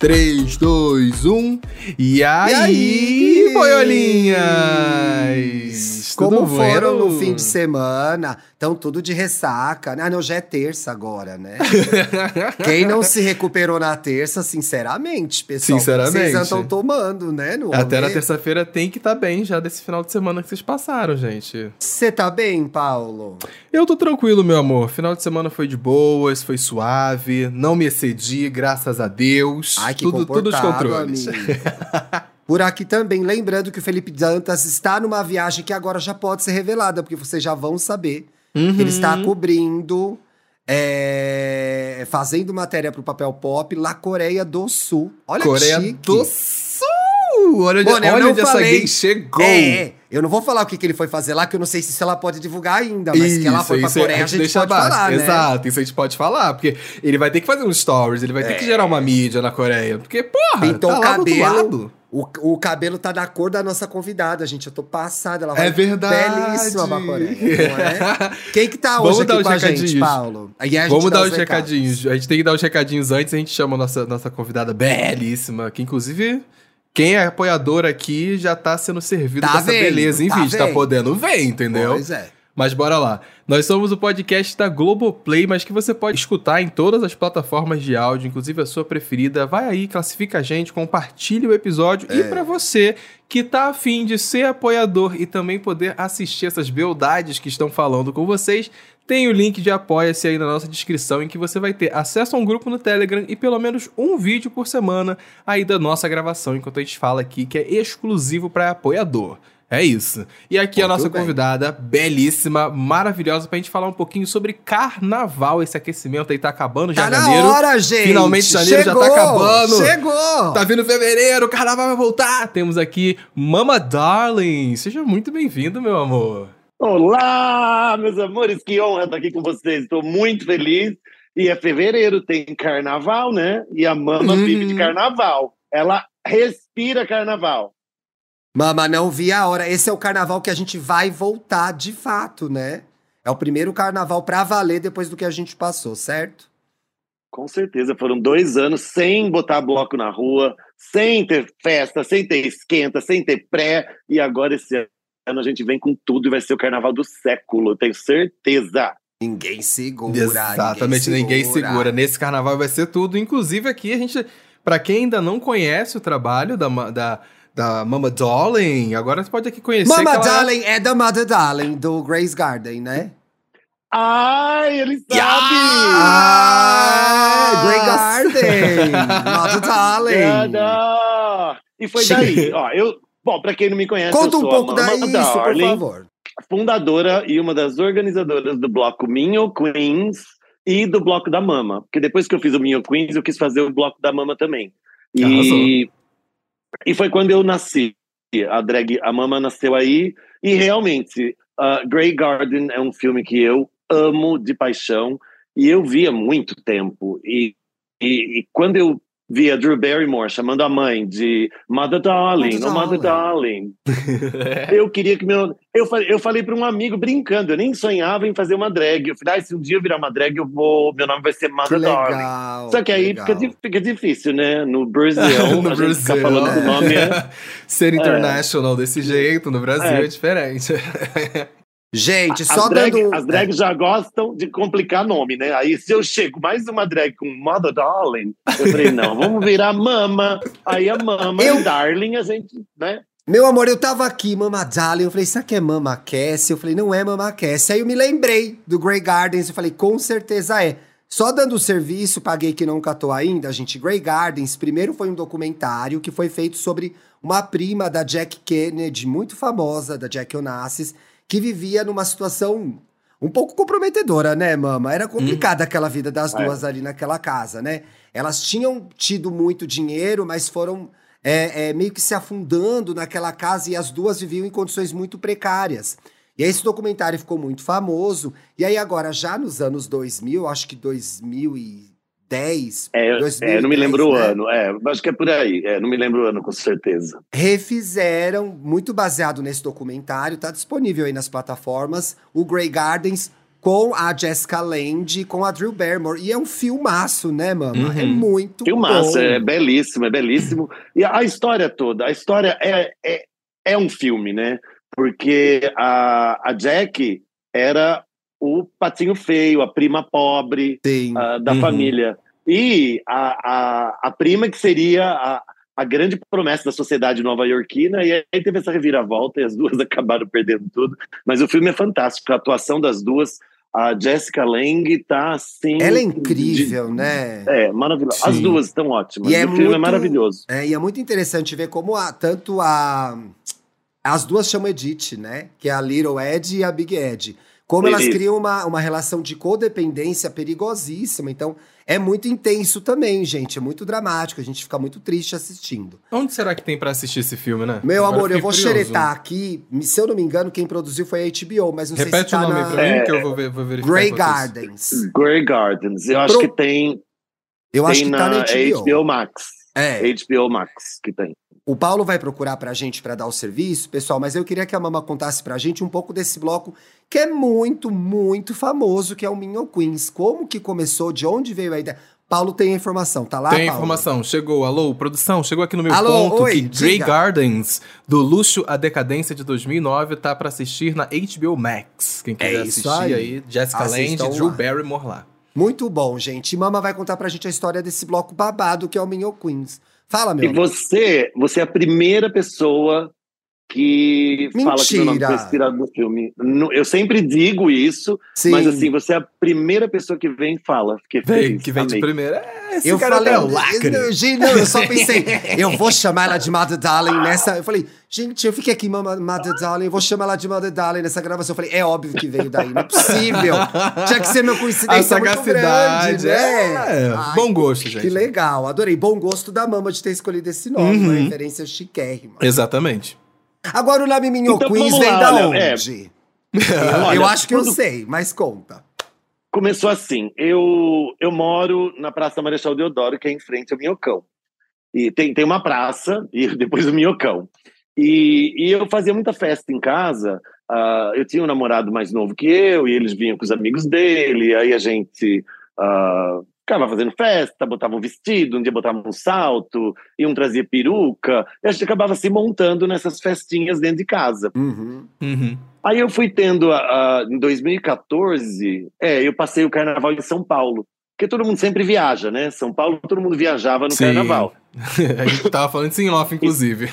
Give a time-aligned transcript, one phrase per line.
[0.00, 1.60] 3, 2, 1.
[1.98, 3.50] E aí, aí?
[3.52, 4.38] boiolinhas?
[6.24, 8.38] Como foram no fim de semana?
[8.52, 9.96] Estão tudo de ressaca.
[9.96, 10.04] né?
[10.04, 11.58] Ah, não, já é terça agora, né?
[12.62, 15.78] Quem não se recuperou na terça, sinceramente, pessoal.
[15.78, 16.12] Sinceramente.
[16.12, 17.56] Vocês andam tomando, né?
[17.56, 20.62] No Até na terça-feira tem que estar bem já desse final de semana que vocês
[20.62, 21.72] passaram, gente.
[21.78, 23.38] Você tá bem, Paulo?
[23.72, 24.90] Eu tô tranquilo, meu amor.
[24.90, 29.76] Final de semana foi de boas, foi suave, não me excedi, graças a Deus.
[29.78, 31.26] Ai, que tudo, tudo os comportado, controles.
[32.50, 36.42] Por aqui também, lembrando que o Felipe Dantas está numa viagem que agora já pode
[36.42, 38.26] ser revelada, porque vocês já vão saber.
[38.56, 38.70] Uhum.
[38.70, 40.18] Ele está cobrindo,
[40.66, 45.12] é, fazendo matéria pro Papel Pop lá Coreia do Sul.
[45.28, 46.00] Olha Coreia que chique.
[46.04, 47.62] do Sul!
[47.62, 49.44] Olha, Bom, olha onde essa gay chegou.
[49.44, 51.66] É, eu não vou falar o que, que ele foi fazer lá, que eu não
[51.66, 54.26] sei se isso ela pode divulgar ainda, mas que ela foi pra isso Coreia, a
[54.26, 54.90] gente, deixa pode abaixo.
[54.96, 55.16] falar, né?
[55.22, 58.32] Exato, isso a gente pode falar, porque ele vai ter que fazer uns stories, ele
[58.32, 61.92] vai ter que gerar uma mídia na Coreia, porque, porra, Pintou tá o cabelo.
[62.12, 64.66] O, o cabelo tá da cor da nossa convidada, gente.
[64.66, 65.44] Eu tô passada.
[65.44, 66.34] Ela vai É verdade.
[66.58, 68.30] belíssima não é?
[68.52, 70.08] Quem que tá Vamos hoje dar aqui os com a gente, recadinhos.
[70.08, 70.50] Paulo?
[70.60, 71.70] E a gente Vamos dar os os recados.
[71.70, 72.06] recadinhos.
[72.08, 74.74] A gente tem que dar os recadinhos antes, a gente chama a nossa, nossa convidada
[74.74, 76.42] belíssima, que inclusive.
[76.92, 80.58] Quem é apoiador aqui já tá sendo servido Tá dessa vendo, beleza em tá vídeo,
[80.58, 80.74] tá vendo.
[80.74, 81.92] podendo ver, entendeu?
[81.92, 82.28] Pois é.
[82.54, 83.20] Mas bora lá.
[83.46, 87.82] Nós somos o podcast da Globoplay, mas que você pode escutar em todas as plataformas
[87.82, 89.46] de áudio, inclusive a sua preferida.
[89.46, 92.08] Vai aí, classifica a gente, compartilha o episódio.
[92.10, 92.16] É.
[92.16, 92.96] E pra você
[93.28, 98.12] que tá afim de ser apoiador e também poder assistir essas beldades que estão falando
[98.12, 98.70] com vocês,
[99.06, 102.36] tem o link de apoia-se aí na nossa descrição, em que você vai ter acesso
[102.36, 106.08] a um grupo no Telegram e pelo menos um vídeo por semana aí da nossa
[106.08, 109.38] gravação, enquanto a gente fala aqui, que é exclusivo para apoiador.
[109.72, 110.26] É isso.
[110.50, 111.20] E aqui a Muito nossa bem.
[111.20, 115.62] convidada, belíssima, maravilhosa, pra gente falar um pouquinho sobre carnaval.
[115.62, 117.46] Esse aquecimento aí tá acabando já Tá em na janeiro.
[117.46, 118.08] hora, gente.
[118.08, 119.76] Finalmente janeiro já tá Chegou, acabando.
[119.76, 120.52] Chegou.
[120.52, 122.48] Tá vindo fevereiro, o carnaval vai voltar.
[122.48, 124.74] Temos aqui Mama Darling.
[124.74, 126.48] Seja muito bem-vindo, meu amor.
[126.76, 129.84] Olá, meus amores, que honra estar aqui com vocês.
[129.84, 130.94] Estou muito feliz.
[131.36, 133.62] E é fevereiro, tem carnaval, né?
[133.72, 134.44] E a mama Uhum.
[134.44, 135.54] vive de carnaval.
[135.72, 137.72] Ela respira carnaval.
[138.56, 139.68] Mama, não vi a hora.
[139.68, 142.82] Esse é o carnaval que a gente vai voltar de fato, né?
[143.24, 146.50] É o primeiro carnaval pra valer depois do que a gente passou, certo?
[147.30, 152.44] Com certeza, foram dois anos sem botar bloco na rua, sem ter festa, sem ter
[152.44, 153.88] esquenta, sem ter pré.
[154.08, 154.88] E agora esse
[155.28, 158.96] ano a gente vem com tudo e vai ser o carnaval do século, tenho certeza.
[159.22, 160.18] Ninguém segura.
[160.18, 161.92] Exatamente, ninguém segura.
[161.92, 163.16] Nesse carnaval vai ser tudo.
[163.16, 164.26] Inclusive aqui a gente,
[164.64, 167.20] pra quem ainda não conhece o trabalho da, da,
[167.54, 169.88] da Mama Darling, agora você pode aqui conhecer.
[169.94, 173.10] Mama ela- Darling é da Mother Darling, do Grace Garden, né?
[173.92, 175.20] Ai, ele sabe!
[176.32, 178.92] Ah, Grey Garden!
[179.34, 180.22] Mother Darling!
[180.52, 182.94] Cada- E foi daí, ó, eu,
[183.24, 185.32] bom, pra quem não me conhece, Conta eu um sou pouco a Mama daí, isso,
[185.32, 186.06] por Darling, favor.
[186.48, 190.18] fundadora e uma das organizadoras do bloco Minho Queens
[190.66, 193.36] e do bloco da Mama, porque depois que eu fiz o Minho Queens, eu quis
[193.36, 194.72] fazer o bloco da Mama também.
[195.16, 195.90] E,
[196.86, 197.96] e foi quando eu nasci,
[198.48, 203.40] a drag, a Mama nasceu aí, e realmente, uh, Grey Garden é um filme que
[203.40, 205.18] eu amo de paixão,
[205.56, 207.54] e eu vi há muito tempo, e,
[208.00, 212.68] e, e quando eu vi a Drew Barrymore chamando a mãe de Mother Darling, Mother
[212.68, 213.72] oh Mother Darling.
[213.86, 215.56] Darling, eu queria que meu.
[215.72, 219.08] Eu falei, eu falei para um amigo brincando, eu nem sonhava em fazer uma drag.
[219.08, 220.92] Eu falei, ah, se um dia eu virar uma drag, eu vou.
[220.94, 222.16] Meu nome vai ser Que Mother Darling.
[222.16, 222.70] legal.
[222.72, 223.26] Só que aí legal.
[223.26, 224.64] fica, fica difícil, né?
[224.64, 225.22] No Brasil,
[225.62, 226.16] no a Brasil.
[226.20, 227.30] falando que o nome é.
[227.68, 230.06] Ser international desse jeito, no Brasil é, É.
[230.08, 230.72] diferente.
[231.92, 233.14] Gente, As, só drag, dando.
[233.14, 235.52] as drags já gostam de complicar nome, né?
[235.52, 239.72] Aí se eu chego mais uma drag com Mother Darling, eu falei, não, vamos virar
[239.72, 240.38] Mama.
[240.64, 243.00] Aí a Mama Eu- e Darling, a gente, né?
[243.26, 245.04] Meu amor, eu tava aqui, Mama Darling.
[245.04, 246.52] Eu falei, será que é Mama Cassie?
[246.52, 247.74] Eu falei, não é Mama Cassie.
[247.74, 249.48] Aí eu me lembrei do Grey Gardens.
[249.48, 250.76] Eu falei, com certeza é.
[251.08, 253.78] Só dando o serviço, paguei que não catou ainda, gente.
[253.80, 259.06] Grey Gardens, primeiro foi um documentário que foi feito sobre uma prima da Jack Kennedy,
[259.06, 260.94] muito famosa, da Jack Onassis,
[261.30, 262.82] que vivia numa situação
[263.22, 264.92] um pouco comprometedora, né, mama?
[264.92, 266.44] Era complicada aquela vida das É.
[266.44, 267.82] duas ali naquela casa, né?
[268.12, 270.90] Elas tinham tido muito dinheiro, mas foram
[271.22, 275.18] é, é, meio que se afundando naquela casa e as duas viviam em condições muito
[275.20, 275.96] precárias.
[276.36, 278.32] E aí esse documentário ficou muito famoso.
[278.58, 280.74] E aí agora, já nos anos 2000, acho que
[282.30, 282.90] 2010...
[282.92, 284.26] É, 2010, é, não me lembro o né?
[284.26, 287.20] ano, é, acho que é por aí, é, não me lembro o ano com certeza.
[287.34, 294.16] refizeram, muito baseado nesse documentário, tá disponível aí nas plataformas, o Grey Gardens com a
[294.16, 296.18] Jessica Lange, com a Drew Barrymore.
[296.22, 297.92] E é um filmaço, né, mama?
[297.94, 298.08] É Uhum.
[298.14, 299.18] muito Filmaço, bom.
[299.18, 300.70] é belíssimo, é belíssimo.
[300.96, 303.24] E a história toda, a história é, é,
[303.66, 304.58] é um filme, né?
[304.96, 307.22] Porque a, a Jack
[307.54, 308.02] era
[308.40, 310.80] o patinho feio, a prima pobre
[311.16, 311.60] ah, da Uhum.
[311.60, 312.18] família.
[312.46, 315.42] E a, a, a prima que seria a,
[315.76, 320.26] a grande promessa da sociedade nova-iorquina, e aí teve essa reviravolta e as duas acabaram
[320.26, 320.96] perdendo tudo.
[321.24, 323.38] Mas o filme é fantástico, a atuação das duas,
[323.72, 325.80] a Jessica Lange tá assim...
[325.80, 327.44] Ela é incrível, né?
[327.46, 328.26] É, maravilhosa.
[328.28, 329.30] As duas estão ótimas.
[329.30, 330.44] E é o filme é muito- maravilhoso.
[330.48, 333.16] É, e é muito interessante ver como a, tanto a.
[334.02, 335.50] As duas chamam Edith, né?
[335.58, 337.36] Que é a Little Ed e a Big Ed.
[337.70, 338.10] Como elas Isso.
[338.10, 341.30] criam uma, uma relação de codependência perigosíssima.
[341.30, 341.54] Então,
[341.86, 343.58] é muito intenso também, gente.
[343.58, 344.40] É muito dramático.
[344.40, 346.00] A gente fica muito triste assistindo.
[346.10, 347.80] Onde será que tem pra assistir esse filme, né?
[347.84, 348.60] Meu Agora amor, eu vou curioso.
[348.68, 349.64] xeretar aqui.
[349.82, 352.36] Se eu não me engano, quem produziu foi a HBO, mas não sei Repete se
[352.36, 352.70] tá o nome na...
[352.72, 353.94] pra mim É, que eu vou, ver, vou verificar.
[353.94, 354.10] Grey.
[354.10, 354.90] Gardens.
[355.14, 356.08] Grey Gardens.
[356.08, 357.00] Eu acho Pro- que tem,
[357.72, 358.82] Eu acho tem que tá na na é HBO.
[358.82, 359.32] HBO Max.
[359.76, 360.00] É.
[360.12, 360.72] HBO Max
[361.04, 361.36] que tem.
[361.66, 364.74] O Paulo vai procurar pra gente pra dar o serviço, pessoal, mas eu queria que
[364.74, 366.74] a Mama contasse pra gente um pouco desse bloco
[367.08, 370.10] que é muito, muito famoso, que é o Minion Queens.
[370.10, 371.98] Como que começou, de onde veio a ideia?
[372.28, 373.78] Paulo tem a informação, tá lá, Tem Paulo?
[373.80, 376.98] informação, chegou, alô, produção, chegou aqui no meu Alô, ponto oi, que Grey.
[376.98, 382.22] Gardens, do luxo à decadência de 2009, tá pra assistir na HBO Max.
[382.22, 383.14] Quem quiser É assistir aí.
[383.14, 384.52] aí, Jessica Lange, Drew lá.
[384.52, 385.26] Barrymore lá.
[385.52, 386.52] Muito bom, gente.
[386.52, 389.32] E Mama vai contar pra gente a história desse bloco babado que é o Minion
[389.32, 389.80] Queens.
[390.10, 393.14] Fala, meu E você, você é a primeira pessoa
[393.70, 395.26] que fala que meu nome Mentira.
[395.28, 396.32] foi inspirado no filme.
[396.36, 398.50] No- Eu sempre digo isso, Sim.
[398.50, 400.96] mas assim, você é a primeira pessoa que vem e fala.
[401.04, 402.00] Fiquei Vem, feliz, que vem de amei.
[402.00, 402.36] primeira.
[402.70, 403.94] É, esse eu cara falei, é o lacre.
[403.94, 405.24] eu, gente, não, eu só pensei,
[405.56, 407.56] eu vou chamar ela de Mother Darling nessa.
[407.56, 411.02] Eu falei, gente, eu fiquei aqui, Mother Darling, eu vou chamar ela de Mother Darling
[411.02, 411.52] nessa gravação.
[411.52, 413.54] Eu falei, é óbvio que veio daí, não é possível.
[414.06, 416.32] Tinha que ser meu A coincidência muito sagacidade, grande, né?
[417.06, 417.14] é.
[417.16, 418.02] Ai, Bom gosto, gente.
[418.02, 418.96] Que legal, adorei.
[418.96, 421.24] Bom gosto da mama de ter escolhido esse nome, uma Uhum.
[421.24, 422.34] referência chiquérrima.
[422.40, 423.16] Exatamente.
[423.74, 425.72] Agora o nome Minho Então, vamos vem lá, da olha, é.
[425.72, 426.10] onde?
[427.14, 428.84] eu Olha, acho que eu sei, mas conta.
[429.50, 434.24] Começou assim, eu, eu moro na Praça Marechal Deodoro, que é em frente ao Minhocão.
[434.94, 437.48] E tem, tem uma praça, e depois o Minhocão.
[437.96, 440.40] E, e eu fazia muita festa em casa,
[440.70, 443.84] ah, eu tinha um namorado mais novo que eu, e eles vinham com os amigos
[443.84, 445.44] dele, aí a gente
[445.78, 446.40] ah,
[446.70, 451.44] ficava fazendo festa, botava um vestido, um dia botava um salto, e um trazia peruca,
[451.64, 454.52] e a gente acabava se montando nessas festinhas dentro de casa.
[454.54, 455.04] Uhum.
[455.20, 455.58] Uhum.
[455.82, 460.44] Aí eu fui tendo, a, a- em 2014, é, eu passei o carnaval em São
[460.44, 460.86] Paulo.
[461.16, 462.50] Porque todo mundo sempre viaja, né?
[462.50, 464.04] São Paulo, todo mundo viajava no Sim.
[464.04, 464.54] carnaval.
[465.18, 466.88] a gente tava falando isso em off, inclusive.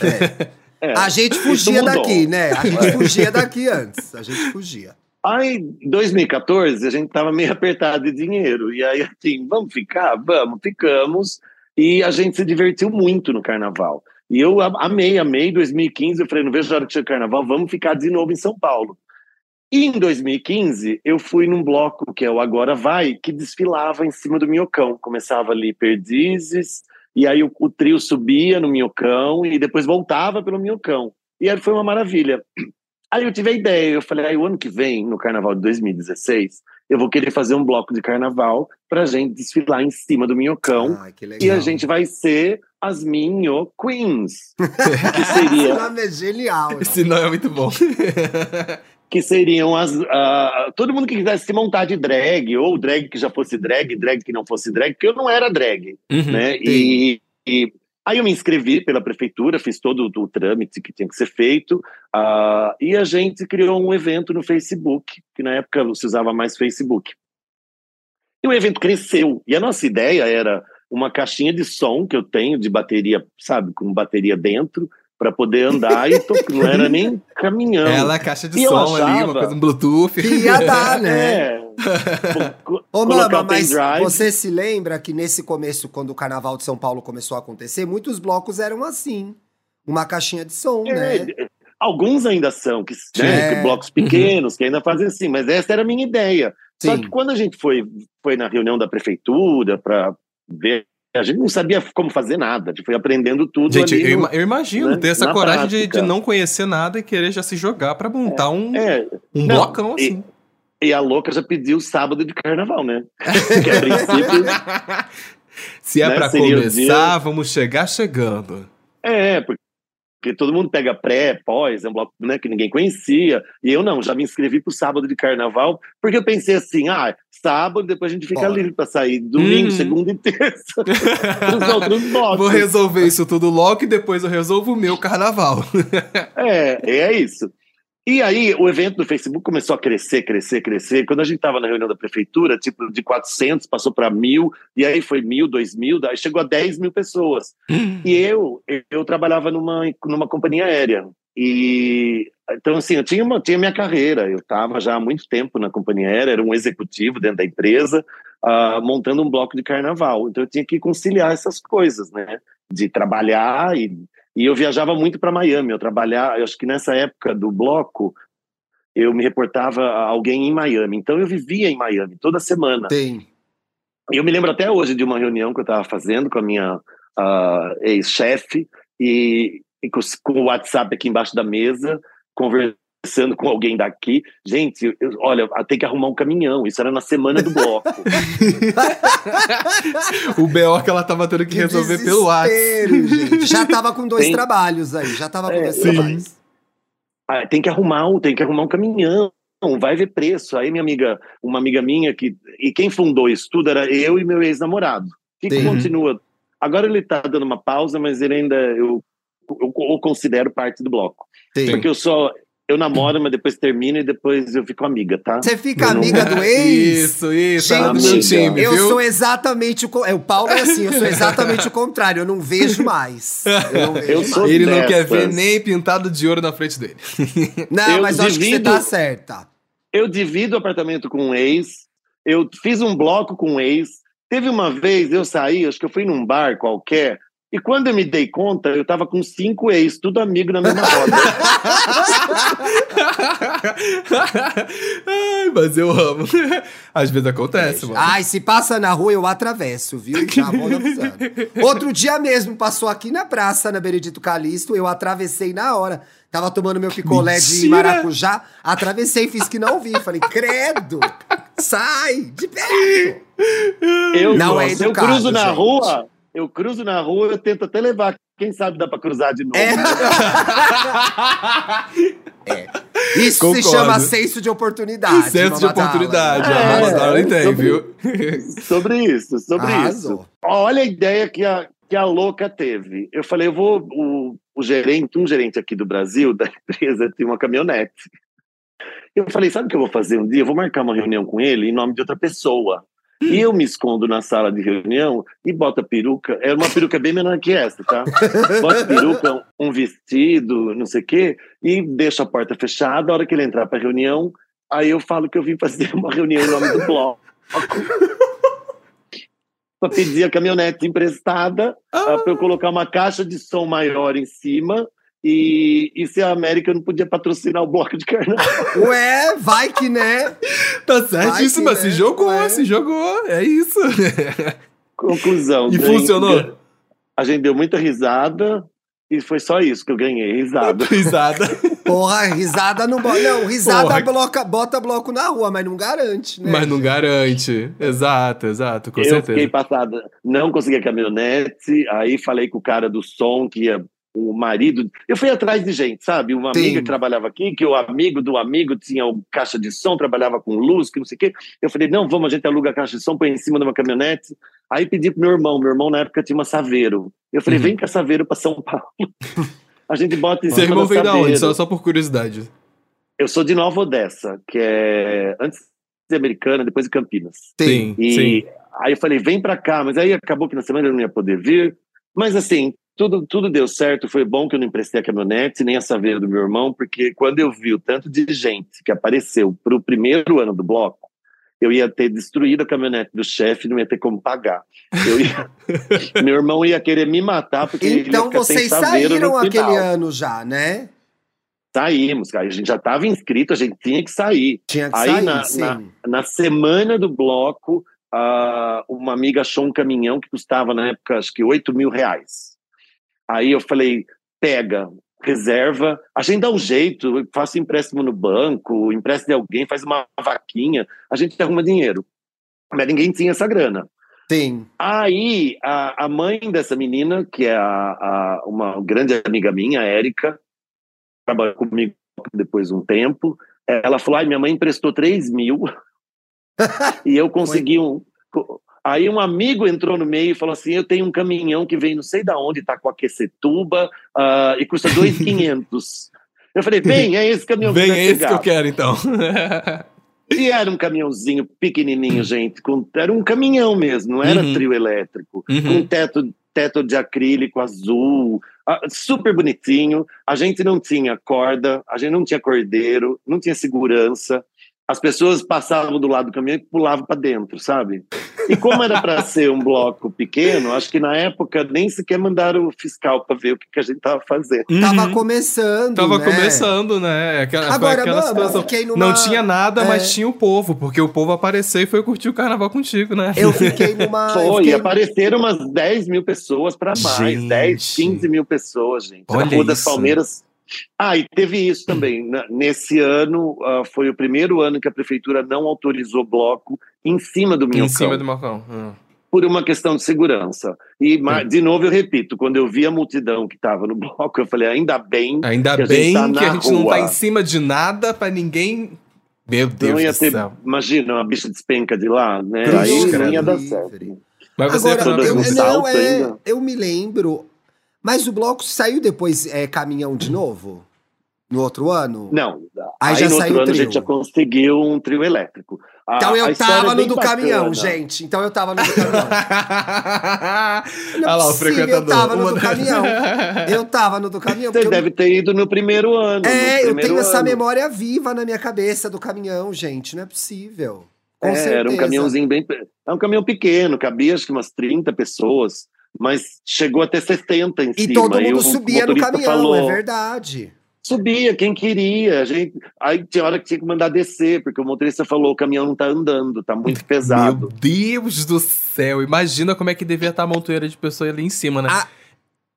[0.82, 0.94] É.
[0.98, 2.52] A gente fugia daqui, né?
[2.52, 4.14] A gente fugia daqui antes.
[4.14, 4.96] A gente fugia.
[5.25, 8.74] Aí, em 2014, a gente tava meio apertado de dinheiro.
[8.74, 10.16] E aí, assim, vamos ficar?
[10.16, 11.40] Vamos, ficamos.
[11.75, 14.04] E a gente se divertiu muito no carnaval.
[14.30, 15.52] E eu amei, amei.
[15.52, 18.36] 2015, eu falei, não vejo a hora que o carnaval, vamos ficar de novo em
[18.36, 18.98] São Paulo.
[19.72, 24.12] E em 2015, eu fui num bloco que é o Agora Vai, que desfilava em
[24.12, 24.98] cima do Minhocão.
[24.98, 26.84] Começava ali Perdizes,
[27.14, 31.12] e aí o, o trio subia no Minhocão e depois voltava pelo Minhocão.
[31.40, 32.42] E aí foi uma maravilha.
[33.12, 35.62] Aí eu tive a ideia, eu falei, aí o ano que vem, no carnaval de
[35.62, 40.35] 2016, eu vou querer fazer um bloco de carnaval pra gente desfilar em cima do
[40.35, 40.97] Minhocão.
[41.02, 41.47] Ai, que legal.
[41.47, 46.81] E a gente vai ser as Minho Queens, que Esse seria nome é genial.
[46.81, 47.69] Esse não é muito bom.
[49.09, 53.18] que seriam as ah, todo mundo que quisesse se montar de drag ou drag que
[53.18, 56.31] já fosse drag, drag que não fosse drag, porque eu não era drag, Uhum.
[56.31, 56.57] né?
[56.57, 57.71] E, e
[58.07, 61.26] aí eu me inscrevi pela prefeitura, fiz todo o, o trâmite que tinha que ser
[61.28, 61.81] feito,
[62.16, 66.56] ah, e a gente criou um evento no Facebook, que na época se usava mais
[66.56, 67.11] Facebook.
[68.44, 72.23] E o evento cresceu, e a nossa ideia era uma caixinha de som que eu
[72.23, 77.21] tenho de bateria, sabe, com bateria dentro, para poder andar e to- não era nem
[77.35, 77.87] caminhão.
[77.87, 80.14] Ela, a caixa de E som ali, uma coisa, um Bluetooth.
[80.21, 81.56] Que ia dar, né?
[81.56, 81.67] É.
[82.92, 87.02] Ô, Mama, mas você se lembra que nesse começo, quando o Carnaval de São Paulo
[87.02, 89.36] começou a acontecer, muitos blocos eram assim.
[89.86, 91.18] Uma caixinha de som, né?
[91.18, 91.48] É,
[91.80, 93.56] Alguns ainda são, que, né, É.
[93.56, 96.54] que blocos pequenos, que ainda fazem assim, mas essa era a minha ideia.
[96.81, 97.02] Só Sim.
[97.02, 97.84] que quando a gente foi,
[98.24, 100.14] foi na reunião da prefeitura para
[100.50, 104.12] ver, a gente não sabia como fazer nada, a gente foi aprendendo tudo Gente, ali.
[104.12, 107.31] eu, no- eu imagino né, ter essa coragem de, de não conhecer nada e querer
[107.31, 110.24] já se jogar pra montar um, É, um não, blocão assim.
[110.24, 110.37] e
[110.94, 113.04] a louca já pediu sábado de carnaval, né?
[113.64, 114.44] Que a princípio
[115.81, 118.69] Se é né, o começar, vamos chegar chegando.
[119.02, 119.62] É, porque
[120.28, 123.42] porque todo mundo pega pré, pós, é um bloco né, que ninguém conhecia.
[123.64, 126.90] E eu não, já me inscrevi para o sábado de carnaval, porque eu pensei assim:
[126.90, 128.54] ah, sábado, depois a gente fica Bora.
[128.54, 129.72] livre para sair domingo, Uhum.
[129.72, 130.84] segunda e terça.
[130.84, 132.38] Os outros blocos.
[132.40, 135.64] Vou resolver isso tudo logo e depois eu resolvo o meu carnaval.
[136.36, 137.50] É, é isso.
[138.09, 141.06] E aí, o evento do Facebook começou a crescer, crescer, crescer.
[141.06, 144.85] Quando a gente estava na reunião da prefeitura, tipo, de 400 passou para mil, e
[144.85, 147.54] aí foi mil, dois mil, daí chegou a 10 mil pessoas.
[148.06, 151.06] E eu, eu trabalhava numa, numa companhia aérea.
[151.35, 154.30] E então, assim, eu tinha, uma, tinha minha carreira.
[154.30, 158.06] Eu estava já há muito tempo na companhia aérea, era um executivo dentro da empresa,
[158.42, 160.30] ah, montando um bloco de carnaval.
[160.30, 162.40] Então, eu tinha que conciliar essas coisas, né?
[162.71, 163.97] De trabalhar e,
[164.38, 165.72] e eu viajava muito para Miami.
[165.72, 168.14] Eu trabalhava, eu acho que nessa época do bloco,
[168.96, 170.96] eu me reportava a alguém em Miami.
[170.96, 172.88] Então, eu vivia em Miami toda semana.
[172.88, 173.28] Tem.
[174.12, 176.80] Eu me lembro até hoje de uma reunião que eu estava fazendo com a minha
[177.18, 182.00] ah, ex-chefe e, e com, com o WhatsApp aqui embaixo da mesa,
[182.36, 182.78] conversando
[183.35, 184.21] com alguém daqui.
[184.45, 186.66] Gente, eu- olha, tem que arrumar um caminhão.
[186.68, 187.90] Isso era na semana do bloco.
[190.37, 193.45] o BO que ela tava tendo que, resolver pelo WhatsApp.
[193.45, 195.94] Já tava com dois Tem- trabalhos aí, já tava com É, dois sim.
[195.94, 196.37] trabalhos.
[197.28, 199.31] Ah, tem que arrumar um, tem que arrumar um caminhão.
[199.80, 200.57] Vai ver preço.
[200.57, 204.23] Aí minha amiga, uma amiga minha que e quem fundou isso tudo era eu e
[204.23, 205.07] meu ex-namorado.
[205.40, 205.66] Que Sim.
[205.66, 206.19] continua.
[206.59, 209.04] Agora ele tá dando uma pausa, mas ele ainda eu,
[209.49, 211.26] eu, eu considero parte do bloco.
[211.54, 211.69] Tem.
[211.71, 212.31] Porque eu só
[212.69, 215.42] eu namoro, mas depois termino e depois eu fico amiga, tá?
[215.42, 217.12] Você fica Eu não- amiga do ex?
[217.12, 217.68] Isso, isso.
[217.69, 218.90] Gente, meu time, eu viu?
[218.90, 220.06] sou exatamente o.
[220.06, 222.21] É, o Paulo é assim, eu sou exatamente o contrário.
[222.21, 223.44] Eu não vejo mais.
[223.74, 224.30] Eu não vejo Eu mais.
[224.31, 225.09] sou- Ele não quer dessas.
[225.09, 226.97] ver nem pintado de ouro na frente dele.
[227.71, 229.47] Não, eu mas eu acho que você divido- tá certa.
[229.94, 231.88] Eu divido o apartamento com um ex.
[232.26, 233.88] Eu fiz um bloco com um ex.
[234.30, 237.18] Teve uma vez eu saí, acho que eu fui num bar qualquer.
[237.49, 240.81] E quando eu me dei conta, eu tava com cinco ex, tudo amigo na mesma
[240.81, 241.16] roda.
[245.07, 246.25] Ai, mas eu amo.
[246.94, 247.97] Às vezes acontece, mano.
[247.97, 250.27] Ai, se passa na rua, eu atravesso, viu?
[250.30, 250.69] Já vou.
[251.66, 256.01] Outro dia mesmo, passou aqui na praça, na Benedito Calixto, eu atravessei na hora.
[256.30, 257.69] Tava tomando meu picolé de Mentira!
[257.77, 259.94] maracujá, atravessei, fiz que não vi.
[260.01, 260.99] Falei, credo,
[261.57, 263.21] sai, de perto.
[264.13, 265.56] Eu, Não é se eu educado, cruzo na gente.
[265.56, 266.07] rua,
[266.38, 268.16] eu cruzo na rua, eu tento até levar.
[268.38, 269.58] Quem sabe dá pra cruzar de novo.
[269.58, 269.76] É.
[269.76, 269.84] né?
[273.18, 273.64] Isso Concordo.
[273.64, 275.30] se chama senso de oportunidade.
[275.32, 275.88] Senso de Mamadala.
[275.88, 276.52] oportunidade.
[276.52, 277.96] É, a Mamadala tem, sobre- viu?
[278.62, 280.22] Sobre isso, sobre Arrasou.
[280.22, 280.30] isso.
[280.46, 283.10] Olha a ideia que a, que a louca teve.
[283.12, 283.80] Eu falei, eu vou.
[283.92, 287.92] O, o gerente, um gerente aqui do Brasil, da empresa, tem uma caminhonete.
[289.16, 290.42] Eu falei, sabe o que eu vou fazer um dia?
[290.42, 292.86] Eu vou marcar uma reunião com ele em nome de outra pessoa.
[293.21, 296.38] E eu me escondo na sala de reunião e boto a peruca.
[296.42, 298.04] É uma peruca bem menor que essa, tá?
[298.62, 303.12] Boto a peruca, um vestido, não sei o quê, e deixo a porta fechada.
[303.12, 304.31] A hora que ele entrar pra reunião,
[304.71, 307.21] aí eu falo que eu vim fazer uma reunião em nome do bloco.
[309.80, 314.26] Pra pedir a caminhonete emprestada, ah, pra eu colocar uma caixa de som maior em
[314.26, 314.88] cima.
[315.30, 318.46] E, e se a América não podia patrocinar o bloco de carnaval.
[318.78, 320.38] Ué, vai que né?
[320.86, 321.94] Tá certíssimo, mas que, se né?
[321.94, 322.48] jogou, Ué.
[322.50, 323.28] se jogou.
[323.28, 323.78] É isso.
[324.96, 325.68] Conclusão.
[325.72, 326.57] E ganhei- funcionou?
[327.16, 328.64] A gente deu muita risada
[329.10, 330.86] e foi só isso que eu ganhei, risada.
[330.86, 331.46] Risada.
[331.86, 333.19] Porra, risada não bota.
[333.19, 334.02] Não, risada Porra.
[334.02, 336.52] bloca, bota bloco na rua, mas não garante, né?
[336.52, 337.72] Mas não garante.
[337.80, 339.26] Exato, exato, com eu certeza.
[339.34, 343.84] fiquei passada, não consegui a caminhonete, aí falei com o cara do som que ia
[344.18, 344.90] o marido.
[345.07, 346.33] Eu fui atrás de gente, sabe?
[346.33, 346.62] Uma Sim.
[346.62, 350.42] amiga que trabalhava aqui, que o amigo do amigo tinha o caixa de som, trabalhava
[350.42, 351.33] com luz, que não sei o quê.
[351.62, 353.66] Eu falei, não, vamos, a gente aluga a caixa de som, põe em cima de
[353.66, 354.36] uma caminhonete.
[354.69, 357.12] Aí pedi pro meu irmão, meu irmão na época tinha uma Saveiro.
[357.31, 357.64] Eu falei, Uhum.
[357.66, 358.88] vem com a Saveiro pra São Paulo.
[359.90, 361.38] A gente bota em Seu cima irmão veio da onde?
[361.38, 362.50] Só, só por curiosidade.
[363.18, 365.59] Eu sou de Nova Odessa, que é antes
[366.09, 367.38] de Americana, depois de Campinas.
[367.56, 367.95] Tem.
[367.97, 368.44] E sim.
[368.81, 371.09] aí eu falei, vem pra cá, mas aí acabou que na semana eu não ia
[371.09, 371.78] poder vir.
[372.14, 375.77] Mas assim, tudo, tudo deu certo, foi bom que eu não emprestei a caminhonete, nem
[375.77, 379.56] a saveira do meu irmão, porque quando eu vi o tanto de gente que apareceu
[379.63, 381.07] pro primeiro ano do bloco,
[381.61, 384.61] eu ia ter destruído a caminhonete do chefe, não ia ter como pagar.
[385.07, 385.49] Eu ia-
[386.23, 389.37] meu irmão ia querer me matar, porque ele ia Então ficar sem vocês saíram no
[389.37, 390.89] aquele ano já, né?
[391.75, 392.47] Saímos, cara.
[392.47, 394.61] A gente já estava inscrito, a gente tinha que sair.
[394.68, 395.92] Tinha que Aí sair, na- sim.
[396.07, 401.31] Na semana do bloco, ah, uma amiga achou um caminhão que custava, na época, acho
[401.33, 402.56] que 8 mil reais.
[403.30, 404.06] Aí eu falei,
[404.40, 404.90] pega,
[405.22, 409.84] reserva, a gente dá um jeito, eu faço empréstimo no banco, empresta de alguém, faz
[409.84, 412.06] uma vaquinha, a gente arruma dinheiro.
[412.72, 413.88] Mas ninguém tinha essa grana.
[414.30, 414.66] Sim.
[414.78, 419.86] Aí, a, a mãe dessa menina, que é a, a, uma grande amiga minha, a
[419.86, 420.40] Érica,
[421.26, 421.96] trabalhou comigo
[422.34, 425.64] depois de um tempo, ela falou, ai, minha mãe emprestou 3 mil
[427.06, 428.02] e eu consegui um...
[428.88, 431.94] Aí um amigo entrou no meio e falou assim, eu tenho um caminhão que vem
[431.94, 436.10] não sei da onde, tá com aquecetuba uh, e custa 2,500.
[436.56, 438.96] eu falei, vem, é esse caminhão Vem, que é esse que eu quero, então.
[440.30, 442.62] E era um caminhãozinho pequenininho, gente.
[442.62, 444.54] Com, era um caminhão mesmo, não era Uhum.
[444.54, 445.44] trio elétrico.
[445.50, 445.64] Uhum.
[445.64, 450.06] Com teto, teto de acrílico azul, ah, super bonitinho.
[450.26, 454.44] A gente não tinha corda, a gente não tinha cordeiro, não tinha segurança.
[454.90, 458.06] As pessoas passavam do lado do caminhão e pulavam para dentro, sabe?
[458.48, 462.66] E como era para ser um bloco pequeno, acho que na época nem sequer mandaram
[462.66, 464.64] o fiscal para ver o que, que a gente estava fazendo.
[464.80, 465.14] Tava Uhum.
[465.14, 466.24] começando, Tava né?
[466.24, 467.42] começando, né?
[467.42, 468.62] Aquela, Agora, aquela mano, eu situação.
[468.62, 468.98] fiquei numa...
[469.06, 469.88] Não tinha nada, é.
[469.90, 473.34] mas tinha o povo, porque o povo apareceu e foi curtir o carnaval contigo, né?
[473.36, 474.30] Eu fiquei numa...
[474.30, 477.50] Foi, fiquei- apareceram umas 10 mil pessoas para mais, Gente.
[477.50, 479.26] 10, 15 mil pessoas, gente.
[479.28, 479.90] Olha Na Rua das isso.
[479.90, 480.46] Palmeiras.
[480.97, 482.30] Ah, e teve isso também.
[482.50, 487.56] Nesse ano, ah, foi o primeiro ano que a prefeitura não autorizou bloco em cima
[487.57, 488.64] do Minhocão, em cima do Marcão.
[488.69, 488.92] Hum.
[489.31, 490.78] por uma questão de segurança.
[491.00, 494.40] E, ma- de novo, eu repito, quando eu vi a multidão que estava no bloco,
[494.42, 496.95] eu falei, ainda bem Ainda Que a gente bem tá que a gente não tá
[496.95, 497.00] rua.
[497.00, 498.92] em cima de nada pra ninguém.
[499.50, 500.52] Meu Deus não ia do ter, céu.
[500.66, 502.64] imagina, uma bicha despenca de lá, né?
[502.66, 504.18] Cruz, Aí não ia dar certo.
[504.57, 507.45] Mas você Agora, eu, não, é, eu me lembro.
[508.07, 510.81] Mas o bloco saiu depois é, caminhão de novo?
[511.52, 512.30] No outro ano?
[512.32, 512.62] Não,
[513.02, 513.76] Aí aí, já no saiu outro ano a trio.
[513.76, 515.78] gente já conseguiu um trio elétrico.
[516.08, 517.36] A- Então a eu tava é no do bacana.
[517.36, 518.23] caminhão, gente.
[518.23, 519.28] Então eu tava no do caminhão.
[521.19, 521.99] Não Olha lá, o frequentador.
[522.02, 523.04] Eu tava no Uma do caminhão.
[523.69, 524.71] Eu tava no do caminhão.
[524.71, 526.41] Você porque eu- deve ter ido no primeiro ano.
[526.41, 527.45] no É, eu primeiro tenho essa ano.
[527.49, 530.15] memória viva na minha cabeça do caminhão, gente.
[530.15, 531.06] Não é possível.
[531.39, 531.76] Com É, certeza.
[531.76, 532.65] era um caminhãozinho bem.
[533.08, 535.88] É um caminhão pequeno, cabia acho que umas 30 pessoas,
[536.19, 538.13] mas chegou até 70 em E cima.
[538.13, 540.74] todo Aí mundo o subia no caminhão, falou, é verdade.
[541.02, 542.41] Subia, quem queria.
[542.41, 542.74] A gente...
[543.02, 545.95] Aí tinha hora que tinha que mandar descer, porque o motorista falou: o caminhão não
[545.95, 547.69] tá andando, tá muito pesado.
[547.71, 549.21] Meu Deus do céu.
[549.24, 551.88] Imagina como é que devia estar a montoeira de pessoas ali em cima, né?
[551.91, 552.08] Ah,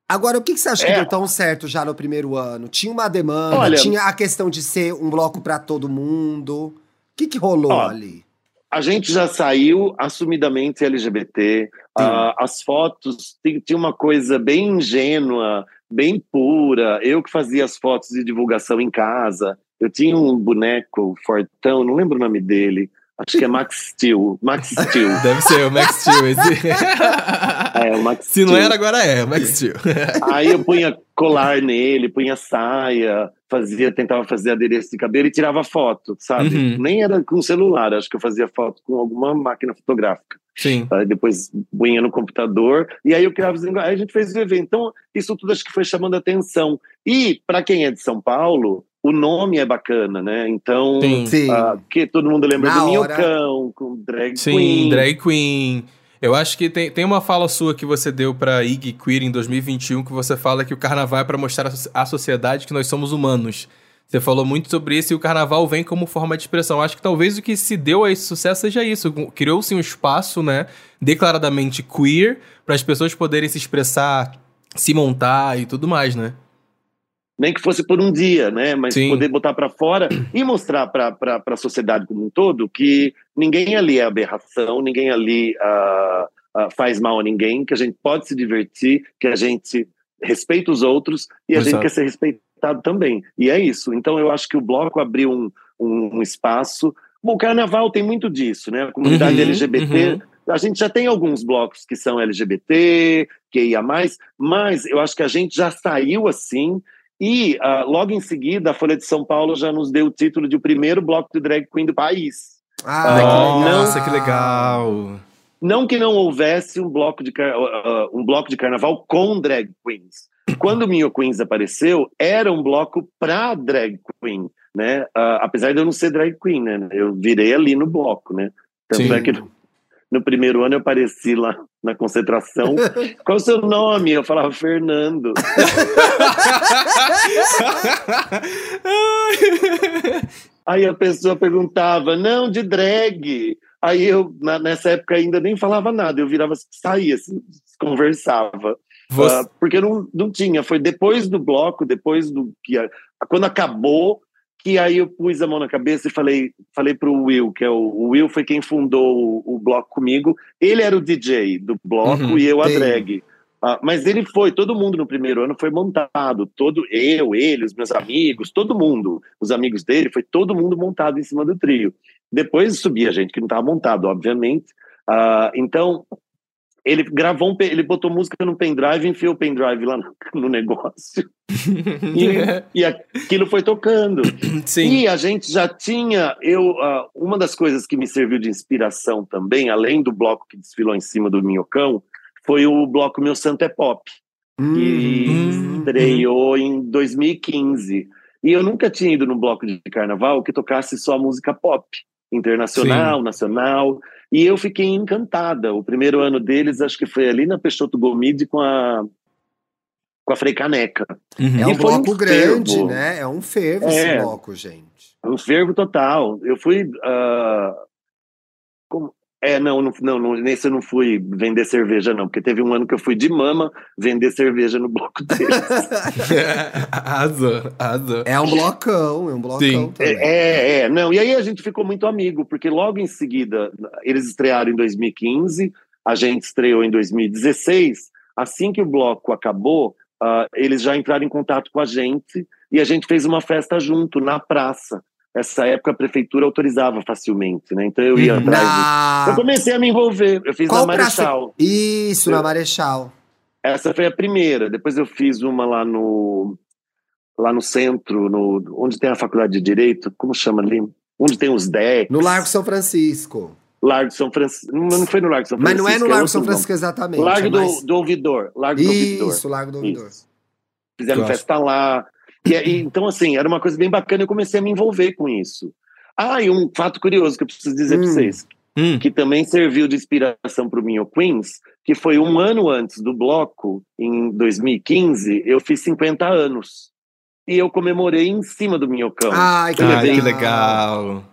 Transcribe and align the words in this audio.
Agora, 0.08 0.38
o 0.38 0.42
que, 0.42 0.54
que 0.54 0.58
você 0.60 0.68
acha 0.68 0.84
que 0.86 0.90
É. 0.90 0.96
deu 0.96 1.06
tão 1.06 1.24
certo 1.28 1.68
já 1.68 1.84
no 1.84 1.94
primeiro 1.94 2.36
ano? 2.36 2.66
Tinha 2.68 2.92
uma 2.92 3.06
demanda, 3.06 3.56
Olha- 3.56 3.76
tinha 3.78 4.02
a 4.02 4.12
questão 4.12 4.50
de 4.50 4.60
ser 4.60 4.92
um 4.92 5.08
bloco 5.08 5.40
pra 5.40 5.56
todo 5.58 5.88
mundo. 5.88 6.66
O 6.66 6.74
que, 7.16 7.28
que 7.28 7.38
rolou 7.38 7.70
Ó, 7.70 7.88
ali? 7.88 8.24
A 8.70 8.80
gente 8.80 9.12
já 9.12 9.26
saiu 9.26 9.94
assumidamente 9.98 10.84
LGBT. 10.84 11.68
ah, 12.04 12.34
as 12.38 12.62
fotos 12.62 13.36
ti- 13.44 13.60
tinha 13.60 13.76
uma 13.76 13.92
coisa 13.92 14.38
bem 14.38 14.68
ingênua, 14.68 15.66
bem 15.90 16.22
pura. 16.32 17.00
Eu 17.02 17.20
que 17.22 17.30
fazia 17.30 17.64
as 17.64 17.76
fotos 17.76 18.10
de 18.10 18.22
divulgação 18.24 18.80
em 18.80 18.90
casa. 18.90 19.58
Eu 19.80 19.90
tinha 19.90 20.16
um 20.16 20.36
boneco 20.36 21.14
fortão, 21.26 21.82
não 21.82 21.94
lembro 21.94 22.16
o 22.16 22.20
nome 22.20 22.40
dele. 22.40 22.88
Acho 23.26 23.38
que 23.38 23.44
é 23.44 23.48
Max 23.48 23.90
Steel. 23.90 24.38
Max 24.42 24.68
Steel. 24.70 25.08
Deve 25.22 25.42
ser 25.42 25.66
o 25.66 25.70
Max 25.70 25.96
Steel. 25.96 26.26
Esse... 26.28 26.68
É, 27.74 27.94
o 27.94 28.02
Max 28.02 28.26
Se 28.26 28.40
não 28.40 28.52
Steel. 28.52 28.64
era, 28.64 28.74
agora 28.74 28.98
é, 29.04 29.24
o 29.24 29.28
Max 29.28 29.48
Steel. 29.50 29.74
Aí 30.32 30.48
eu 30.48 30.64
punha 30.64 30.96
colar 31.14 31.60
nele, 31.60 32.08
punha 32.08 32.34
saia, 32.34 33.30
fazia, 33.48 33.92
tentava 33.92 34.24
fazer 34.24 34.52
adereço 34.52 34.90
de 34.90 34.96
cabelo 34.96 35.28
e 35.28 35.30
tirava 35.30 35.62
foto, 35.62 36.16
sabe? 36.18 36.56
Uhum. 36.56 36.76
Nem 36.78 37.02
era 37.02 37.22
com 37.22 37.42
celular, 37.42 37.92
acho 37.92 38.08
que 38.08 38.16
eu 38.16 38.20
fazia 38.20 38.48
foto 38.48 38.80
com 38.84 38.96
alguma 38.96 39.34
máquina 39.34 39.74
fotográfica. 39.74 40.38
Sim. 40.56 40.86
Aí 40.90 41.06
depois 41.06 41.50
punha 41.76 42.00
no 42.00 42.10
computador, 42.10 42.88
e 43.04 43.14
aí 43.14 43.24
eu 43.24 43.32
criava 43.32 43.56
os 43.56 43.64
aí 43.64 43.74
a 43.74 43.96
gente 43.96 44.12
fez 44.12 44.34
o 44.34 44.38
evento. 44.38 44.64
Então, 44.64 44.92
isso 45.14 45.36
tudo 45.36 45.52
acho 45.52 45.64
que 45.64 45.72
foi 45.72 45.84
chamando 45.84 46.16
atenção. 46.16 46.80
E, 47.04 47.40
para 47.46 47.62
quem 47.62 47.84
é 47.84 47.90
de 47.90 48.00
São 48.00 48.20
Paulo, 48.20 48.84
o 49.02 49.12
nome 49.12 49.58
é 49.58 49.64
bacana, 49.64 50.22
né? 50.22 50.48
Então, 50.48 51.00
Sim. 51.00 51.26
Sim. 51.26 51.50
ah, 51.50 51.76
que 51.90 52.06
todo 52.06 52.30
mundo 52.30 52.46
lembra 52.46 52.70
Na 52.70 52.84
do 52.84 52.92
hora. 52.92 53.16
Minhocão, 53.16 53.72
com 53.74 53.96
drag 54.06 54.36
Sim, 54.36 54.56
queen. 54.56 54.88
drag 54.90 55.14
queen. 55.16 55.84
Eu 56.20 56.34
acho 56.34 56.58
que 56.58 56.68
tem, 56.68 56.90
tem 56.90 57.04
uma 57.04 57.20
fala 57.22 57.48
sua 57.48 57.74
que 57.74 57.86
você 57.86 58.12
deu 58.12 58.34
pra 58.34 58.62
Ig 58.62 58.92
Queer 58.92 59.22
em 59.22 59.30
2021 59.30 60.04
que 60.04 60.12
você 60.12 60.36
fala 60.36 60.66
que 60.66 60.74
o 60.74 60.76
carnaval 60.76 61.20
é 61.20 61.24
pra 61.24 61.38
mostrar 61.38 61.72
à 61.94 62.04
sociedade 62.04 62.66
que 62.66 62.74
nós 62.74 62.86
somos 62.86 63.10
humanos. 63.10 63.66
Você 64.06 64.20
falou 64.20 64.44
muito 64.44 64.68
sobre 64.68 64.98
isso 64.98 65.12
e 65.12 65.16
o 65.16 65.18
carnaval 65.18 65.66
vem 65.66 65.82
como 65.82 66.04
forma 66.04 66.36
de 66.36 66.42
expressão. 66.42 66.82
Acho 66.82 66.96
que 66.96 67.00
talvez 67.02 67.38
o 67.38 67.42
que 67.42 67.56
se 67.56 67.74
deu 67.76 68.04
a 68.04 68.10
esse 68.10 68.24
sucesso 68.26 68.60
seja 68.60 68.84
isso. 68.84 69.10
Criou-se 69.34 69.74
um 69.74 69.80
espaço, 69.80 70.42
né, 70.42 70.66
declaradamente 71.00 71.82
queer, 71.82 72.40
para 72.66 72.74
as 72.74 72.82
pessoas 72.82 73.14
poderem 73.14 73.48
se 73.48 73.56
expressar, 73.56 74.32
se 74.74 74.92
montar 74.92 75.58
e 75.58 75.64
tudo 75.64 75.88
mais, 75.88 76.14
né? 76.14 76.34
Nem 77.40 77.54
que 77.54 77.62
fosse 77.62 77.82
por 77.82 77.98
um 77.98 78.12
dia, 78.12 78.50
né? 78.50 78.74
Mas 78.74 78.92
Sim. 78.92 79.08
poder 79.08 79.28
botar 79.28 79.54
para 79.54 79.70
fora 79.70 80.10
e 80.34 80.44
mostrar 80.44 80.86
para 80.88 81.42
a 81.46 81.56
sociedade 81.56 82.06
como 82.06 82.26
um 82.26 82.28
todo 82.28 82.68
que 82.68 83.14
ninguém 83.34 83.74
ali 83.76 83.98
é 83.98 84.04
aberração, 84.04 84.82
ninguém 84.82 85.10
ali 85.10 85.56
ah, 85.58 86.28
ah, 86.54 86.68
faz 86.70 87.00
mal 87.00 87.18
a 87.18 87.22
ninguém, 87.22 87.64
que 87.64 87.72
a 87.72 87.76
gente 87.78 87.96
pode 88.02 88.28
se 88.28 88.36
divertir, 88.36 89.04
que 89.18 89.26
a 89.26 89.36
gente 89.36 89.88
respeita 90.22 90.70
os 90.70 90.82
outros 90.82 91.28
e 91.48 91.54
a 91.54 91.60
Exato. 91.60 91.70
gente 91.70 91.80
quer 91.80 91.88
ser 91.88 92.02
respeitado 92.02 92.82
também. 92.82 93.24
E 93.38 93.48
é 93.48 93.58
isso. 93.58 93.94
Então 93.94 94.18
eu 94.18 94.30
acho 94.30 94.46
que 94.46 94.58
o 94.58 94.60
bloco 94.60 95.00
abriu 95.00 95.32
um, 95.32 95.50
um, 95.80 96.18
um 96.18 96.22
espaço. 96.22 96.94
Bom, 97.24 97.32
o 97.32 97.38
carnaval 97.38 97.90
tem 97.90 98.02
muito 98.02 98.28
disso, 98.28 98.70
né? 98.70 98.82
A 98.82 98.92
comunidade 98.92 99.36
Uhum, 99.36 99.42
LGBT 99.44 100.12
uhum. 100.12 100.20
a 100.46 100.58
gente 100.58 100.78
já 100.78 100.90
tem 100.90 101.06
alguns 101.06 101.42
blocos 101.42 101.86
que 101.86 101.96
são 101.96 102.20
LGBT, 102.20 103.26
QIA+, 103.50 103.82
mas 104.36 104.84
eu 104.84 105.00
acho 105.00 105.16
que 105.16 105.22
a 105.22 105.28
gente 105.28 105.56
já 105.56 105.70
saiu 105.70 106.28
assim, 106.28 106.82
e 107.20 107.58
ah, 107.60 107.84
logo 107.84 108.12
em 108.12 108.20
seguida 108.20 108.70
a 108.70 108.74
Folha 108.74 108.96
de 108.96 109.04
São 109.04 109.24
Paulo 109.24 109.54
já 109.54 109.70
nos 109.70 109.90
deu 109.92 110.06
o 110.06 110.10
título 110.10 110.48
de 110.48 110.56
o 110.56 110.60
primeiro 110.60 111.02
bloco 111.02 111.28
de 111.34 111.40
drag 111.40 111.66
queen 111.72 111.86
do 111.86 111.94
país. 111.94 112.58
Ah, 112.84 113.60
Nossa, 113.60 114.00
que 114.00 114.10
legal. 114.10 115.20
Não 115.60 115.86
que 115.86 115.98
não 115.98 116.12
houvesse 116.14 116.80
um 116.80 116.88
bloco 116.88 117.22
de, 117.22 117.30
car- 117.30 117.54
ah, 117.54 118.08
um 118.12 118.24
bloco 118.24 118.48
de 118.48 118.56
carnaval 118.56 119.04
com 119.06 119.38
drag 119.40 119.70
queens. 119.86 120.28
Quando 120.58 120.82
o 120.84 120.88
Minho 120.88 121.10
Queens 121.10 121.38
apareceu, 121.40 122.10
era 122.18 122.50
um 122.50 122.62
bloco 122.62 123.06
pra 123.20 123.54
drag 123.54 124.00
queen, 124.22 124.48
né? 124.74 125.06
Apesar 125.14 125.72
de 125.72 125.78
eu 125.80 125.84
não 125.84 125.92
ser 125.92 126.10
drag 126.10 126.36
queen, 126.42 126.60
né? 126.62 126.88
Eu 126.90 127.14
virei 127.14 127.54
ali 127.54 127.76
no 127.76 127.86
bloco, 127.86 128.34
né? 128.34 128.50
Tanto 128.88 129.04
Sim. 129.04 129.12
é 129.12 129.20
que 129.20 129.32
no, 130.10 130.22
primeiro 130.22 130.64
ano 130.64 130.74
eu 130.74 130.80
apareci 130.80 131.34
lá 131.34 131.56
na 131.82 131.94
concentração. 131.94 132.74
Qual 133.24 133.36
é 133.38 133.40
o 133.40 133.44
seu 133.44 133.60
nome? 133.60 134.10
Eu 134.12 134.24
falava 134.24 134.50
Fernando. 134.52 135.32
Aí 140.66 140.86
a 140.86 140.94
pessoa 140.94 141.34
perguntava, 141.36 142.16
não, 142.16 142.50
de 142.50 142.62
drag. 142.62 143.56
Aí 143.82 144.04
eu, 144.04 144.34
na- 144.40 144.58
nessa 144.58 144.90
época, 144.90 145.14
ainda 145.16 145.40
nem 145.40 145.56
falava 145.56 145.90
nada, 145.90 146.20
eu 146.20 146.28
virava, 146.28 146.54
saía, 146.70 147.14
assim, 147.14 147.40
conversava. 147.78 148.76
Você- 149.10 149.34
Ah, 149.34 149.44
porque 149.58 149.80
não, 149.80 150.06
não 150.14 150.30
tinha, 150.30 150.62
foi 150.62 150.78
depois 150.78 151.28
do 151.28 151.38
bloco, 151.38 151.84
depois 151.84 152.30
do 152.30 152.52
que. 152.62 152.76
Quando 153.28 153.44
acabou, 153.44 154.20
que 154.62 154.78
aí 154.78 154.98
eu 154.98 155.06
pus 155.06 155.40
a 155.40 155.46
mão 155.46 155.58
na 155.58 155.68
cabeça 155.68 156.08
e 156.08 156.10
falei, 156.10 156.52
falei 156.74 156.94
pro 156.94 157.24
Will, 157.24 157.52
que 157.52 157.64
é 157.64 157.70
o, 157.70 157.74
o 157.74 158.08
Will 158.08 158.28
foi 158.28 158.44
quem 158.44 158.60
fundou 158.60 159.16
o, 159.16 159.54
o, 159.54 159.58
bloco 159.58 159.88
comigo. 159.90 160.36
Ele 160.60 160.82
era 160.82 160.96
o 160.96 161.00
DJ 161.00 161.58
do 161.58 161.76
bloco 161.82 162.22
uhum, 162.22 162.38
e 162.38 162.46
eu 162.46 162.60
a 162.60 162.68
drag. 162.68 163.22
Uh, 163.62 163.76
mas 163.82 164.06
ele 164.06 164.24
foi, 164.24 164.52
todo 164.52 164.74
mundo 164.74 164.96
no 164.96 165.06
primeiro 165.06 165.44
ano 165.44 165.54
foi 165.58 165.70
montado, 165.70 166.46
todo 166.56 166.82
eu, 166.90 167.34
ele, 167.34 167.66
os 167.66 167.74
meus 167.74 167.92
amigos, 167.92 168.50
todo 168.50 168.74
mundo, 168.74 169.22
os 169.38 169.50
amigos 169.50 169.84
dele, 169.84 170.10
foi 170.10 170.22
todo 170.22 170.54
mundo 170.54 170.78
montado 170.78 171.18
em 171.18 171.22
cima 171.22 171.44
do 171.44 171.54
trio. 171.56 171.92
Depois 172.32 172.78
subia 172.78 173.12
gente 173.12 173.32
que 173.32 173.40
não 173.40 173.46
estava 173.46 173.62
montado, 173.62 174.06
obviamente. 174.06 174.72
Uh, 175.08 175.50
então 175.54 176.06
ele 176.84 177.02
gravou 177.04 177.50
um, 177.50 177.56
ele 177.60 177.82
botou 177.82 178.10
música 178.10 178.44
no 178.44 178.56
pendrive, 178.56 179.08
enfiou 179.08 179.34
o 179.34 179.36
pendrive 179.36 179.84
lá 179.84 179.98
no, 180.34 180.48
negócio. 180.48 181.28
e, 182.16 182.80
e, 182.80 182.84
aquilo 182.84 183.46
foi 183.46 183.62
tocando. 183.62 184.22
Sim. 184.64 184.88
E 184.88 185.08
a 185.08 185.16
gente 185.16 185.50
já 185.50 185.68
tinha, 185.68 186.36
eu, 186.40 186.70
uh, 186.70 187.08
uma 187.14 187.38
das 187.38 187.54
coisas 187.54 187.86
que 187.86 187.96
me 187.96 188.06
serviu 188.06 188.38
de 188.38 188.48
inspiração 188.48 189.24
também, 189.24 189.68
além 189.68 190.02
do 190.02 190.12
bloco 190.12 190.46
que 190.48 190.56
desfilou 190.56 190.94
em 190.94 191.00
cima 191.00 191.28
do 191.28 191.42
Minhocão, 191.42 192.02
foi 192.46 192.66
o 192.66 192.86
bloco 192.86 193.20
Meu 193.20 193.34
Santo 193.34 193.62
é 193.62 193.68
Pop, 193.68 194.02
hum, 194.58 194.74
que 194.74 195.26
hum, 195.28 195.78
estreou 195.78 196.54
hum. 196.54 196.56
em 196.56 196.82
2015. 196.82 198.08
E 198.42 198.52
eu 198.52 198.62
nunca 198.62 198.88
tinha 198.88 199.12
ido 199.12 199.26
num 199.26 199.38
bloco 199.38 199.66
de 199.66 199.80
carnaval 199.92 200.42
que 200.42 200.52
tocasse 200.52 200.96
só 200.96 201.18
música 201.18 201.52
pop, 201.52 201.86
internacional, 202.32 203.18
Sim. 203.18 203.24
nacional. 203.24 204.00
E 204.32 204.44
eu 204.44 204.56
fiquei 204.56 204.86
encantada. 204.86 205.72
O 205.72 205.82
primeiro 205.82 206.20
ano 206.20 206.38
deles, 206.38 206.80
acho 206.80 206.96
que 206.96 207.06
foi 207.06 207.28
ali 207.28 207.46
na 207.46 207.58
Peixoto 207.58 207.98
Gomide 207.98 208.46
com 208.46 208.60
a 208.60 209.04
com 210.24 210.32
a 210.32 210.36
Frei 210.36 210.54
Caneca. 210.54 211.06
Uhum. 211.38 211.60
É 211.60 211.66
um 211.66 211.76
bloco 211.76 212.12
um 212.12 212.16
grande, 212.16 212.84
né? 212.84 213.18
É 213.18 213.26
um 213.26 213.42
fervo 213.42 213.88
é, 213.88 213.88
esse 213.88 214.22
bloco, 214.22 214.54
gente. 214.54 215.16
É 215.24 215.28
um 215.28 215.36
fervo 215.36 215.74
total. 215.74 216.38
Eu 216.44 216.56
fui. 216.56 216.84
Uh, 216.84 217.74
como, 218.88 219.14
é, 219.42 219.58
não, 219.58 219.80
não, 219.80 220.18
não, 220.18 220.34
nesse 220.34 220.66
eu 220.66 220.70
não 220.70 220.82
fui 220.82 221.18
vender 221.18 221.64
cerveja, 221.64 222.12
não, 222.12 222.26
porque 222.26 222.42
teve 222.42 222.60
um 222.60 222.74
ano 222.74 222.86
que 222.86 222.92
eu 222.92 222.98
fui 222.98 223.14
de 223.14 223.30
mama 223.30 223.72
vender 223.96 224.30
cerveja 224.32 224.78
no 224.78 224.88
bloco 224.88 225.24
deles. 225.24 225.56
arrasou, 226.92 227.72
arrasou. 227.78 228.22
É 228.26 228.38
um 228.38 228.50
blocão, 228.50 229.30
é 229.30 229.34
um 229.34 229.40
blocão 229.40 229.58
Sim. 229.60 229.92
também. 229.92 230.16
É, 230.18 230.80
é, 230.80 230.88
não, 230.90 231.10
e 231.10 231.18
aí 231.18 231.34
a 231.34 231.40
gente 231.40 231.62
ficou 231.62 231.84
muito 231.84 232.06
amigo, 232.06 232.44
porque 232.44 232.68
logo 232.68 232.98
em 232.98 233.06
seguida, 233.06 233.72
eles 234.02 234.26
estrearam 234.26 234.72
em 234.72 234.76
2015, 234.76 235.72
a 236.06 236.14
gente 236.14 236.42
estreou 236.42 236.84
em 236.84 236.90
2016, 236.90 238.10
assim 238.36 238.72
que 238.72 238.82
o 238.82 238.86
bloco 238.86 239.32
acabou, 239.32 239.96
uh, 240.22 240.46
eles 240.54 240.82
já 240.82 240.94
entraram 240.94 241.24
em 241.24 241.30
contato 241.30 241.70
com 241.72 241.80
a 241.80 241.86
gente, 241.86 242.46
e 242.70 242.78
a 242.78 242.84
gente 242.84 243.06
fez 243.06 243.24
uma 243.24 243.40
festa 243.40 243.80
junto, 243.80 244.20
na 244.20 244.38
praça 244.38 245.02
essa 245.34 245.66
época 245.66 245.92
a 245.92 245.94
prefeitura 245.94 246.44
autorizava 246.44 247.02
facilmente, 247.06 247.74
né? 247.74 247.86
Então 247.86 248.04
eu 248.04 248.18
ia 248.18 248.34
uhum. 248.34 248.40
atrás. 248.40 248.64
Na... 248.64 249.26
Eu 249.28 249.34
comecei 249.36 249.72
a 249.72 249.78
me 249.78 249.88
envolver. 249.88 250.42
Eu 250.44 250.54
fiz 250.54 250.68
Qual 250.68 250.80
na 250.80 250.86
Marechal. 250.88 251.40
Praça? 251.40 251.54
Isso, 251.58 252.30
eu... 252.30 252.36
na 252.36 252.42
Marechal. 252.42 253.12
Essa 253.62 253.94
foi 253.94 254.06
a 254.06 254.10
primeira. 254.10 254.68
Depois 254.68 254.96
eu 254.98 255.06
fiz 255.06 255.42
uma 255.42 255.64
lá 255.64 255.84
no 255.84 256.56
lá 257.38 257.52
no 257.52 257.62
centro, 257.62 258.28
no 258.28 258.62
onde 258.76 258.98
tem 258.98 259.08
a 259.08 259.14
faculdade 259.14 259.52
de 259.52 259.60
direito, 259.60 260.12
como 260.16 260.34
chama 260.34 260.62
ali? 260.62 260.82
Onde 261.18 261.38
tem 261.38 261.48
os 261.48 261.68
decks. 261.68 262.10
No 262.10 262.20
Largo 262.20 262.46
São 262.46 262.64
Francisco. 262.64 263.56
Largo 263.82 264.10
São 264.10 264.30
Francisco. 264.30 264.74
Não 264.76 265.06
foi 265.06 265.20
no 265.20 265.28
Largo 265.28 265.48
São 265.48 265.58
Francisco. 265.58 265.62
Mas 265.62 265.76
não 265.76 265.88
é 265.88 265.98
no 265.98 266.06
Largo 266.06 266.24
é 266.24 266.28
São 266.28 266.44
Francisco 266.44 266.72
exatamente. 266.72 267.20
Largo 267.20 267.46
é 267.46 267.50
mais... 267.50 267.80
do, 267.80 267.86
do 267.86 267.96
Ouvidor. 267.96 268.52
Largo 268.54 268.80
Isso, 268.80 268.90
do 268.90 268.94
Ouvidor. 268.94 269.28
Isso, 269.28 269.48
Largo 269.48 269.72
do 269.72 269.78
Ouvidor. 269.78 270.06
Isso. 270.08 270.28
Fizeram 270.98 271.26
festa 271.26 271.58
lá. 271.58 272.06
E, 272.46 272.52
e, 272.52 272.80
então, 272.80 273.06
assim, 273.06 273.36
era 273.36 273.46
uma 273.46 273.60
coisa 273.60 273.76
bem 273.76 273.90
bacana 273.90 274.22
e 274.22 274.24
eu 274.24 274.28
comecei 274.28 274.60
a 274.60 274.62
me 274.62 274.70
envolver 274.70 275.12
com 275.12 275.28
isso. 275.28 275.72
Ah, 276.16 276.42
e 276.42 276.50
um 276.50 276.70
fato 276.74 277.00
curioso 277.00 277.36
que 277.36 277.44
eu 277.44 277.46
preciso 277.46 277.74
dizer 277.74 277.96
hum. 277.96 278.02
para 278.02 278.10
vocês, 278.10 278.46
hum. 278.76 278.98
que 278.98 279.10
também 279.10 279.44
serviu 279.44 279.88
de 279.88 279.96
inspiração 279.96 280.68
para 280.68 280.80
o 280.80 280.82
Minho 280.82 281.06
Queens, 281.06 281.60
que 281.84 281.94
foi 281.94 282.18
um 282.18 282.38
ano 282.38 282.68
antes 282.68 283.00
do 283.02 283.14
bloco, 283.14 283.82
em 283.98 284.30
2015, 284.30 285.42
eu 285.46 285.60
fiz 285.60 285.80
50 285.82 286.26
anos. 286.26 286.90
E 287.48 287.58
eu 287.58 287.70
comemorei 287.70 288.28
em 288.28 288.42
cima 288.42 288.78
do 288.78 288.88
Minhocão. 288.88 289.30
Ai, 289.32 289.74
que, 289.74 289.82
Ai, 289.82 290.14
que 290.14 290.20
legal! 290.20 291.24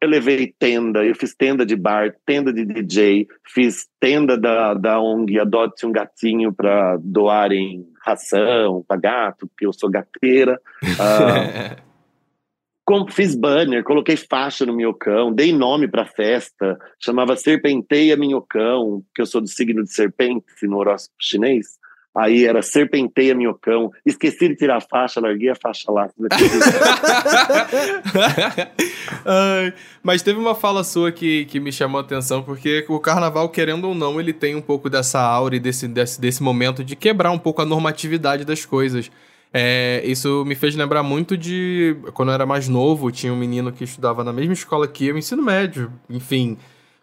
Eu 0.00 0.08
levei 0.08 0.54
tenda, 0.56 1.04
eu 1.04 1.14
fiz 1.16 1.34
tenda 1.34 1.66
de 1.66 1.74
bar, 1.74 2.14
tenda 2.24 2.52
de 2.52 2.64
DJ, 2.64 3.26
fiz 3.52 3.88
tenda 3.98 4.38
da, 4.38 4.72
da 4.74 5.00
ONG 5.00 5.40
Adote 5.40 5.84
um 5.84 5.90
Gatinho 5.90 6.52
para 6.52 6.96
doarem 7.02 7.84
ração 8.10 8.84
para 8.86 9.00
gato, 9.00 9.46
porque 9.46 9.66
eu 9.66 9.72
sou 9.72 9.90
gateira. 9.90 10.60
Uh, 12.90 13.06
fiz 13.10 13.34
banner, 13.34 13.84
coloquei 13.84 14.16
faixa 14.16 14.64
no 14.64 14.72
minhocão, 14.72 15.30
dei 15.30 15.52
nome 15.52 15.86
para 15.86 16.06
festa, 16.06 16.78
chamava 16.98 17.36
Serpenteia 17.36 18.16
Minhocão, 18.16 19.02
que 19.14 19.20
eu 19.20 19.26
sou 19.26 19.42
do 19.42 19.46
signo 19.46 19.84
de 19.84 19.92
serpente 19.92 20.46
no 20.62 20.78
horóscopo 20.78 21.14
chinês. 21.20 21.76
Aí 22.16 22.46
era 22.46 22.62
Serpenteia 22.62 23.34
Minhocão. 23.34 23.90
Esqueci 24.06 24.48
de 24.48 24.56
tirar 24.56 24.78
a 24.78 24.80
faixa, 24.80 25.20
larguei 25.20 25.50
a 25.50 25.54
faixa 25.54 25.92
lá. 25.92 26.08
mas 30.02 30.22
teve 30.22 30.38
uma 30.38 30.54
fala 30.54 30.84
sua 30.84 31.12
que, 31.12 31.44
que 31.46 31.60
me 31.60 31.72
chamou 31.72 31.98
a 32.00 32.02
atenção, 32.02 32.42
porque 32.42 32.84
o 32.88 32.98
carnaval, 32.98 33.48
querendo 33.48 33.88
ou 33.88 33.94
não, 33.94 34.20
ele 34.20 34.32
tem 34.32 34.54
um 34.54 34.60
pouco 34.60 34.88
dessa 34.90 35.20
aura 35.20 35.56
e 35.56 35.60
desse, 35.60 35.86
desse, 35.88 36.20
desse 36.20 36.42
momento 36.42 36.82
de 36.84 36.96
quebrar 36.96 37.30
um 37.30 37.38
pouco 37.38 37.62
a 37.62 37.64
normatividade 37.64 38.44
das 38.44 38.64
coisas. 38.64 39.10
É, 39.52 40.02
isso 40.04 40.44
me 40.44 40.54
fez 40.54 40.76
lembrar 40.76 41.02
muito 41.02 41.36
de 41.36 41.96
quando 42.12 42.28
eu 42.28 42.34
era 42.34 42.44
mais 42.44 42.68
novo, 42.68 43.10
tinha 43.10 43.32
um 43.32 43.36
menino 43.36 43.72
que 43.72 43.84
estudava 43.84 44.22
na 44.22 44.32
mesma 44.32 44.52
escola 44.52 44.86
que 44.86 45.06
eu, 45.06 45.16
ensino 45.16 45.42
médio, 45.42 45.90
enfim, 46.10 46.58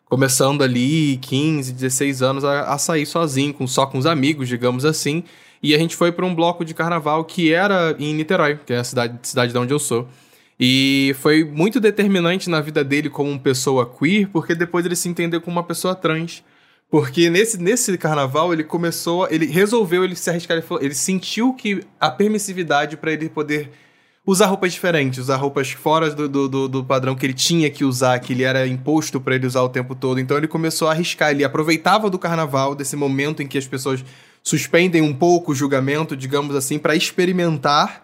começando 0.06 0.64
ali 0.64 1.18
15, 1.18 1.74
16 1.74 2.22
anos 2.22 2.44
a, 2.44 2.74
a 2.74 2.78
sair 2.78 3.06
sozinho, 3.06 3.54
com, 3.54 3.66
só 3.66 3.86
com 3.86 3.98
os 3.98 4.06
amigos, 4.06 4.48
digamos 4.48 4.86
assim. 4.86 5.24
E 5.62 5.74
a 5.74 5.80
gente 5.80 5.96
foi 5.96 6.12
para 6.12 6.26
um 6.26 6.36
bloco 6.36 6.64
de 6.64 6.74
carnaval 6.76 7.26
que 7.26 7.52
era 7.52 7.96
em 7.98 8.14
Niterói, 8.14 8.60
que 8.64 8.74
é 8.74 8.78
a 8.78 8.84
cidade, 8.84 9.18
cidade 9.24 9.52
de 9.52 9.58
onde 9.58 9.74
eu 9.74 9.80
sou. 9.80 10.08
E 10.60 11.16
foi 11.20 11.44
muito 11.44 11.80
determinante 11.80 12.50
na 12.50 12.62
vida 12.62 12.84
dele 12.84 13.10
como 13.10 13.40
pessoa 13.40 13.86
queer, 13.86 14.30
porque 14.30 14.56
depois 14.56 14.86
ele 14.86 14.96
se 14.96 15.10
entendeu 15.10 15.42
como 15.42 15.58
uma 15.58 15.64
pessoa 15.64 15.94
trans. 15.94 16.44
Porque 16.90 17.30
nesse, 17.30 17.58
nesse 17.58 17.98
carnaval 17.98 18.54
ele 18.54 18.64
começou, 18.64 19.28
ele 19.30 19.48
resolveu 19.48 20.04
ele 20.04 20.16
se 20.16 20.30
arriscar, 20.30 20.58
ele, 20.58 20.66
ele 20.82 20.94
sentiu 20.94 21.54
que 21.54 21.84
a 22.00 22.10
permissividade 22.10 22.96
para 22.96 23.12
ele 23.12 23.28
poder 23.28 23.72
usar 24.26 24.48
roupas 24.48 24.74
diferentes, 24.74 25.20
usar 25.20 25.36
roupas 25.36 25.72
fora 25.72 26.10
do, 26.10 26.28
do, 26.28 26.68
do, 26.68 26.84
padrão 26.84 27.16
que 27.16 27.26
ele 27.26 27.34
tinha 27.34 27.70
que 27.70 27.84
usar, 27.84 28.18
que 28.20 28.34
ele 28.34 28.44
era 28.44 28.66
imposto 28.66 29.22
para 29.22 29.36
ele 29.36 29.46
usar 29.46 29.62
o 29.62 29.70
tempo 29.70 29.94
todo. 29.94 30.20
Então 30.20 30.38
ele 30.38 30.48
começou 30.48 30.88
a 30.88 30.92
arriscar, 30.92 31.32
ele 31.32 31.44
aproveitava 31.44 32.10
do 32.10 32.18
carnaval, 32.18 32.74
desse 32.74 32.96
momento 32.96 33.44
em 33.44 33.48
que 33.48 33.58
as 33.58 33.68
pessoas 33.68 34.04
suspendem 34.42 35.02
um 35.02 35.14
pouco 35.14 35.52
o 35.52 35.56
julgamento, 35.56 36.16
digamos 36.16 36.56
assim, 36.56 36.80
para 36.80 36.96
experimentar, 36.96 38.04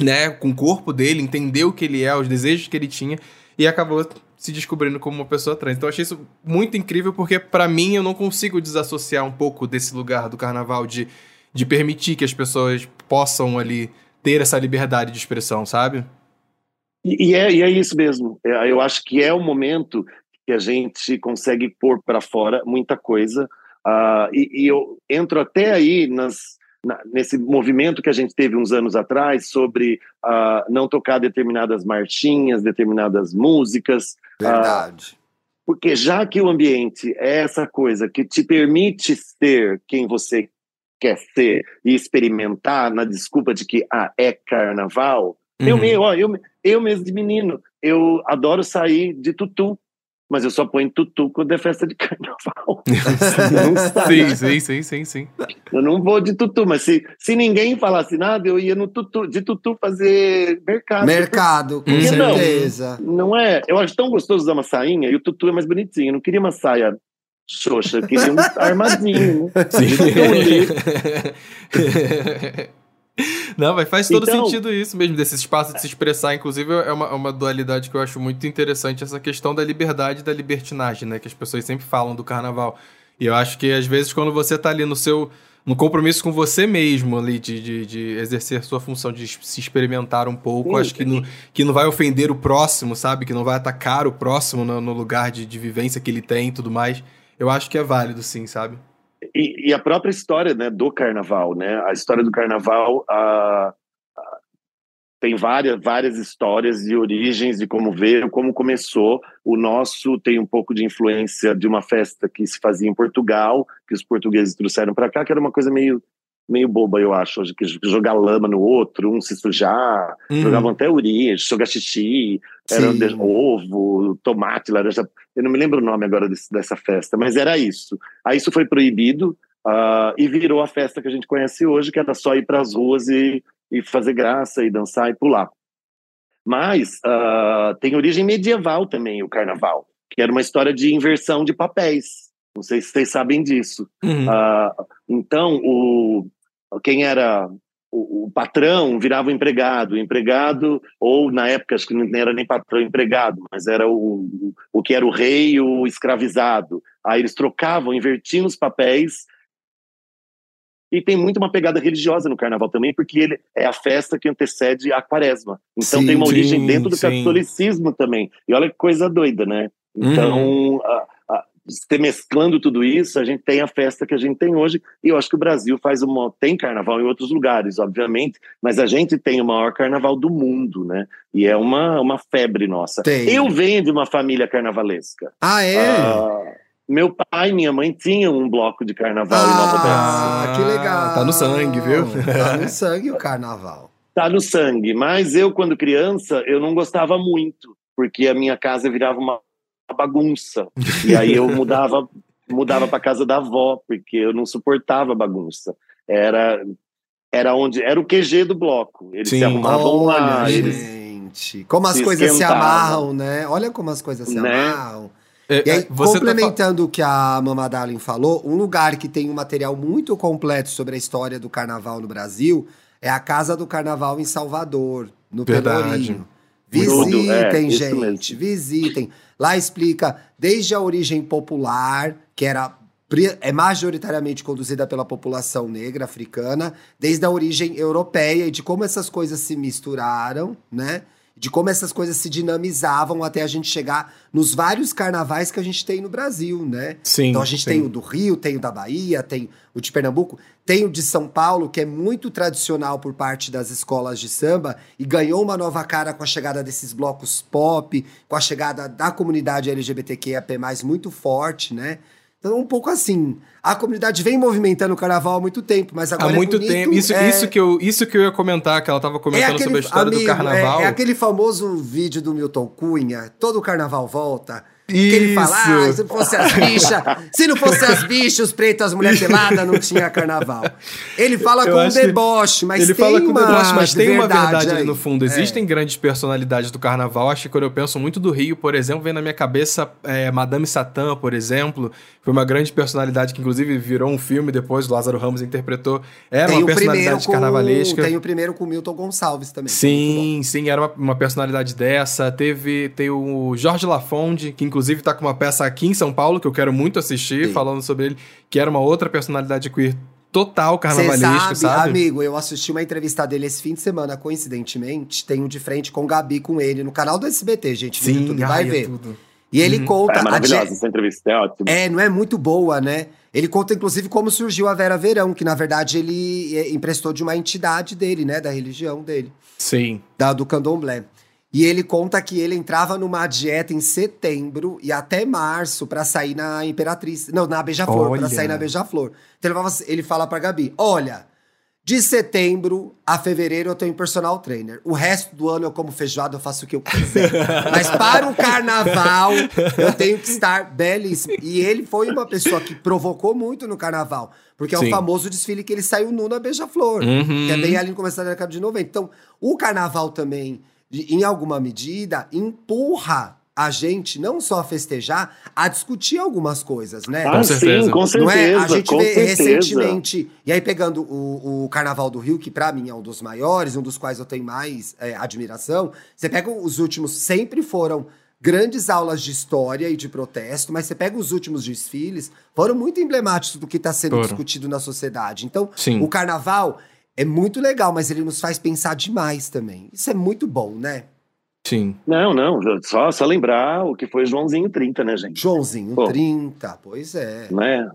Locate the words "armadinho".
68.58-69.52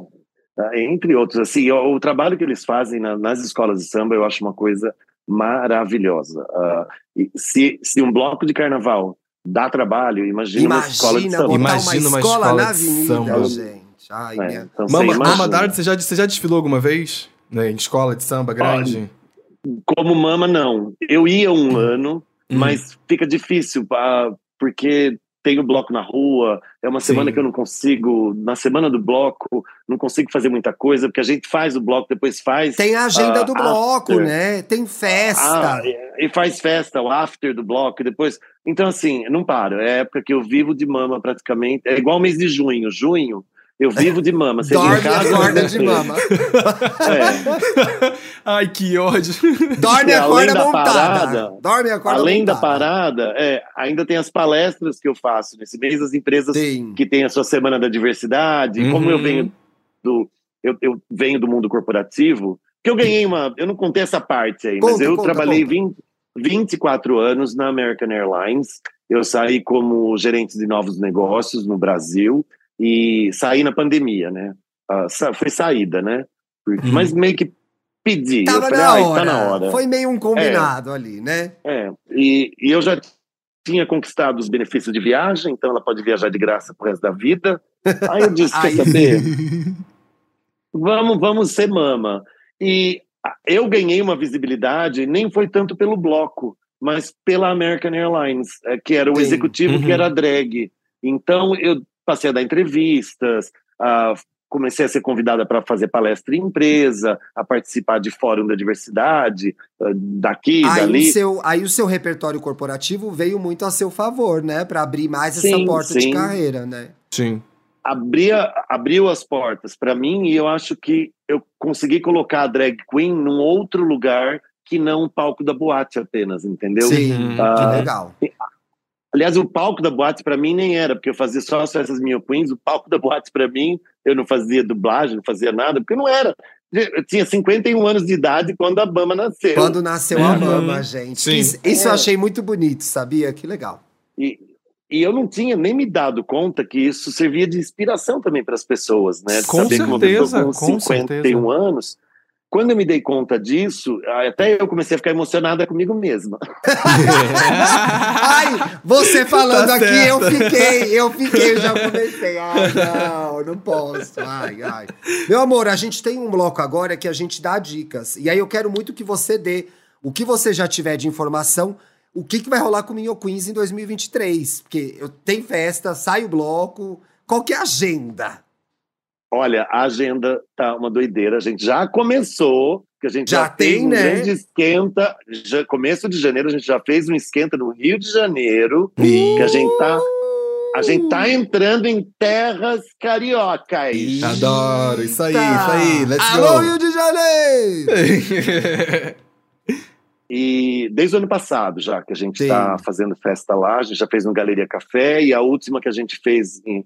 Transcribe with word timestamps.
Entre 0.75 1.15
outros, 1.15 1.39
assim, 1.39 1.69
o, 1.71 1.93
o 1.95 1.99
trabalho 1.99 2.37
que 2.37 2.43
eles 2.43 2.65
fazem 2.65 2.99
na- 2.99 3.17
nas 3.17 3.39
escolas 3.39 3.79
de 3.79 3.85
samba 3.85 4.15
eu 4.15 4.25
acho 4.25 4.43
uma 4.43 4.53
coisa 4.53 4.93
maravilhosa. 5.27 6.45
Ah, 6.53 6.87
e 7.15 7.29
se, 7.35 7.79
se 7.83 8.01
um 8.01 8.11
bloco 8.11 8.45
de 8.45 8.53
carnaval 8.53 9.17
dá 9.45 9.69
trabalho, 9.69 10.25
imagina, 10.25 10.65
uma 10.75 10.87
escola 10.87 11.19
de 11.21 11.27
Imagina 11.27 11.37
samba. 11.43 11.53
Imagina 11.55 11.99
uma 12.01 12.09
uma 12.09 12.19
escola, 12.19 12.45
escola 12.47 12.63
na 12.63 12.71
de 12.73 12.87
avenida, 12.89 13.07
samba. 13.15 13.43
gente. 13.45 14.07
Ai, 14.09 14.37
É, 14.39 14.47
minha... 14.47 14.61
então, 14.73 14.85
Mama, 14.89 15.03
imagina. 15.05 15.29
Mama 15.29 15.47
Dardo, 15.47 15.73
você 15.75 15.83
já, 15.83 15.95
você 15.97 16.15
já 16.15 16.25
desfilou 16.25 16.57
alguma 16.57 16.79
vez? 16.79 17.29
Né, 17.51 17.71
em 17.71 17.75
escola 17.75 18.15
de 18.15 18.23
samba 18.23 18.53
grande? 18.53 19.09
Como 19.85 20.15
mama, 20.15 20.47
não. 20.47 20.93
Eu 21.07 21.27
ia 21.27 21.51
um 21.51 21.75
ano, 21.77 22.23
Hum. 22.49 22.57
mas 22.57 22.97
fica 23.07 23.27
difícil, 23.27 23.85
ah, 23.91 24.31
porque 24.59 25.17
tem 25.41 25.57
o 25.57 25.63
bloco 25.63 25.93
na 25.93 26.01
rua, 26.01 26.61
é 26.83 26.89
uma 26.89 26.99
semana 26.99 27.29
Sim. 27.29 27.33
que 27.33 27.39
eu 27.39 27.43
não 27.43 27.51
consigo, 27.51 28.33
na 28.35 28.55
semana 28.55 28.89
do 28.89 28.99
bloco, 28.99 29.63
não 29.87 29.97
consigo 29.97 30.29
fazer 30.31 30.49
muita 30.49 30.73
coisa, 30.73 31.07
porque 31.07 31.21
a 31.21 31.23
gente 31.23 31.47
faz 31.47 31.75
o 31.77 31.81
bloco, 31.81 32.09
depois 32.09 32.41
faz. 32.41 32.75
Tem 32.75 32.93
a 32.93 33.05
agenda 33.05 33.39
Ah, 33.39 33.43
do 33.43 33.53
bloco, 33.53 34.11
after. 34.13 34.25
né? 34.25 34.61
Tem 34.63 34.85
festa. 34.85 35.75
Ah, 35.77 35.81
e 35.83 36.25
e 36.25 36.29
faz 36.29 36.59
festa, 36.59 37.01
o 37.01 37.09
after 37.09 37.53
do 37.55 37.63
bloco, 37.63 38.03
depois. 38.03 38.37
Então, 38.65 38.87
assim, 38.87 39.23
não 39.29 39.41
paro. 39.43 39.79
É 39.79 39.91
a 39.91 39.97
época 39.99 40.21
que 40.21 40.33
eu 40.33 40.43
vivo 40.43 40.75
de 40.75 40.85
mama 40.85 41.21
praticamente. 41.21 41.83
É 41.87 41.97
igual 41.97 42.17
o 42.17 42.19
mês 42.19 42.37
de 42.37 42.49
junho. 42.49 42.91
Junho, 42.91 43.43
eu 43.79 43.89
vivo 43.91 44.21
de 44.21 44.31
mama. 44.31 44.63
Seja 44.63 44.79
Dorme 44.79 45.01
casa, 45.01 45.33
acorda 45.35 45.65
de 45.65 45.79
mama. 45.79 46.15
É. 46.17 48.13
Ai, 48.45 48.67
que 48.67 48.97
ódio. 48.97 49.33
Dorme 49.79 50.11
e 50.11 50.13
acorda 50.15 50.53
da 50.53 50.65
montada. 50.65 50.91
parada- 50.93 51.53
Dorme 51.61 51.89
e 51.89 51.91
acorda 51.91 52.19
Além 52.19 52.43
da 52.45 52.55
montada. 52.55 52.79
parada, 52.79 53.33
é, 53.37 53.63
ainda 53.77 54.05
tem 54.05 54.17
as 54.17 54.29
palestras 54.29 54.99
que 54.99 55.07
eu 55.07 55.15
faço 55.15 55.57
nesse 55.57 55.77
mês, 55.77 56.01
as 56.01 56.13
empresas 56.13 56.53
Tem. 56.53 56.93
que 56.93 57.05
têm 57.05 57.23
a 57.23 57.29
sua 57.29 57.43
semana 57.43 57.79
da 57.79 57.87
diversidade. 57.87 58.81
Uhum. 58.81 58.91
Como 58.91 59.09
eu 59.09 59.19
venho 59.19 59.51
do. 60.03 60.29
Eu, 60.61 60.75
eu 60.81 61.01
venho 61.09 61.39
do 61.39 61.47
mundo 61.47 61.69
corporativo, 61.69 62.59
que 62.83 62.89
eu 62.89 62.95
ganhei 62.95 63.25
uma. 63.25 63.53
Eu 63.57 63.65
não 63.65 63.75
contei 63.75 64.03
essa 64.03 64.19
parte 64.19 64.67
aí, 64.67 64.79
mas 64.81 64.91
Conta, 64.91 65.03
eu 65.05 65.15
conta, 65.15 65.23
trabalhei 65.23 65.61
conta. 65.61 65.69
20, 65.69 65.95
24 66.37 67.17
anos 67.17 67.55
na 67.55 67.67
American 67.69 68.09
Airlines. 68.11 68.81
Eu 69.09 69.23
saí 69.23 69.61
como 69.63 70.15
gerente 70.17 70.57
de 70.57 70.67
novos 70.67 70.99
negócios 70.99 71.65
no 71.65 71.77
Brasil 71.77 72.45
e 72.79 73.29
saí 73.33 73.63
na 73.63 73.71
pandemia, 73.71 74.31
né? 74.31 74.53
Sa- 75.09 75.33
foi 75.33 75.49
saída, 75.49 76.01
né? 76.01 76.25
Porque- 76.65 76.87
Uhum. 76.87 76.93
Mas 76.93 77.11
meio 77.13 77.35
que 77.35 77.51
pedi. 78.03 78.45
Tava 78.45 78.57
eu 78.57 78.61
falei, 78.63 78.79
na 78.79 78.91
"Ai, 78.93 79.01
hora. 79.01 79.19
tá 79.19 79.25
na 79.25 79.51
hora. 79.51 79.71
Foi 79.71 79.85
meio 79.85 80.09
um 80.09 80.17
combinado 80.17 80.91
ali, 80.91 81.19
né? 81.21 81.53
É, 81.63 81.91
e, 82.11 82.51
e 82.59 82.71
eu 82.71 82.81
já 82.81 82.99
tinha 83.65 83.85
conquistado 83.85 84.39
os 84.39 84.49
benefícios 84.49 84.91
de 84.93 84.99
viagem, 84.99 85.53
então 85.53 85.69
ela 85.71 85.81
pode 85.81 86.01
viajar 86.01 86.29
de 86.29 86.39
graça 86.39 86.73
pro 86.73 86.87
resto 86.89 87.01
da 87.01 87.11
vida. 87.11 87.61
Aí 88.09 88.21
eu 88.23 88.33
disse, 88.33 88.53
quer 88.61 88.71
saber? 88.71 89.21
Vamos, 90.73 91.19
vamos 91.19 91.51
ser 91.51 91.67
mama. 91.67 92.23
E 92.61 93.01
eu 93.47 93.67
ganhei 93.67 94.01
uma 94.01 94.15
visibilidade, 94.17 95.05
nem 95.05 95.31
foi 95.31 95.47
tanto 95.47 95.75
pelo 95.75 95.97
bloco, 95.97 96.57
mas 96.79 97.13
pela 97.25 97.49
American 97.49 97.91
Airlines, 97.93 98.47
eh, 98.65 98.77
que 98.83 98.93
era 98.95 99.11
o 99.11 99.15
Sim. 99.15 99.21
executivo 99.23 99.73
Uhum. 99.75 99.81
que 99.81 99.91
era 99.91 100.09
drag. 100.09 100.71
Então 101.03 101.55
eu 101.55 101.81
passei 102.09 102.31
a 102.31 102.33
dar 102.33 102.41
entrevistas, 102.41 103.51
ah, 103.79 104.15
comecei 104.49 104.83
a 104.83 104.89
ser 104.89 105.01
convidada 105.01 105.45
para 105.45 105.61
fazer 105.61 105.89
palestra 105.89 106.35
em 106.35 106.39
empresa, 106.39 107.19
a 107.35 107.43
participar 107.43 107.99
de 107.99 108.09
fórum 108.09 108.47
da 108.47 108.55
diversidade, 108.55 109.55
ah, 109.79 109.91
daqui, 109.95 110.65
Aí 110.65 110.79
dali. 110.81 111.07
o, 111.09 111.13
seu, 111.13 111.41
aí 111.43 111.61
o 111.61 111.69
seu 111.69 111.85
repertório 111.85 112.39
corporativo 112.41 113.11
veio 113.11 113.37
muito 113.37 113.63
a 113.63 113.69
seu 113.69 113.91
favor, 113.91 114.41
né? 114.41 114.65
Pra 114.65 114.81
abrir 114.81 115.07
mais 115.07 115.37
essa 115.37 115.55
Sim, 115.55 115.65
porta 115.65 115.93
de 115.93 116.01
sim. 116.01 116.11
carreira, 116.11 116.65
né? 116.65 116.89
Sim. 117.11 117.41
abria, 117.83 118.51
abriu 118.69 119.07
as 119.07 119.23
portas 119.23 119.75
para 119.75 119.93
mim 119.95 120.27
e 120.27 120.35
eu 120.35 120.47
acho 120.47 120.75
que 120.75 121.11
eu 121.27 121.41
consegui 121.59 121.99
colocar 121.99 122.41
a 122.43 122.47
drag 122.47 122.77
queen 122.91 123.13
num 123.13 123.39
outro 123.39 123.83
lugar 123.83 124.41
que 124.65 124.77
não 124.77 125.03
o 125.05 125.09
palco 125.09 125.43
da 125.43 125.53
boate 125.53 125.97
apenas, 125.97 126.43
entendeu? 126.45 126.87
Sim, 126.87 127.11
Uhum. 127.13 127.35
que 127.35 127.41
Ah, 127.41 127.71
legal. 127.77 128.15
Aliás, 129.13 129.35
o 129.37 129.45
palco 129.45 129.81
da 129.81 129.89
boate 129.89 130.23
para 130.23 130.37
mim 130.37 130.53
nem 130.53 130.77
era, 130.77 130.95
porque 130.95 131.09
eu 131.09 131.15
fazia 131.15 131.41
só 131.41 131.61
as 131.61 131.71
festas 131.71 131.99
Minha 131.99 132.21
Queens, 132.21 132.51
o 132.51 132.57
palco 132.57 132.89
da 132.89 132.97
boate 132.97 133.31
para 133.31 133.47
mim, 133.47 133.79
eu 134.05 134.15
não 134.15 134.25
fazia 134.25 134.63
dublagem, 134.63 135.15
não 135.15 135.23
fazia 135.25 135.51
nada, 135.51 135.79
porque 135.81 135.95
não 135.95 136.07
era. 136.07 136.35
Eu 136.71 137.03
tinha 137.03 137.25
51 137.25 137.87
anos 137.87 138.05
de 138.05 138.13
idade 138.13 138.55
quando 138.55 138.77
a 138.77 138.85
Bama 138.85 139.15
nasceu. 139.15 139.55
Quando 139.55 139.81
nasceu 139.81 140.23
a 140.23 140.33
Uhum. 140.33 140.39
mama, 140.39 140.83
gente. 140.83 141.19
Sim. 141.19 141.37
Isso, 141.37 141.57
isso 141.65 141.87
eu 141.87 141.91
É. 141.91 141.93
achei 141.95 142.15
muito 142.15 142.43
bonito, 142.43 142.83
sabia? 142.83 143.33
Que 143.33 143.47
legal. 143.47 143.81
E, 144.15 144.37
e 144.91 145.01
eu 145.01 145.11
não 145.11 145.27
tinha 145.27 145.55
nem 145.55 145.73
me 145.73 145.87
dado 145.87 146.23
conta 146.23 146.63
que 146.63 146.77
isso 146.79 147.11
servia 147.11 147.47
de 147.47 147.57
inspiração 147.57 148.21
também 148.21 148.43
para 148.43 148.53
as 148.53 148.63
pessoas, 148.63 149.23
né? 149.23 149.41
De 149.41 149.47
Com 149.47 149.63
saber 149.63 149.75
que 149.77 149.81
uma 149.81 149.99
pessoa 149.99 150.27
certeza, 150.27 150.43
com 150.43 150.51
com 150.73 150.79
51 150.79 151.49
anos. 151.49 151.97
Quando 152.49 152.71
eu 152.71 152.75
me 152.75 152.83
dei 152.83 152.99
conta 152.99 153.39
disso, 153.39 154.01
até 154.27 154.59
eu 154.59 154.67
comecei 154.67 154.95
a 154.95 154.97
ficar 154.97 155.11
emocionada 155.11 155.67
comigo 155.67 155.93
mesma. 155.93 156.39
Ai, 156.65 158.79
você 158.83 159.23
falando 159.25 159.67
Tá 159.67 159.75
aqui, 159.75 160.07
eu 160.07 160.19
certa. 160.19 160.49
fiquei, 160.49 160.99
eu 160.99 161.11
fiquei, 161.11 161.57
já 161.57 161.73
comecei. 161.79 162.37
Ai, 162.39 162.73
não, 162.73 163.43
não 163.43 163.57
posso. 163.57 164.19
Ai, 164.19 164.63
ai. 164.63 164.87
Meu 165.27 165.41
amor, 165.41 165.67
a 165.67 165.75
gente 165.75 166.01
tem 166.01 166.17
um 166.17 166.29
bloco 166.29 166.61
agora 166.61 166.97
que 166.97 167.07
a 167.07 167.13
gente 167.13 167.39
dá 167.39 167.59
dicas. 167.59 168.15
E 168.15 168.29
aí 168.29 168.39
eu 168.39 168.47
quero 168.47 168.71
muito 168.71 168.93
que 168.93 169.03
você 169.03 169.37
dê 169.37 169.67
o 170.01 170.11
que 170.11 170.25
você 170.25 170.51
já 170.51 170.67
tiver 170.67 170.97
de 170.97 171.07
informação, 171.07 171.77
o 172.15 172.23
que, 172.23 172.39
que 172.39 172.49
vai 172.49 172.59
rolar 172.59 172.81
com 172.83 172.93
o 172.93 172.95
Minho 172.95 173.15
Queens 173.15 173.47
em 173.47 173.53
2023. 173.53 174.61
Porque 174.61 174.95
eu, 174.99 175.07
tem 175.09 175.43
festa, 175.43 175.93
sai 175.93 176.25
o 176.25 176.29
bloco. 176.29 176.99
Qual 177.27 177.43
que 177.43 177.53
é 177.53 177.57
a 177.57 177.61
agenda? 177.61 178.39
Olha, 179.31 179.63
a 179.69 179.83
agenda 179.83 180.41
tá 180.55 180.75
uma 180.75 180.89
doideira. 180.89 181.37
A 181.37 181.39
gente 181.39 181.63
já 181.63 181.87
começou, 181.87 182.83
que 182.99 183.05
a 183.07 183.09
gente 183.09 183.29
Já 183.29 183.43
já, 183.43 183.55
fez 183.55 183.75
tem, 183.77 183.85
um 183.85 183.89
né? 183.89 184.01
grande 184.01 184.31
esquenta. 184.31 185.15
Já, 185.45 185.63
começo 185.65 186.09
de 186.09 186.17
janeiro, 186.19 186.49
a 186.49 186.51
gente 186.51 186.65
já 186.65 186.79
fez 186.79 187.07
um 187.07 187.13
esquenta 187.15 187.55
no 187.55 187.69
Rio 187.71 187.99
de 187.99 188.11
Janeiro. 188.11 188.91
Que 188.95 189.39
a 189.41 189.47
gente 189.47 189.77
tá, 189.77 189.99
a 190.75 190.81
gente 190.81 191.07
tá 191.09 191.29
entrando 191.29 191.85
em 191.85 192.03
terras 192.17 192.81
cariocas. 192.99 193.95
Adoro, 194.23 195.03
isso 195.03 195.21
aí, 195.21 195.35
Eita! 195.35 195.55
isso 195.55 195.71
aí, 195.71 196.05
let's 196.05 196.33
Alô, 196.33 196.53
go. 196.53 196.59
Rio 196.61 196.77
de 196.79 196.91
Janeiro! 196.91 197.91
E 200.31 200.87
desde 200.93 201.15
o 201.15 201.17
ano 201.17 201.27
passado, 201.27 201.81
já 201.81 202.03
que 202.03 202.13
a 202.13 202.15
gente 202.15 202.43
está 202.43 202.77
fazendo 202.85 203.15
festa 203.15 203.55
lá, 203.55 203.79
a 203.79 203.81
gente 203.81 203.97
já 203.97 204.05
fez 204.05 204.25
no 204.25 204.31
Galeria 204.31 204.67
Café 204.67 205.23
e 205.23 205.33
a 205.33 205.41
última 205.41 205.81
que 205.81 205.89
a 205.89 205.91
gente 205.91 206.19
fez 206.23 206.61
em- 206.67 206.85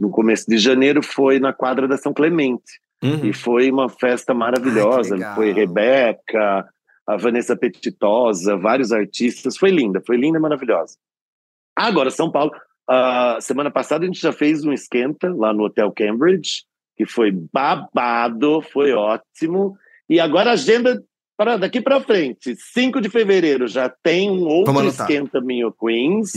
no 0.00 0.10
começo 0.10 0.46
de 0.48 0.58
janeiro 0.58 1.02
foi 1.02 1.38
na 1.38 1.52
quadra 1.52 1.86
da 1.86 1.96
São 1.96 2.12
Clemente. 2.12 2.80
Uhum. 3.02 3.26
E 3.26 3.32
foi 3.32 3.70
uma 3.70 3.88
festa 3.88 4.32
maravilhosa. 4.32 5.16
Ai, 5.16 5.34
foi 5.34 5.52
Rebeca, 5.52 6.66
a 7.06 7.16
Vanessa 7.16 7.56
Petitosa, 7.56 8.56
vários 8.56 8.92
artistas. 8.92 9.56
Foi 9.56 9.70
linda, 9.70 10.02
foi 10.04 10.16
linda 10.16 10.38
e 10.38 10.40
maravilhosa. 10.40 10.96
Agora, 11.74 12.10
São 12.10 12.30
Paulo. 12.30 12.52
ah, 12.88 13.38
semana 13.40 13.70
passada 13.70 14.04
a 14.04 14.06
gente 14.06 14.20
já 14.20 14.32
fez 14.32 14.64
um 14.64 14.72
esquenta 14.72 15.32
lá 15.34 15.52
no 15.52 15.64
Hotel 15.64 15.92
Cambridge, 15.92 16.64
que 16.96 17.04
foi 17.06 17.30
babado, 17.30 18.62
foi 18.62 18.92
ótimo. 18.92 19.76
E 20.08 20.18
agora 20.18 20.50
a 20.50 20.54
agenda 20.54 21.02
para 21.36 21.56
daqui 21.56 21.80
para 21.80 22.00
frente, 22.00 22.54
5 22.56 23.00
de 23.00 23.10
fevereiro, 23.10 23.68
já 23.68 23.88
tem 23.88 24.30
um 24.30 24.44
outro 24.46 24.86
esquenta 24.86 25.40
Minho 25.40 25.70
Queens. 25.72 26.32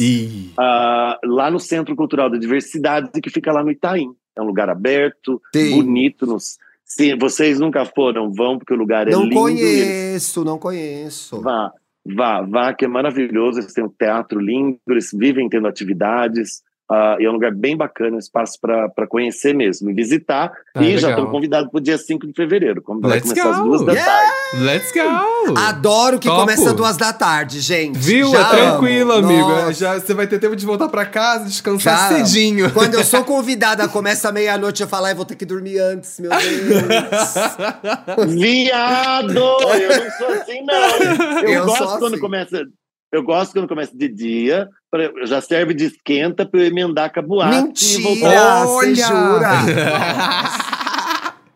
Ah, 0.58 1.18
lá 1.24 1.50
no 1.50 1.60
Centro 1.60 1.96
Cultural 1.96 2.30
da 2.30 2.38
Diversidade, 2.38 3.10
que 3.22 3.30
fica 3.30 3.52
lá 3.52 3.64
no 3.64 3.72
Itaim. 3.72 4.12
É 4.36 4.42
um 4.42 4.46
lugar 4.46 4.70
aberto, 4.70 5.42
Sim. 5.54 5.76
bonito. 5.84 6.26
Nos... 6.26 6.58
Se 6.84 7.16
vocês 7.16 7.60
nunca 7.60 7.86
foram, 7.86 8.32
vão, 8.32 8.58
porque 8.58 8.74
o 8.74 8.78
lugar 8.78 9.08
é 9.08 9.12
Não 9.12 9.24
lindo. 9.24 9.48
eles- 9.50 9.62
conheço, 9.62 10.44
não 10.44 10.58
conheço. 10.58 11.42
Vá, 11.42 11.72
vá, 12.06 12.42
vá, 12.42 12.74
que 12.74 12.86
é 12.86 12.88
maravilhoso. 12.88 13.60
Eles 13.60 13.74
têm 13.74 13.84
um 13.84 13.90
teatro 13.90 14.40
lindo, 14.40 14.80
eles 14.88 15.12
vivem 15.14 15.48
tendo 15.48 15.68
atividades. 15.68 16.62
Uh, 16.92 17.22
e 17.22 17.26
é 17.26 17.30
um 17.30 17.34
lugar 17.34 17.54
bem 17.54 17.78
bacana, 17.78 18.16
um 18.16 18.20
espaço 18.20 18.58
para 18.60 19.06
conhecer 19.08 19.54
mesmo, 19.54 19.92
e 19.92 19.94
visitar. 19.94 20.52
Ah, 20.76 20.82
e 20.84 20.98
já 20.98 21.10
legal. 21.10 21.20
estão 21.20 21.32
convidados 21.32 21.70
para 21.70 21.78
o 21.78 21.82
dia 21.82 22.00
5 22.00 22.26
de 22.26 22.34
fevereiro, 22.34 22.82
como 22.82 23.00
vai 23.00 23.12
Let's 23.12 23.30
começar 23.30 23.52
às 23.52 23.58
go! 23.60 23.64
duas 23.66 23.86
da 23.86 23.94
Yeah! 23.94 24.12
tarde. 24.12 24.64
Let's 24.64 24.92
go! 24.92 25.56
Adoro 25.60 26.18
que 26.18 26.28
Topo. 26.28 26.40
começa 26.42 26.74
duas 26.74 26.98
da 26.98 27.14
tarde, 27.14 27.60
gente. 27.60 27.96
Viu? 28.00 28.32
Já 28.32 28.40
é 28.40 28.50
tranquilo, 28.50 29.12
amo. 29.12 29.28
amigo. 29.30 29.48
Nossa. 29.50 29.74
Já, 29.74 30.00
você 30.00 30.16
vai 30.16 30.26
ter 30.26 30.40
tempo 30.40 30.56
de 30.56 30.66
voltar 30.66 30.90
pra 30.90 31.06
casa, 31.06 31.46
descansar 31.46 32.10
Já. 32.12 32.18
cedinho. 32.26 32.72
Quando 32.74 32.96
eu 32.96 33.04
sou 33.04 33.24
convidada, 33.30 33.88
começa 33.88 34.32
meia-noite, 34.32 34.82
eu 34.82 34.88
falo, 34.88 35.06
ai, 35.06 35.14
vou 35.14 35.26
ter 35.26 35.36
que 35.36 35.46
dormir 35.46 35.78
antes, 35.78 36.20
meu 36.20 36.32
Deus. 38.18 38.34
Viado! 38.34 39.38
Eu 39.38 40.04
não 40.04 40.12
sou 40.18 40.28
assim, 40.30 40.62
não. 40.66 41.40
Eu, 41.44 41.50
Eu 41.50 41.66
gosto 41.66 42.00
quando 42.00 42.14
assim. 42.14 42.20
começa. 42.20 42.66
Eu 43.12 43.24
gosto 43.24 43.54
quando 43.54 43.68
começa 43.68 43.96
de 43.96 44.08
dia, 44.08 44.68
pra- 44.90 45.26
já 45.26 45.42
serve 45.42 45.74
de 45.74 45.86
esquenta 45.86 46.46
para 46.46 46.60
eu 46.60 46.66
emendar 46.66 47.12
com 47.14 47.20
a 47.20 47.24
boate 47.24 47.62
Mentira, 47.98 48.66
Olha! 48.68 48.96
jura? 48.96 49.50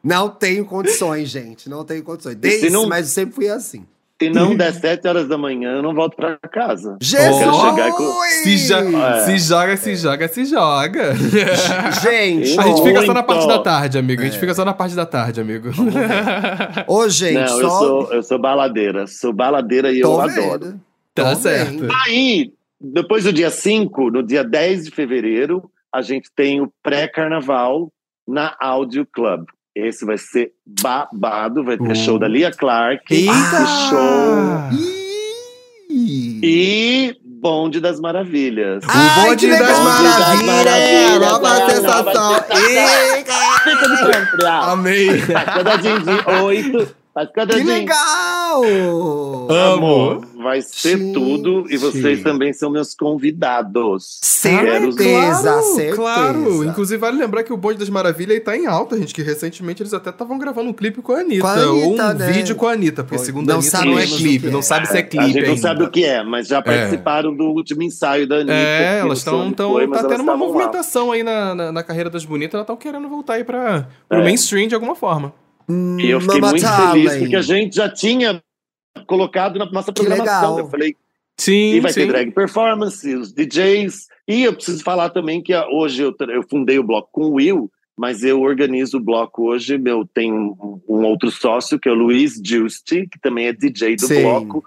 Não 0.03 0.29
tenho 0.29 0.65
condições, 0.65 1.29
gente. 1.29 1.69
Não 1.69 1.85
tenho 1.85 2.03
condições. 2.03 2.35
Desde, 2.35 2.69
não- 2.69 2.87
mas 2.87 3.07
eu 3.07 3.13
sempre 3.13 3.35
fui 3.35 3.47
assim. 3.49 3.85
Se 4.21 4.29
não 4.29 4.55
der 4.55 4.73
sete 4.73 5.05
horas 5.07 5.27
da 5.27 5.37
manhã, 5.37 5.71
eu 5.77 5.81
não 5.83 5.93
volto 5.93 6.15
para 6.15 6.37
casa. 6.49 6.97
Jesus! 7.01 7.43
com- 7.97 8.21
Se, 8.43 8.67
jo- 8.67 8.97
É. 9.01 9.25
se 9.25 9.37
joga, 9.39 9.75
se 9.77 9.95
joga, 9.97 10.27
se 10.29 10.45
joga. 10.45 11.13
Gente, 12.01 12.57
A 12.57 12.63
gente 12.63 12.83
fica 12.83 13.05
só 13.05 13.13
na 13.13 13.23
parte 13.23 13.47
da 13.47 13.59
tarde, 13.59 13.97
amigo. 13.97 14.21
A 14.21 14.25
gente 14.25 14.39
fica 14.39 14.53
só 14.53 14.63
na 14.63 14.73
parte 14.73 14.95
da 14.95 15.05
tarde, 15.05 15.41
amigo. 15.41 15.69
Ô, 16.87 17.09
gente, 17.09 17.33
não, 17.39 17.47
só... 17.47 17.55
eu 17.61 17.69
sou, 17.69 18.13
eu 18.13 18.23
sou 18.23 18.39
baladeira. 18.39 19.07
Sou 19.07 19.33
baladeira 19.33 19.91
e 19.91 19.99
Tô 20.01 20.21
eu 20.21 20.27
vendo. 20.29 20.39
adoro. 20.53 20.79
Tá 21.13 21.29
Tô 21.31 21.35
certo. 21.41 21.71
vendo. 21.71 21.89
Aí, 22.05 22.51
depois 22.83 23.23
do 23.23 23.31
dia 23.33 23.49
5, 23.49 24.11
no 24.11 24.21
dia 24.23 24.43
10 24.43 24.85
de 24.85 24.91
fevereiro, 24.91 25.63
a 25.93 26.01
gente 26.01 26.29
tem 26.35 26.61
o 26.61 26.71
pré-carnaval 26.83 27.91
na 28.27 28.55
Audio 28.59 29.05
Club. 29.05 29.45
Esse 29.75 30.05
vai 30.05 30.17
ser 30.17 30.51
babado, 30.65 31.63
vai 31.63 31.77
ter 31.77 31.91
Uh. 31.91 31.95
show 31.95 32.19
da 32.19 32.27
Lia 32.27 32.51
Clark. 32.51 33.03
Eita! 33.13 33.65
show. 33.89 34.77
Ih! 35.89 36.39
E 36.43 37.15
Bonde 37.23 37.79
das 37.81 37.99
Maravilhas. 37.99 38.83
Ai, 38.87 39.25
O 39.25 39.29
bonde 39.29 39.49
das 39.49 39.59
das 39.59 39.79
maravilhas. 39.79 40.45
Maravilhas, 40.45 41.19
Nova 41.19 41.57
é, 41.59 41.69
sensação. 41.69 42.33
Fica 43.63 43.87
no 43.89 43.97
sempre. 43.97 44.45
Amei. 44.45 45.17
Faz 45.19 45.45
quadradinho 45.53 45.99
de 46.01 46.29
oito. 46.43 46.95
Faz 47.13 47.27
Que 47.27 47.33
quadradinho. 47.33 47.67
legal! 47.67 48.61
Amor, 49.73 50.25
vai 50.43 50.61
ser 50.61 50.97
Gente. 50.97 51.13
tudo 51.13 51.65
e 51.69 51.77
vocês 51.77 52.21
também 52.21 52.53
são 52.53 52.69
meus 52.69 52.93
convidados. 52.93 54.19
Certeza, 54.21 55.43
claro, 55.43 55.63
certeza. 55.63 55.95
claro. 55.95 56.63
Inclusive, 56.65 56.99
vale 56.99 57.17
lembrar 57.17 57.43
que 57.43 57.53
o 57.53 57.57
Bonde 57.57 57.79
das 57.79 57.89
Maravilhas 57.89 58.35
aí 58.35 58.39
tá 58.39 58.55
em 58.55 58.65
alta, 58.67 58.97
gente. 58.97 59.13
Que 59.13 59.21
recentemente 59.23 59.81
eles 59.81 59.93
até 59.93 60.09
estavam 60.09 60.37
gravando 60.37 60.69
um 60.69 60.73
clipe 60.73 61.01
com 61.01 61.13
a 61.13 61.19
Anitta. 61.19 61.41
Com 61.41 61.47
a 61.47 61.53
Anitta, 61.53 61.69
ou 61.85 61.93
um 61.93 62.13
né? 62.13 62.31
vídeo 62.31 62.55
com 62.55 62.67
a 62.67 62.73
Anitta. 62.73 63.03
Porque 63.03 63.17
segundo 63.23 63.47
Não 63.47 63.55
a 63.55 63.57
Anitta 63.59 63.85
não 63.85 63.97
é 63.99 64.03
o 64.03 64.07
clipe. 64.07 64.45
que 64.47 64.51
Não 64.51 64.59
é. 64.59 64.61
sabe 64.61 64.87
se 64.87 64.97
é 64.97 65.01
clipe 65.03 65.23
a 65.23 65.27
gente 65.27 65.41
não 65.41 65.49
ainda. 65.49 65.61
sabe 65.61 65.83
o 65.83 65.89
que 65.89 66.03
é, 66.05 66.23
mas 66.23 66.47
já 66.47 66.61
participaram 66.61 67.35
do 67.35 67.45
último 67.45 67.81
ensaio 67.81 68.27
da 68.27 68.35
Anitta. 68.35 68.53
É, 68.53 68.99
elas 68.99 69.23
não 69.25 69.49
estão. 69.49 69.87
mas 69.87 70.01
Tá 70.01 70.07
tendo 70.09 70.21
uma 70.21 70.33
estavam 70.33 70.47
lá. 70.47 70.53
movimentação 70.53 71.11
aí 71.11 71.23
na, 71.23 71.55
na, 71.55 71.71
na 71.71 71.83
carreira 71.83 72.09
das 72.09 72.25
bonitas. 72.25 72.53
Elas 72.53 72.63
estão 72.65 72.75
querendo 72.75 73.07
voltar 73.07 73.35
aí 73.35 73.43
pra, 73.43 73.87
pro 74.09 74.19
É. 74.19 74.23
mainstream 74.23 74.67
de 74.67 74.75
alguma 74.75 74.95
forma. 74.95 75.33
E 75.69 76.09
eu 76.09 76.19
fiquei 76.19 76.41
Mama 76.41 76.51
muito 76.51 76.63
Talent. 76.65 76.91
feliz 76.91 77.15
porque 77.17 77.35
a 77.37 77.41
gente 77.41 77.75
já 77.77 77.87
tinha 77.87 78.41
colocado 79.07 79.59
na 79.59 79.65
nossa 79.71 79.91
programação. 79.91 80.59
Eu 80.59 80.67
falei, 80.67 80.95
Sim, 81.37 81.73
e 81.75 81.79
vai 81.79 81.91
sim. 81.91 82.01
ter 82.01 82.07
drag 82.07 82.31
performance, 82.31 83.15
os 83.15 83.33
DJs. 83.33 84.07
E 84.27 84.43
eu 84.43 84.53
preciso 84.53 84.83
falar 84.83 85.09
também 85.09 85.41
que 85.41 85.53
hoje 85.55 86.03
eu, 86.03 86.15
eu 86.29 86.43
fundei 86.43 86.79
o 86.79 86.83
bloco 86.83 87.09
com 87.11 87.23
o 87.23 87.33
Will, 87.33 87.71
mas 87.97 88.23
eu 88.23 88.41
organizo 88.41 88.97
o 88.97 89.03
bloco 89.03 89.49
hoje. 89.49 89.77
Meu, 89.77 90.05
tem 90.05 90.31
um, 90.31 90.81
um 90.87 91.03
outro 91.03 91.29
sócio, 91.31 91.79
que 91.79 91.89
é 91.89 91.91
o 91.91 91.95
Luiz 91.95 92.39
Giusti, 92.43 93.07
que 93.07 93.19
também 93.19 93.47
é 93.47 93.53
DJ 93.53 93.95
do 93.95 94.07
Sim. 94.07 94.21
bloco. 94.21 94.63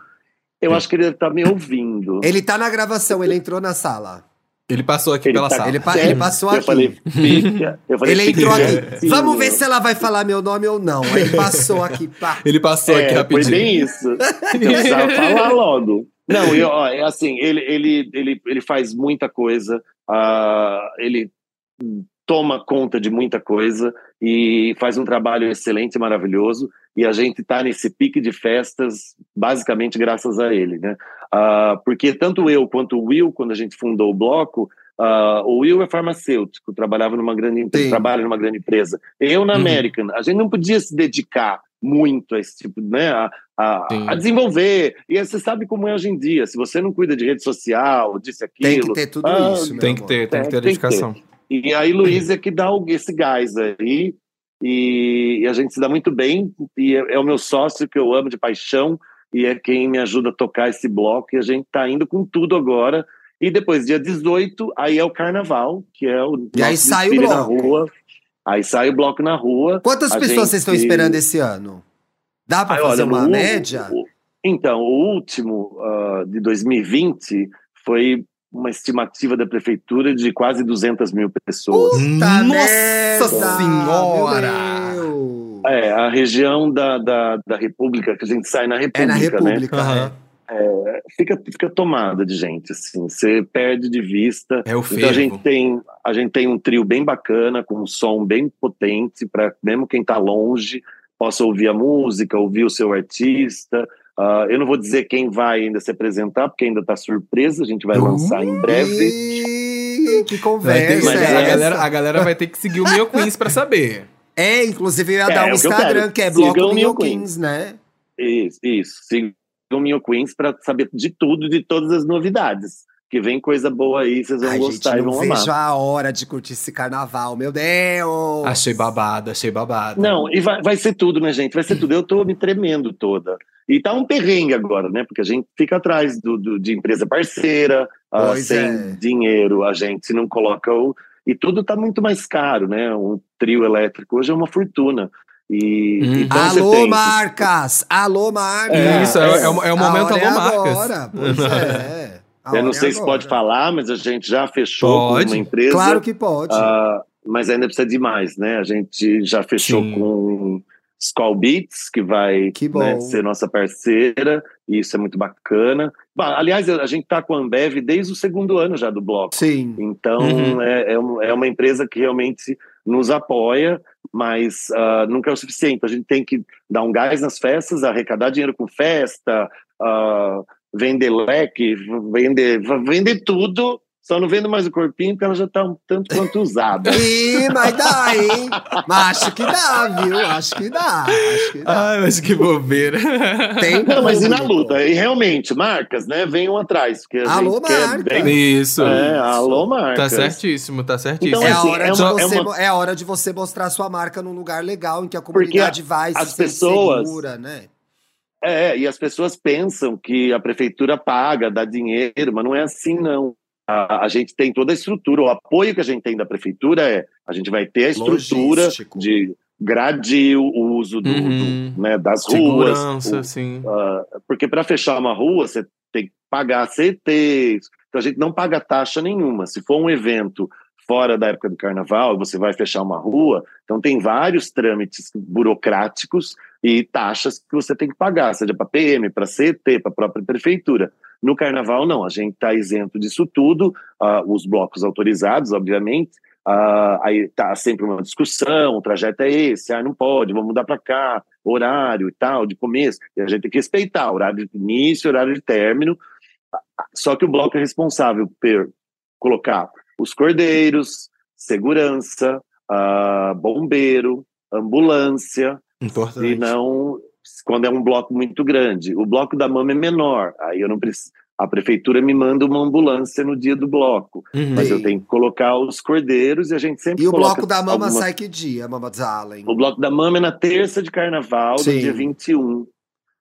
Eu 0.61 0.74
acho 0.74 0.89
que 0.89 0.97
ele 0.97 1.12
tá 1.12 1.31
me 1.31 1.45
ouvindo. 1.45 2.20
Ele 2.24 2.43
tá 2.43 2.59
na 2.59 2.68
gravação, 2.68 3.22
ele 3.22 3.35
entrou 3.35 3.61
na 3.61 3.74
sala. 3.74 4.24
Ele 4.69 4.83
passou 4.83 5.12
aqui 5.14 5.29
Ele 5.29 5.35
pela 5.39 5.49
tá- 5.49 5.57
sala. 5.57 5.69
Ele, 5.69 5.79
pa- 5.81 5.97
ele 5.99 6.17
passou 6.17 6.51
eu 6.51 6.57
aqui. 6.57 6.67
falei, 6.67 6.97
fica. 7.09 7.79
Eu 7.89 7.99
falei, 7.99 8.14
Ele 8.14 8.31
entrou 8.31 8.53
aqui. 8.53 9.07
Vamos 9.09 9.39
ver 9.39 9.51
se 9.53 9.62
ela 9.62 9.79
vai 9.79 9.95
falar 9.95 10.25
meu 10.25 10.43
nome 10.43 10.67
ou 10.67 10.79
não. 10.81 11.03
Aí 11.05 11.21
ele 11.23 11.37
passou 11.37 11.85
aqui. 11.85 12.09
Pá. 12.09 12.39
Ele 12.45 12.59
passou 12.59 12.95
aqui 12.97 13.05
É, 13.05 13.09
foi 13.11 13.17
rapidinho. 13.19 13.51
bem 13.51 13.77
isso. 13.77 14.09
Eu 14.09 14.17
precisava 14.61 15.09
falar 15.11 15.53
logo. 15.53 16.09
Não, 16.29 16.53
eu, 16.53 16.67
ó, 16.67 16.89
é 16.89 17.03
assim, 17.05 17.39
ele, 17.39 17.61
ele, 17.61 18.11
ele, 18.12 18.41
ele 18.45 18.61
faz 18.61 18.93
muita 18.93 19.29
coisa, 19.29 19.81
ah, 20.11 20.81
ele 20.99 21.31
toma 22.27 22.64
conta 22.64 23.01
de 23.01 23.09
muita 23.09 23.39
coisa 23.39 23.95
e 24.21 24.75
faz 24.81 24.99
um 24.99 25.05
trabalho 25.05 25.49
excelente 25.49 25.95
e 25.95 25.99
maravilhoso. 26.01 26.69
E 26.97 27.07
a 27.07 27.12
gente 27.12 27.43
está 27.43 27.62
nesse 27.62 27.89
pique 27.91 28.21
de 28.21 28.33
festas, 28.33 29.14
basicamente 29.37 29.97
graças 29.99 30.39
a 30.41 30.53
ele, 30.53 30.79
né? 30.79 30.97
Ah, 31.33 31.81
porque 31.85 32.12
tanto 32.14 32.49
eu 32.49 32.68
quanto 32.68 32.99
o 32.99 33.05
Will, 33.05 33.33
quando 33.33 33.53
a 33.53 33.55
gente 33.55 33.77
fundou 33.77 34.11
o 34.11 34.14
bloco, 34.14 34.68
ah, 34.99 35.43
o 35.45 35.59
Will 35.59 35.83
é 35.83 35.87
farmacêutico, 35.89 36.72
trabalhava 36.72 37.16
numa 37.16 37.35
grande 37.35 37.61
empresa, 37.61 37.91
trabalha 37.91 38.22
numa 38.22 38.37
grande 38.37 38.59
empresa. 38.59 39.01
Eu 39.20 39.45
na 39.45 39.55
Uhum. 39.55 39.61
American, 39.61 40.09
a 40.14 40.22
gente 40.22 40.37
não 40.37 40.49
podia 40.49 40.81
se 40.81 40.95
dedicar 40.95 41.61
muito 41.83 42.35
a 42.35 42.41
esse 42.41 42.57
tipo, 42.57 42.81
né? 42.81 43.11
A, 43.11 43.31
a, 43.57 44.12
a 44.12 44.14
desenvolver. 44.14 44.97
E 45.09 45.18
aí 45.18 45.24
você 45.24 45.39
sabe 45.39 45.66
como 45.66 45.87
é 45.87 45.95
hoje 45.95 46.09
em 46.09 46.18
dia. 46.18 46.47
Se 46.47 46.57
você 46.57 46.81
não 46.81 46.93
cuida 46.93 47.16
de 47.16 47.24
rede 47.27 47.43
social, 47.43 48.18
disso 48.18 48.45
aquilo. 48.45 48.70
Tem 48.70 48.81
que 48.81 48.95
ter 48.95 49.07
tudo 49.09 49.27
Ah, 49.29 49.53
isso, 49.55 49.72
meu 49.72 49.81
Tem 49.81 49.95
que 49.95 50.03
ter, 50.07 50.29
tem 50.29 50.43
que 50.43 50.49
ter 50.49 50.57
É, 50.57 50.61
tem 50.61 50.74
que 50.74 50.81
ter. 50.81 50.91
dedicação. 50.91 51.14
E 51.49 51.72
aí 51.74 51.93
Luiz 51.93 52.29
é 52.29 52.37
que 52.37 52.51
dá 52.51 52.68
esse 52.89 53.12
gás 53.12 53.57
aí. 53.57 54.14
E, 54.62 55.41
e 55.43 55.47
a 55.47 55.53
gente 55.53 55.72
se 55.74 55.81
dá 55.81 55.89
muito 55.89 56.11
bem. 56.11 56.53
E 56.77 56.97
é, 56.97 57.14
é 57.14 57.18
o 57.18 57.24
meu 57.24 57.39
sócio 57.39 57.89
que 57.89 57.99
eu 57.99 58.12
amo 58.14 58.29
de 58.29 58.39
paixão. 58.39 58.99
E 59.33 59.45
é 59.47 59.55
quem 59.55 59.89
me 59.89 59.99
ajuda 59.99 60.31
a 60.31 60.33
tocar 60.33 60.68
esse 60.68 60.89
bloco. 60.89 61.29
E 61.33 61.37
a 61.39 61.43
gente 61.43 61.66
tá 61.70 61.89
indo 61.89 62.07
com 62.07 62.24
tudo 62.24 62.57
agora. 62.57 63.07
E 63.41 63.51
depois, 63.51 63.85
dia 63.85 63.99
18, 64.01 64.72
aí 64.77 64.99
é 64.99 65.05
o 65.05 65.11
carnaval, 65.11 65.85
que 65.93 66.07
é 66.07 66.22
o 66.24 66.49
E 66.57 66.62
aí 66.62 66.77
sai 66.77 67.09
o 67.09 67.11
desfile 67.11 67.29
na 67.29 67.43
bloco. 67.45 67.62
rua. 67.62 67.87
Aí 68.47 68.62
sai 68.64 68.89
o 68.89 68.95
bloco 68.97 69.22
na 69.22 69.37
rua. 69.37 69.81
Quantas 69.83 70.12
A 70.12 70.18
pessoas 70.18 70.49
vocês 70.51 70.62
estão 70.62 70.74
gente- 70.74 70.85
esperando 70.85 71.14
esse 71.16 71.39
ano? 71.39 71.83
Dá 72.49 72.61
Aí, 72.62 72.81
fazer 72.81 73.03
olha, 73.03 73.05
uma 73.05 73.22
no- 73.22 73.31
média? 73.31 73.89
o- 73.91 74.07
Então, 74.45 74.79
o 74.79 75.14
último 75.14 75.77
ah, 75.81 76.24
de 76.27 76.39
2020 76.41 77.49
foi 77.85 78.24
uma 78.53 78.70
estimativa 78.70 79.37
da 79.37 79.45
prefeitura 79.45 80.14
de 80.14 80.33
quase 80.33 80.62
200 80.64 81.12
mil 81.12 81.29
pessoas. 81.45 81.91
Puta 82.01 82.43
Nossa 82.45 82.45
merda, 82.45 83.29
Senhora! 83.59 84.53
meu 84.95 85.03
Deus. 85.03 85.45
É, 85.67 85.91
a 85.91 86.09
região 86.09 86.71
da, 86.71 86.99
da, 86.99 87.41
da 87.47 87.57
República, 87.57 88.17
que 88.17 88.25
a 88.25 88.29
gente 88.29 88.49
sai 88.49 88.67
na 88.67 88.77
República, 88.79 89.03
É 89.03 89.07
na 89.07 89.14
né? 89.14 89.21
República. 89.55 89.77
Aham. 89.77 90.12
Fica, 91.17 91.37
fica 91.45 91.69
tomada 91.71 92.25
de 92.25 92.35
gente, 92.37 92.71
assim, 92.73 93.09
você 93.09 93.43
perde 93.53 93.89
de 93.91 94.01
vista. 94.01 94.62
É 94.64 94.77
o 94.77 94.81
Então 94.93 95.09
a 95.09 95.12
gente 95.12 95.31
fervo. 95.31 95.39
tem 95.43 95.81
a 96.05 96.12
gente 96.12 96.31
tem 96.31 96.47
um 96.47 96.57
trio 96.59 96.85
bem 96.85 97.05
bacana, 97.05 97.64
com 97.64 97.81
um 97.83 97.87
som 97.87 98.25
bem 98.25 98.49
potente, 98.61 99.27
para 99.27 99.53
mesmo 99.62 99.87
quem 99.89 100.03
está 100.03 100.17
longe 100.19 100.83
possa 101.19 101.45
ouvir 101.45 101.67
a 101.69 101.75
música, 101.75 102.39
ouvir 102.39 102.64
o 102.64 102.71
seu 102.71 102.93
artista. 102.93 103.89
Ah, 104.17 104.47
eu 104.49 104.59
não 104.59 104.67
vou 104.67 104.77
dizer 104.77 105.05
quem 105.05 105.29
vai 105.31 105.62
ainda 105.62 105.81
se 105.81 105.91
apresentar, 105.91 106.49
porque 106.49 106.64
ainda 106.67 106.81
está 106.81 106.95
surpresa, 106.95 107.64
a 107.64 107.67
gente 107.67 107.87
vai 107.87 107.99
lançar 107.99 108.45
em 108.45 108.61
breve. 108.61 110.25
Que 110.27 110.37
ter- 110.37 110.41
conversa 110.41 111.05
Mas 111.05 111.21
é 111.23 111.37
a, 111.37 111.41
é- 111.41 111.47
galera, 111.49 111.81
a 111.81 111.89
galera 111.89 112.23
vai 112.23 112.35
ter 112.35 112.47
que 112.47 112.57
seguir 112.59 112.81
o 112.83 112.89
Mio 112.89 113.07
Queens 113.07 113.37
pra 113.37 113.51
saber. 113.51 114.05
É, 114.37 114.64
inclusive 114.64 115.14
eu 115.14 115.18
ia 115.18 115.24
É, 115.24 115.34
dar 115.34 115.49
é 115.49 115.53
um 115.55 115.57
que 115.59 115.66
eu 115.66 115.70
Instagram, 115.70 116.01
quero. 116.03 116.12
que 116.12 116.22
é 116.22 116.30
Sigam 116.30 116.53
Bloco 116.53 116.61
o 116.70 116.74
Mil 116.74 116.89
Mil 116.89 116.95
Queens. 116.95 117.37
Né? 117.37 117.74
Isso, 118.18 118.59
isso. 118.62 118.95
Sigam 119.05 119.32
o 119.72 119.80
Mio 119.80 120.01
Queens 120.01 120.34
para 120.34 120.55
saber 120.62 120.89
de 120.93 121.11
tudo, 121.11 121.49
de 121.49 121.62
todas 121.62 121.91
as 121.93 122.07
novidades. 122.07 122.84
Que 123.09 123.20
vem 123.20 123.41
coisa 123.41 123.70
boa 123.70 124.01
aí, 124.03 124.24
vocês 124.24 124.41
vão 124.41 124.51
Ai, 124.51 124.57
gente, 124.59 124.66
gostar 124.66 124.99
e 124.99 125.03
não 125.03 125.12
vão 125.12 125.20
vejo 125.20 125.32
amar. 125.51 125.68
a 125.68 125.74
hora 125.76 126.12
de 126.12 126.26
curtir 126.26 126.55
esse 126.55 126.72
carnaval, 126.72 127.37
meu 127.37 127.53
Deus! 127.53 128.45
Achei 128.45 128.74
babado, 128.74 129.30
achei 129.30 129.49
babado. 129.51 130.01
Não, 130.03 130.28
e 130.28 130.41
vai, 130.41 130.61
vai 130.61 130.76
ser 130.76 130.93
tudo, 130.93 131.20
né, 131.20 131.32
gente? 131.32 131.55
Vai 131.55 131.62
ser 131.62 131.76
tudo. 131.76 131.95
Eu 131.95 132.03
tô 132.03 132.24
me 132.24 132.34
tremendo 132.34 132.93
toda. 132.93 133.37
E 133.68 133.80
tá 133.80 133.93
um 133.93 134.05
perrengue 134.05 134.55
agora, 134.55 134.89
né? 134.89 135.05
Porque 135.05 135.20
a 135.20 135.24
gente 135.24 135.47
fica 135.57 135.76
atrás 135.76 136.20
do, 136.20 136.37
do- 136.37 136.59
de 136.59 136.76
empresa 136.76 137.07
parceira, 137.07 137.89
Pois 138.11 138.47
sem 138.47 138.59
é. 138.59 138.97
dinheiro, 139.01 139.62
a 139.62 139.72
gente 139.72 140.12
não 140.12 140.26
coloca 140.26 140.72
o. 140.72 140.95
E 141.27 141.35
tudo 141.35 141.64
tá 141.64 141.74
muito 141.77 142.01
mais 142.01 142.24
caro, 142.27 142.68
né? 142.68 142.95
Um 142.95 143.20
trio 143.39 143.64
elétrico 143.64 144.18
hoje 144.18 144.31
é 144.31 144.35
uma 144.35 144.47
fortuna. 144.47 145.11
E 145.51 146.01
Hum. 146.03 146.14
então 146.22 146.39
Alô, 146.51 146.70
tem- 146.72 146.89
marcas! 146.89 147.85
Alô, 147.89 148.33
marcas! 148.33 148.77
É, 148.79 149.03
Isso, 149.03 149.18
é, 149.18 149.43
é 149.43 149.49
o- 149.49 149.62
é 149.62 149.72
o 149.72 149.77
momento 149.79 150.16
é 150.16 150.24
alô 150.24 150.35
marcas. 150.41 150.61
agora, 150.91 151.11
Pois 151.12 151.39
é. 151.39 152.20
Eu 152.55 152.62
não 152.62 152.70
é 152.70 152.74
sei 152.74 152.93
se 152.93 153.01
pode 153.05 153.27
agora. 153.27 153.41
falar, 153.43 153.72
mas 153.72 153.91
a 153.91 153.97
gente 153.97 154.29
já 154.29 154.47
fechou 154.47 155.09
Pode. 155.11 155.24
com 155.27 155.31
uma 155.33 155.37
empresa. 155.37 155.72
Claro 155.72 156.01
que 156.01 156.14
pode. 156.14 156.55
Ah, 156.55 157.03
mas 157.27 157.51
ainda 157.51 157.66
precisa 157.66 157.87
de 157.89 157.99
mais, 157.99 158.37
né? 158.37 158.59
A 158.59 158.62
gente 158.64 159.24
já 159.24 159.43
fechou 159.43 159.83
Sim. 159.83 159.93
com 159.95 160.62
Skull 161.01 161.35
Beats, 161.35 161.91
que 161.93 162.01
vai 162.03 162.53
Que 162.53 162.68
né, 162.68 163.01
ser 163.01 163.24
nossa 163.24 163.49
parceira, 163.49 164.45
e 164.69 164.79
isso 164.81 164.97
é 164.97 164.99
muito 164.99 165.17
bacana. 165.17 165.93
Bah, 166.14 166.37
aliás, 166.39 166.69
a 166.69 166.87
gente 166.87 167.05
está 167.05 167.23
com 167.23 167.35
a 167.35 167.39
Ambev 167.39 167.81
desde 167.81 168.12
o 168.12 168.17
segundo 168.17 168.59
ano 168.59 168.77
já 168.77 168.91
do 168.91 169.01
bloco. 169.01 169.35
Sim. 169.37 169.75
Então, 169.79 170.19
Uhum. 170.19 170.61
é, 170.61 170.93
é, 170.93 170.95
é 170.95 171.33
uma 171.33 171.47
empresa 171.47 171.87
que 171.87 172.01
realmente 172.01 172.57
nos 172.85 173.11
apoia, 173.11 173.81
mas 174.12 174.71
ah, 174.75 175.07
nunca 175.09 175.31
é 175.31 175.33
o 175.33 175.37
suficiente. 175.37 175.85
A 175.85 175.89
gente 175.89 176.05
tem 176.05 176.25
que 176.25 176.43
dar 176.69 176.83
um 176.83 176.93
gás 176.93 177.21
nas 177.21 177.39
festas, 177.39 177.85
arrecadar 177.85 178.31
dinheiro 178.31 178.55
com 178.55 178.67
festa, 178.67 179.49
ah, 179.81 180.41
vender 180.75 181.11
leque, 181.11 181.75
vender, 182.12 182.61
vender 182.85 183.23
tudo. 183.25 183.81
Só 184.07 184.20
não 184.20 184.28
vendo 184.28 184.48
mais 184.48 184.64
o 184.64 184.70
corpinho 184.70 185.14
porque 185.14 185.24
ela 185.24 185.34
já 185.34 185.46
está 185.46 185.64
um 185.64 185.76
tanto 185.84 186.14
quanto 186.14 186.40
usada. 186.40 186.94
Ih, 186.94 187.48
mas 187.52 187.76
dá, 187.76 188.14
hein? 188.14 188.48
Mas 188.86 189.20
acho 189.20 189.32
que 189.34 189.42
dá, 189.42 189.88
viu? 190.00 190.18
Acho 190.20 190.54
que 190.54 190.70
dá. 190.70 191.02
Acho 191.07 191.52
que 191.52 191.59
dá. 191.64 191.90
Ai, 191.90 192.00
mas 192.02 192.20
que 192.20 192.32
bobeira. 192.36 193.00
Tem 193.59 193.82
Não, 193.82 194.04
mas 194.04 194.22
e 194.22 194.28
na 194.28 194.40
luta? 194.40 194.80
E 194.80 194.94
realmente, 194.94 195.52
marcas, 195.57 196.07
né? 196.07 196.24
Venham 196.24 196.57
atrás. 196.57 197.00
Porque 197.02 197.18
a 197.18 197.32
Alô, 197.32 197.61
marca. 197.61 198.04
bem- 198.04 198.28
Isso. 198.61 198.82
É, 198.84 199.18
alô, 199.18 199.62
Tá 199.64 199.74
marcas. 199.76 200.12
certíssimo, 200.12 200.84
tá 200.84 200.96
certíssimo. 200.98 201.42
É, 201.42 201.48
Então, 201.48 201.57
a 201.57 201.59
assim, 201.59 201.68
hora 201.68 201.84
é 201.88 201.90
de 201.90 202.00
uma- 202.02 202.12
você, 202.12 202.36
é 202.36 202.40
uma- 202.40 202.59
é 202.61 202.66
a 202.68 202.74
hora 202.74 202.94
de 202.94 203.04
você 203.04 203.32
mostrar 203.32 203.70
sua 203.70 203.90
marca 203.90 204.22
num 204.22 204.32
lugar 204.34 204.62
legal 204.62 205.04
em 205.04 205.09
que 205.09 205.16
a 205.16 205.20
Porque 205.20 205.32
comunidade 205.46 205.82
vai 205.82 206.12
as 206.14 206.28
se 206.28 206.36
sentir 206.36 206.42
pessoas- 206.50 207.09
segura, 207.09 207.36
né? 207.36 207.62
É, 208.44 208.78
e 208.78 208.86
as 208.86 208.96
pessoas 208.96 209.34
pensam 209.34 209.96
que 209.96 210.32
a 210.32 210.38
prefeitura 210.38 210.96
paga, 210.96 211.50
dá 211.50 211.64
dinheiro, 211.64 212.32
mas 212.32 212.44
não 212.44 212.54
é 212.54 212.62
assim, 212.62 212.94
não. 213.00 213.34
A, 213.67 214.05
a 214.05 214.09
gente 214.09 214.35
tem 214.35 214.53
toda 214.53 214.73
a 214.73 214.75
estrutura, 214.75 215.23
o 215.23 215.29
apoio 215.29 215.75
que 215.75 215.81
a 215.81 215.85
gente 215.85 216.03
tem 216.03 216.17
da 216.17 216.25
prefeitura 216.25 216.83
é 216.83 217.05
a 217.27 217.33
gente 217.33 217.51
vai 217.51 217.67
ter 217.67 217.87
a 217.87 217.91
estrutura 217.91 218.62
Logístico. 218.64 218.99
de 218.99 219.35
gradil, 219.61 220.43
o 220.43 220.77
uso 220.77 221.01
do, 221.01 221.09
Uhum. 221.11 221.73
do, 221.75 221.81
né, 221.83 221.99
das 221.99 222.25
ruas. 222.27 222.79
Segurança, 222.79 223.21
o- 223.21 223.25
sim. 223.25 223.62
ah, 223.67 224.05
porque 224.29 224.47
para 224.47 224.62
fechar 224.62 224.99
uma 224.99 225.12
rua, 225.14 225.49
você 225.49 225.67
tem 225.93 226.07
que 226.07 226.12
pagar 226.31 226.67
CTs. 226.69 227.69
Então 227.89 227.99
a 227.99 228.03
gente 228.03 228.19
não 228.19 228.33
paga 228.33 228.61
taxa 228.61 229.01
nenhuma. 229.03 229.47
Se 229.47 229.62
for 229.62 229.79
um 229.83 229.89
evento 229.91 230.49
fora 230.87 231.19
da 231.19 231.29
época 231.29 231.49
do 231.49 231.57
carnaval, 231.57 232.17
você 232.17 232.39
vai 232.39 232.53
fechar 232.53 232.83
uma 232.83 232.99
rua, 232.99 233.43
então 233.64 233.81
tem 233.81 233.99
vários 233.99 234.51
trâmites 234.53 235.11
burocráticos 235.17 236.37
e 236.62 236.82
taxas 236.84 237.38
que 237.38 237.54
você 237.54 237.74
tem 237.74 237.88
que 237.88 237.96
pagar, 237.96 238.34
seja 238.34 238.54
para 238.54 238.66
PM, 238.66 239.11
para 239.11 239.26
CT, 239.26 239.80
para 239.80 239.92
a 239.92 239.94
própria 239.94 240.24
prefeitura. 240.24 240.92
No 241.22 241.34
carnaval, 241.34 241.86
não, 241.86 242.04
a 242.04 242.09
gente 242.09 242.34
está 242.34 242.54
isento 242.54 242.98
disso 242.98 243.26
tudo, 243.26 243.74
ah, 244.00 244.22
os 244.26 244.46
blocos 244.46 244.84
autorizados, 244.84 245.52
obviamente. 245.52 246.12
ah, 246.46 247.00
aí 247.02 247.28
tá 247.28 247.54
sempre 247.57 247.84
uma 247.84 248.02
discussão, 248.02 248.76
o 248.76 248.82
trajeto 248.82 249.22
é 249.22 249.30
esse, 249.30 249.72
ah, 249.72 249.82
não 249.82 249.92
pode, 249.94 250.32
vamos 250.32 250.48
mudar 250.48 250.64
para 250.64 250.78
cá, 250.78 251.24
horário 251.44 252.09
e 252.09 252.12
tal, 252.12 252.46
de 252.46 252.54
começo. 252.54 252.98
E 253.16 253.20
a 253.20 253.26
gente 253.26 253.42
tem 253.42 253.50
que 253.50 253.59
respeitar 253.59 254.12
horário 254.12 254.46
de 254.46 254.57
início, 254.57 255.09
horário 255.09 255.34
de 255.34 255.40
término. 255.40 255.98
Só 256.94 257.16
que 257.16 257.24
o 257.24 257.28
bloco 257.28 257.57
é 257.57 257.61
responsável 257.61 258.30
por 258.40 258.70
colocar 259.18 259.68
os 259.98 260.12
cordeiros, 260.14 261.11
segurança, 261.36 262.40
ah, 262.68 263.34
bombeiro, 263.34 264.24
ambulância, 264.52 265.61
Importante. 265.81 266.27
e 266.27 266.35
não 266.37 266.99
quando 267.45 267.64
é 267.64 267.70
um 267.70 267.83
bloco 267.83 268.14
muito 268.14 268.45
grande. 268.45 268.95
O 268.97 269.05
bloco 269.05 269.37
da 269.37 269.49
mama 269.49 269.72
é 269.72 269.74
menor, 269.74 270.33
aí 270.41 270.61
eu 270.61 270.68
não 270.68 270.79
preciso. 270.79 271.11
A 271.39 271.47
prefeitura 271.47 272.01
me 272.01 272.14
manda 272.14 272.47
uma 272.47 272.61
ambulância 272.61 273.22
no 273.24 273.37
dia 273.37 273.55
do 273.55 273.66
bloco, 273.68 274.22
Uhum. 274.35 274.55
mas 274.55 274.70
eu 274.70 274.81
tenho 274.83 275.01
que 275.01 275.07
colocar 275.07 275.59
os 275.59 275.81
cordeiros 275.81 276.51
e 276.51 276.55
a 276.55 276.59
gente 276.59 276.81
sempre 276.81 277.05
E 277.05 277.09
o 277.09 277.12
bloco 277.12 277.45
da 277.47 277.57
mama 277.57 277.72
alguma- 277.87 277.91
sai 277.91 278.14
que 278.14 278.27
dia, 278.29 278.66
Mama 278.68 278.91
Zalen? 278.95 279.45
O 279.47 279.55
bloco 279.55 279.79
da 279.81 279.91
mama 279.91 280.16
é 280.18 280.20
na 280.20 280.33
terça 280.33 280.83
de 280.83 280.91
carnaval, 280.91 281.59
Sim. 281.59 281.74
do 281.74 281.81
dia 281.81 281.93
21. 281.93 282.66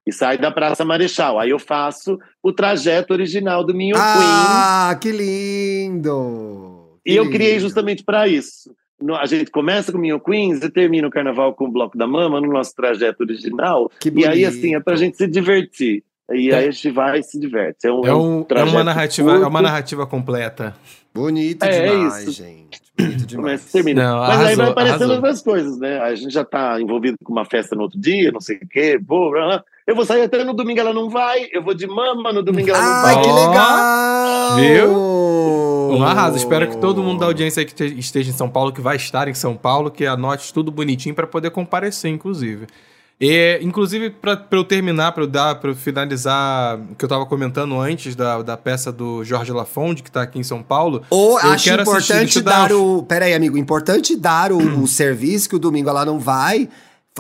E 0.07 0.13
sai 0.13 0.37
da 0.37 0.51
Praça 0.51 0.85
Marechal. 0.85 1.39
Aí 1.39 1.49
eu 1.49 1.57
faço 1.59 2.17
o 2.43 2.53
trajeto 2.53 3.11
original 3.11 3.63
do 3.65 3.73
Minho 3.73 3.95
Queen. 3.95 4.05
Ah, 4.07 4.95
que 5.01 5.11
lindo! 5.11 6.99
E 7.05 7.11
Que 7.13 7.15
eu 7.19 7.29
criei 7.29 7.53
lindo. 7.53 7.61
justamente 7.63 8.03
para 8.03 8.27
isso. 8.27 8.73
No- 9.01 9.15
A 9.15 9.25
gente 9.25 9.51
começa 9.51 9.91
com 9.91 9.97
o 9.97 10.01
Minho 10.01 10.19
Queens 10.19 10.61
e 10.63 10.69
termina 10.69 11.07
o 11.07 11.11
carnaval 11.11 11.53
com 11.53 11.65
o 11.65 11.71
Bloco 11.71 11.97
da 11.97 12.07
Mama 12.07 12.39
no 12.39 12.51
nosso 12.51 12.73
trajeto 12.75 13.23
original. 13.23 13.91
Que 13.99 14.09
E 14.09 14.25
aí, 14.25 14.45
assim, 14.45 14.75
é 14.75 14.79
pra 14.79 14.95
gente 14.95 15.17
se 15.17 15.27
divertir. 15.27 16.03
E 16.31 16.51
aí 16.53 16.67
a 16.67 16.71
gente 16.71 16.89
vai 16.91 17.19
e 17.19 17.23
se 17.23 17.39
diverte. 17.39 17.85
É, 17.85 17.91
um, 17.91 18.05
É, 18.05 18.15
um- 18.15 18.45
é 18.49 18.63
uma 18.63 18.83
narrativa, 18.83 19.31
é 19.31 19.37
uma 19.37 19.41
curto, 19.49 19.61
narrativa 19.61 20.07
completa. 20.07 20.75
Bonito 21.13 21.63
É, 21.63 21.87
demais, 21.97 22.23
isso. 22.23 22.31
gente. 22.31 22.81
Bonito 22.97 23.25
demais. 23.25 23.61
Mas 23.63 23.71
termina. 23.71 24.03
Não, 24.03 24.19
Mas 24.19 24.29
aí 24.29 24.35
arrasou, 24.35 24.55
vai 24.57 24.69
aparecendo 24.71 24.95
arrasou. 25.01 25.15
outras 25.17 25.41
coisas, 25.41 25.77
né? 25.79 25.99
A 25.99 26.15
gente 26.15 26.33
já 26.33 26.45
tá 26.45 26.79
envolvido 26.79 27.17
com 27.23 27.31
uma 27.33 27.43
festa 27.45 27.75
no 27.75 27.83
outro 27.83 27.99
dia, 27.99 28.31
não 28.31 28.39
sei 28.41 28.55
o 28.57 28.67
quê. 28.67 28.99
Vou, 29.05 29.31
blá, 29.31 29.45
blá. 29.45 29.63
eu 29.85 29.95
vou 29.95 30.05
sair 30.05 30.21
até 30.23 30.43
no 30.43 30.53
domingo, 30.53 30.79
ela 30.79 30.93
não 30.93 31.09
vai. 31.09 31.47
Eu 31.51 31.61
vou 31.63 31.73
de 31.73 31.85
mama, 31.87 32.31
no 32.31 32.41
domingo 32.41 32.69
ela 32.69 32.79
não 32.81 32.93
Ai, 33.05 33.15
vai. 33.15 33.23
que 33.23 33.29
Ó, 33.29 33.49
legal! 33.49 34.55
viu? 34.57 34.91
Um 35.97 36.03
arraso. 36.03 36.37
Espero 36.37 36.67
que 36.69 36.77
todo 36.77 37.03
mundo 37.03 37.19
da 37.19 37.25
audiência 37.25 37.61
aí 37.61 37.65
que 37.65 37.73
te- 37.75 37.99
esteja 37.99 38.29
em 38.29 38.33
São 38.33 38.49
Paulo, 38.49 38.71
que 38.71 38.81
vai 38.81 38.95
estar 38.95 39.27
em 39.27 39.33
São 39.33 39.55
Paulo, 39.55 39.91
que 39.91 40.05
anote 40.05 40.53
tudo 40.53 40.71
bonitinho 40.71 41.13
para 41.15 41.27
poder 41.27 41.51
comparecer, 41.51 42.09
inclusive. 42.11 42.67
E, 43.19 43.59
inclusive, 43.61 44.09
para 44.09 44.37
eu 44.51 44.63
terminar, 44.63 45.13
para 45.13 45.23
eu 45.23 45.27
dar, 45.27 45.55
para 45.55 45.73
finalizar 45.73 46.77
o 46.77 46.95
que 46.95 47.05
eu 47.05 47.09
tava 47.09 47.25
comentando 47.25 47.79
antes 47.79 48.13
da, 48.15 48.41
da 48.41 48.57
peça 48.57 48.91
do 48.91 49.23
Jorge 49.23 49.51
Lafonde, 49.53 50.03
que 50.03 50.11
tá 50.11 50.23
aqui 50.23 50.37
em 50.37 50.43
São 50.43 50.61
Paulo. 50.61 51.01
Ou 51.09 51.39
Eu 51.39 51.51
acho 51.51 51.63
quero 51.63 51.81
assistir, 51.81 52.11
importante 52.13 52.37
eu 52.37 52.43
dar 52.43 52.67
dar 52.69 52.75
um- 52.75 52.97
o. 52.97 53.03
Pera 53.03 53.25
aí, 53.25 53.33
amigo. 53.33 53.57
Importante 53.57 54.15
dar 54.17 54.51
o, 54.51 54.57
o 54.81 54.87
serviço 54.87 55.47
que 55.47 55.55
o 55.55 55.59
domingo 55.59 55.89
ela 55.89 56.03
não 56.05 56.19
vai. 56.19 56.67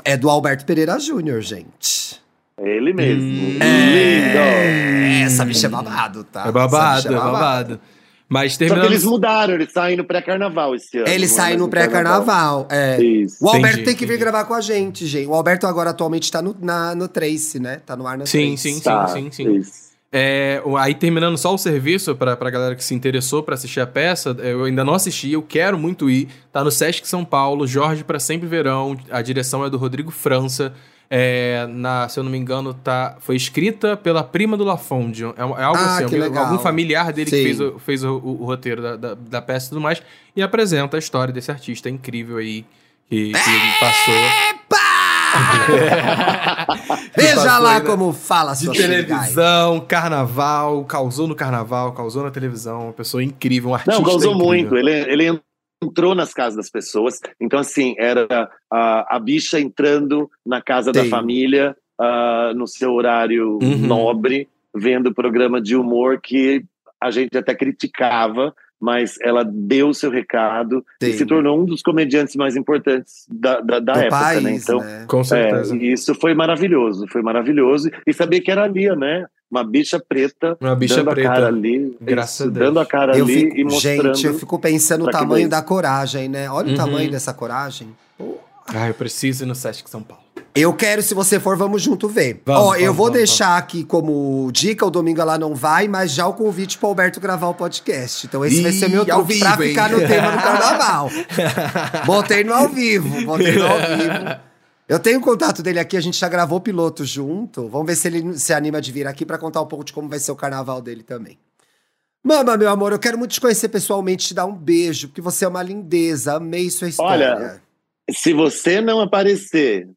É 0.03 0.17
do 0.17 0.29
Alberto 0.29 0.65
Pereira 0.65 0.99
Júnior, 0.99 1.41
gente. 1.41 2.19
Ele 2.61 2.93
mesmo. 2.93 3.21
Hum. 3.23 3.57
Lindo. 3.59 4.37
É, 4.37 5.21
essa 5.21 5.45
bicha 5.45 5.67
é 5.67 5.69
babado, 5.69 6.23
tá? 6.25 6.45
é 6.47 6.51
babado, 6.51 7.03
bicha 7.03 7.13
é 7.15 7.17
babado. 7.17 7.79
Mas 8.27 8.53
Só 8.53 8.57
que 8.59 8.65
terminando. 8.65 8.91
eles 8.91 9.03
mudaram, 9.03 9.53
eles 9.53 9.71
saem 9.71 9.95
no 9.95 10.03
pré-carnaval 10.03 10.73
esse 10.73 10.97
ano. 10.97 11.07
Ele 11.07 11.25
não 11.27 11.33
é 11.33 11.35
sai 11.35 11.49
mais 11.51 11.59
no 11.59 11.69
pré-carnaval. 11.69 12.67
É. 12.71 13.01
Isso. 13.01 13.37
O 13.39 13.47
Alberto 13.47 13.67
Entendi, 13.77 13.85
tem 13.85 13.95
que 13.95 14.05
vir 14.05 14.13
entendi. 14.13 14.23
gravar 14.31 14.45
com 14.45 14.53
a 14.55 14.61
gente, 14.61 15.05
gente. 15.05 15.27
O 15.27 15.33
Alberto 15.35 15.67
agora 15.67 15.91
atualmente 15.91 16.31
tá 16.31 16.41
no, 16.41 16.55
na, 16.59 16.95
no 16.95 17.07
Trace, 17.07 17.59
né? 17.59 17.81
Tá 17.85 17.95
no 17.95 18.07
ar 18.07 18.17
na 18.17 18.25
Sim, 18.25 18.49
Trace. 18.55 18.73
sim, 18.73 18.79
Tá, 18.81 19.07
sim, 19.09 19.29
sim. 19.31 19.55
isso. 19.57 19.85
É, 20.11 20.61
aí 20.79 20.95
terminando 20.95 21.37
só 21.37 21.53
o 21.53 21.57
serviço 21.57 22.15
pra, 22.15 22.37
pra 22.37 22.49
galera 22.49 22.73
que 22.73 22.83
se 22.83 22.95
interessou 22.95 23.43
pra 23.43 23.55
assistir 23.55 23.81
a 23.81 23.87
peça, 23.87 24.35
eu 24.39 24.63
ainda 24.63 24.81
não 24.83 24.93
assisti, 24.93 25.31
eu 25.31 25.41
quero 25.41 25.77
muito 25.77 26.09
ir. 26.09 26.29
Tá 26.53 26.63
no 26.63 26.71
Sesc 26.71 27.05
São 27.07 27.25
Paulo, 27.25 27.67
Jorge 27.67 28.03
pra 28.03 28.17
Sempre 28.17 28.47
Verão, 28.47 28.97
a 29.11 29.21
direção 29.21 29.65
é 29.65 29.69
do 29.69 29.77
Rodrigo 29.77 30.09
França. 30.11 30.73
É, 31.09 31.67
na, 31.69 32.09
se 32.09 32.19
eu 32.19 32.23
não 32.23 32.31
me 32.31 32.37
engano, 32.37 32.73
tá, 32.73 33.15
foi 33.19 33.35
escrita 33.35 33.95
pela 33.95 34.23
prima 34.23 34.57
do 34.57 34.63
Lafonde. 34.63 35.23
É, 35.23 35.27
é 35.27 35.63
algo 35.63 35.77
Ah, 35.79 35.97
assim, 35.97 36.07
que 36.07 36.17
legal. 36.17 36.45
algum 36.45 36.57
familiar 36.59 37.13
dele 37.13 37.29
que 37.29 37.37
Sim. 37.37 37.43
fez, 37.43 37.59
o, 37.61 37.79
fez 37.79 38.03
o, 38.03 38.13
o- 38.17 38.41
o 38.41 38.45
roteiro 38.45 38.81
da, 38.81 38.95
da, 38.95 39.13
da 39.13 39.41
peça 39.41 39.67
e 39.67 39.69
tudo 39.69 39.81
mais. 39.81 40.01
E 40.35 40.41
apresenta 40.41 40.97
a 40.97 40.99
história 40.99 41.31
desse 41.33 41.51
artista 41.51 41.89
incrível 41.89 42.37
aí 42.37 42.65
que, 43.09 43.31
que 43.33 43.79
passou. 43.79 44.15
Veja 47.15 47.57
lá 47.59 47.75
né? 47.79 47.85
como 47.85 48.13
fala 48.13 48.53
De 48.53 48.65
sua 48.65 48.73
televisão, 48.73 49.79
carnaval, 49.81 50.83
causou 50.85 51.27
no 51.27 51.35
carnaval, 51.35 51.91
causou 51.93 52.23
na 52.23 52.31
televisão, 52.31 52.85
uma 52.85 52.93
pessoa 52.93 53.23
incrível, 53.23 53.71
um 53.71 53.73
artista 53.75 53.99
Não, 53.99 54.03
causou 54.03 54.31
incrível. 54.33 54.47
muito. 54.47 54.75
Ele, 54.77 54.91
ele 54.91 55.41
entrou 55.85 56.13
nas 56.15 56.33
casas 56.33 56.55
das 56.57 56.69
pessoas. 56.69 57.19
Então, 57.39 57.59
assim, 57.59 57.95
era 57.97 58.27
a, 58.71 59.15
a 59.15 59.19
bicha 59.19 59.59
entrando 59.59 60.29
na 60.45 60.61
casa 60.61 60.91
da 60.91 61.05
família, 61.05 61.75
ah, 61.99 62.51
no 62.55 62.67
seu 62.67 62.91
horário 62.93 63.59
Uhum. 63.61 63.77
nobre, 63.77 64.47
vendo 64.73 65.13
programa 65.13 65.61
de 65.61 65.75
humor 65.75 66.19
que 66.21 66.63
a 67.01 67.09
gente 67.11 67.37
até 67.37 67.55
criticava, 67.55 68.53
mas 68.79 69.15
ela 69.21 69.43
deu 69.43 69.89
o 69.89 69.93
seu 69.93 70.11
recado 70.11 70.83
e 71.01 71.13
se 71.13 71.25
tornou 71.25 71.61
um 71.61 71.65
dos 71.65 71.81
comediantes 71.81 72.35
mais 72.35 72.55
importantes 72.55 73.25
da, 73.29 73.61
da, 73.61 73.79
da 73.79 73.93
Do 73.93 73.99
época, 73.99 74.19
país, 74.19 74.43
né? 74.43 74.51
Então, 74.55 74.79
né? 74.79 75.05
Com 75.07 75.23
certeza. 75.23 75.75
é, 75.75 75.77
isso 75.77 76.13
foi 76.15 76.33
maravilhoso, 76.33 77.07
foi 77.07 77.21
maravilhoso. 77.21 77.89
E 78.05 78.13
saber 78.13 78.41
que 78.41 78.51
era 78.51 78.63
ali, 78.63 78.93
né? 78.95 79.25
Uma 79.49 79.63
bicha 79.63 79.99
preta, 80.05 80.57
Uma 80.59 80.75
bicha 80.75 80.95
dando 80.97 81.11
preta. 81.11 81.29
a 81.29 81.33
cara 81.33 81.47
ali, 81.47 81.95
Graças 82.01 82.33
isso, 82.35 82.43
a 82.43 82.47
Deus. 82.47 82.65
dando 82.65 82.79
a 82.79 82.85
cara 82.85 83.17
Eu 83.17 83.25
ali 83.25 83.33
fico, 83.33 83.57
e 83.57 83.63
mostrando. 83.63 84.03
gente, 84.15 84.25
eu 84.27 84.33
fico 84.33 84.59
pensando 84.59 85.01
o 85.01 85.05
pra 85.05 85.13
que 85.13 85.19
tamanho 85.19 85.47
da 85.49 85.61
coragem, 85.61 86.27
né? 86.27 86.49
Olha 86.49 86.67
Uhum. 86.67 86.73
o 86.73 86.77
tamanho 86.77 87.11
dessa 87.11 87.33
coragem. 87.33 87.89
Pô. 88.17 88.37
Ah, 88.67 88.87
eu 88.87 88.93
preciso 88.95 89.43
ir 89.43 89.45
no 89.47 89.53
Sesc 89.55 89.87
São 89.89 90.01
Paulo. 90.01 90.23
Eu 90.55 90.73
quero, 90.73 91.01
se 91.01 91.13
você 91.13 91.37
for, 91.39 91.55
vamos 91.57 91.81
junto 91.81 92.07
ver. 92.07 92.41
Vamos, 92.45 92.61
Ó, 92.61 92.75
eu 92.75 92.79
vamos, 92.85 92.95
vou 92.97 93.05
vamos, 93.07 93.17
deixar 93.19 93.57
aqui 93.57 93.83
como 93.83 94.49
dica, 94.53 94.85
o 94.85 94.89
domingo 94.89 95.19
ela 95.21 95.37
não 95.37 95.53
vai, 95.53 95.85
mas 95.87 96.11
já 96.13 96.25
o 96.25 96.33
convite 96.33 96.77
pro 96.77 96.87
Alberto 96.87 97.19
gravar 97.19 97.47
o 97.49 97.53
podcast. 97.53 98.25
Então 98.25 98.43
esse 98.43 98.61
vai 98.61 98.71
ser 98.71 98.87
meu 98.89 99.05
Ih, 99.05 99.11
ao 99.11 99.19
truque 99.23 99.39
pra 99.39 99.51
vivo, 99.51 99.63
hein? 99.63 99.69
ficar 99.69 99.89
no 99.91 99.99
tema 99.99 100.31
do 100.31 100.37
carnaval. 100.41 101.09
botei 102.07 102.43
no 102.45 102.53
ao 102.53 102.69
vivo, 102.69 103.25
botei 103.25 103.55
no 103.57 103.65
ao 103.67 103.77
vivo. 103.79 104.45
Eu 104.87 104.99
tenho 104.99 105.19
contato 105.19 105.63
dele 105.63 105.79
aqui, 105.79 105.97
a 105.97 106.01
gente 106.01 106.17
já 106.17 106.29
gravou 106.29 106.61
piloto 106.61 107.03
junto. 107.03 107.67
Vamos 107.67 107.87
ver 107.87 107.95
se 107.95 108.07
ele 108.07 108.37
se 108.37 108.53
anima 108.53 108.79
de 108.79 108.91
vir 108.91 109.07
aqui 109.07 109.25
pra 109.25 109.37
contar 109.37 109.61
um 109.61 109.65
pouco 109.65 109.83
de 109.83 109.91
como 109.91 110.07
vai 110.07 110.19
ser 110.19 110.31
o 110.31 110.35
carnaval 110.35 110.81
dele 110.81 111.01
também. 111.01 111.39
Mama, 112.23 112.57
meu 112.57 112.69
amor, 112.69 112.91
eu 112.91 112.99
quero 112.99 113.17
muito 113.17 113.31
te 113.31 113.41
conhecer 113.41 113.69
pessoalmente, 113.69 114.27
te 114.27 114.33
dar 114.33 114.45
um 114.45 114.55
beijo, 114.55 115.07
porque 115.07 115.21
você 115.21 115.45
é 115.45 115.47
uma 115.47 115.61
lindeza, 115.61 116.35
amei 116.35 116.69
sua 116.69 116.89
história. 116.89 117.35
Olha, 117.35 117.61
Se 118.09 118.33
você 118.33 118.81
não 118.81 118.99
aparecer 118.99 119.87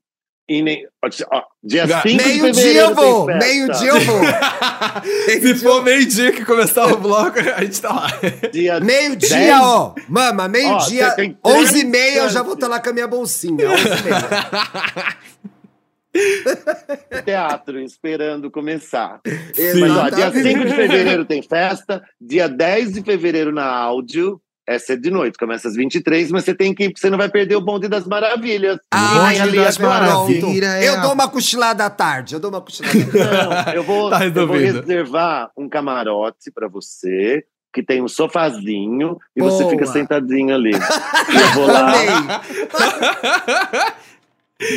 E 0.49 0.63
nem, 0.63 0.87
ó, 1.31 1.43
dia 1.63 1.87
5 1.87 2.09
de 2.09 2.17
Meio 2.17 2.41
fevereiro 2.41 2.55
dia 2.55 2.81
eu 2.81 2.95
vou, 2.95 3.27
meio 3.27 3.71
dia 3.71 3.89
eu 3.91 4.01
vou. 4.01 4.21
Se 5.27 5.55
for 5.57 5.85
meio-dia 5.85 6.33
que 6.33 6.43
começar 6.43 6.87
o 6.87 6.97
bloco, 6.97 7.39
a 7.39 7.63
gente 7.63 7.83
tá 7.83 7.93
lá. 7.93 8.07
Dia 8.51 8.81
Meio 8.81 9.15
dia, 9.15 9.29
10. 9.29 9.61
ó. 9.61 9.95
Mama, 10.09 10.49
meio 10.49 10.71
Ó, 10.71 10.79
dia, 10.87 11.11
você 11.11 11.17
tem 11.17 11.33
três 11.35 11.69
11 11.69 11.81
e 11.81 11.85
meia 11.85 12.19
eu 12.21 12.29
já 12.31 12.43
vou 12.43 12.55
estar 12.55 12.67
lá 12.67 12.81
com 12.81 12.89
a 12.89 12.93
minha 12.95 13.07
bolsinha. 13.07 13.69
11 13.71 13.83
e 13.83 14.03
meia. 14.05 15.17
teatro 17.25 17.79
esperando 17.81 18.51
começar. 18.51 19.21
Exatamente. 19.25 19.81
Mas 19.81 19.97
ó, 19.97 20.09
dia 20.09 20.33
5 20.33 20.65
de 20.65 20.75
fevereiro 20.75 21.25
tem 21.27 21.43
festa, 21.43 22.03
dia 22.19 22.49
10 22.49 22.95
de 22.95 23.03
fevereiro 23.03 23.53
na 23.53 23.67
áudio. 23.67 24.41
Essa 24.69 24.93
é 24.93 24.97
de 24.97 25.11
noite, 25.11 25.39
começa 25.39 25.67
às 25.67 25.75
23, 25.75 26.31
mas 26.31 26.45
você 26.45 26.55
tem 26.55 26.75
que 26.75 26.85
ir, 26.85 26.89
porque 26.89 27.01
você 27.01 27.09
não 27.09 27.17
vai 27.17 27.31
perder 27.31 27.57
o 27.57 27.61
bonde 27.63 27.89
das 27.89 28.07
maravilhas. 28.07 28.79
Ai, 28.93 29.19
Vai 29.19 29.41
ali 29.41 29.57
das 29.57 29.81
é 29.81 29.83
maravilhas. 29.83 30.85
Eu 30.85 31.01
dou 31.01 31.15
uma 31.15 31.27
cochilada 31.27 31.87
à 31.87 31.91
tarde. 31.91 32.35
Eu 32.35 32.41
dou 32.41 32.51
uma 32.51 32.61
cochilada 32.61 32.99
à 32.99 33.05
tarde. 33.49 33.67
Não, 33.67 33.73
eu 33.75 33.83
vou, 33.83 34.11
Tá 34.11 34.27
eu 34.27 34.47
vou 34.47 34.57
reservar 34.59 35.51
um 35.57 35.71
camarote 35.71 36.51
pra 36.55 36.69
você, 36.69 37.47
que 37.73 37.83
tem 37.83 38.03
um 38.03 38.09
sofazinho, 38.09 39.17
e 39.35 39.41
você 39.41 39.63
Boa. 39.63 39.71
fica 39.71 39.87
sentadinho 39.87 40.55
ali. 40.55 40.73
Eu 40.77 41.55
vou 41.55 41.67
lá. 41.67 42.43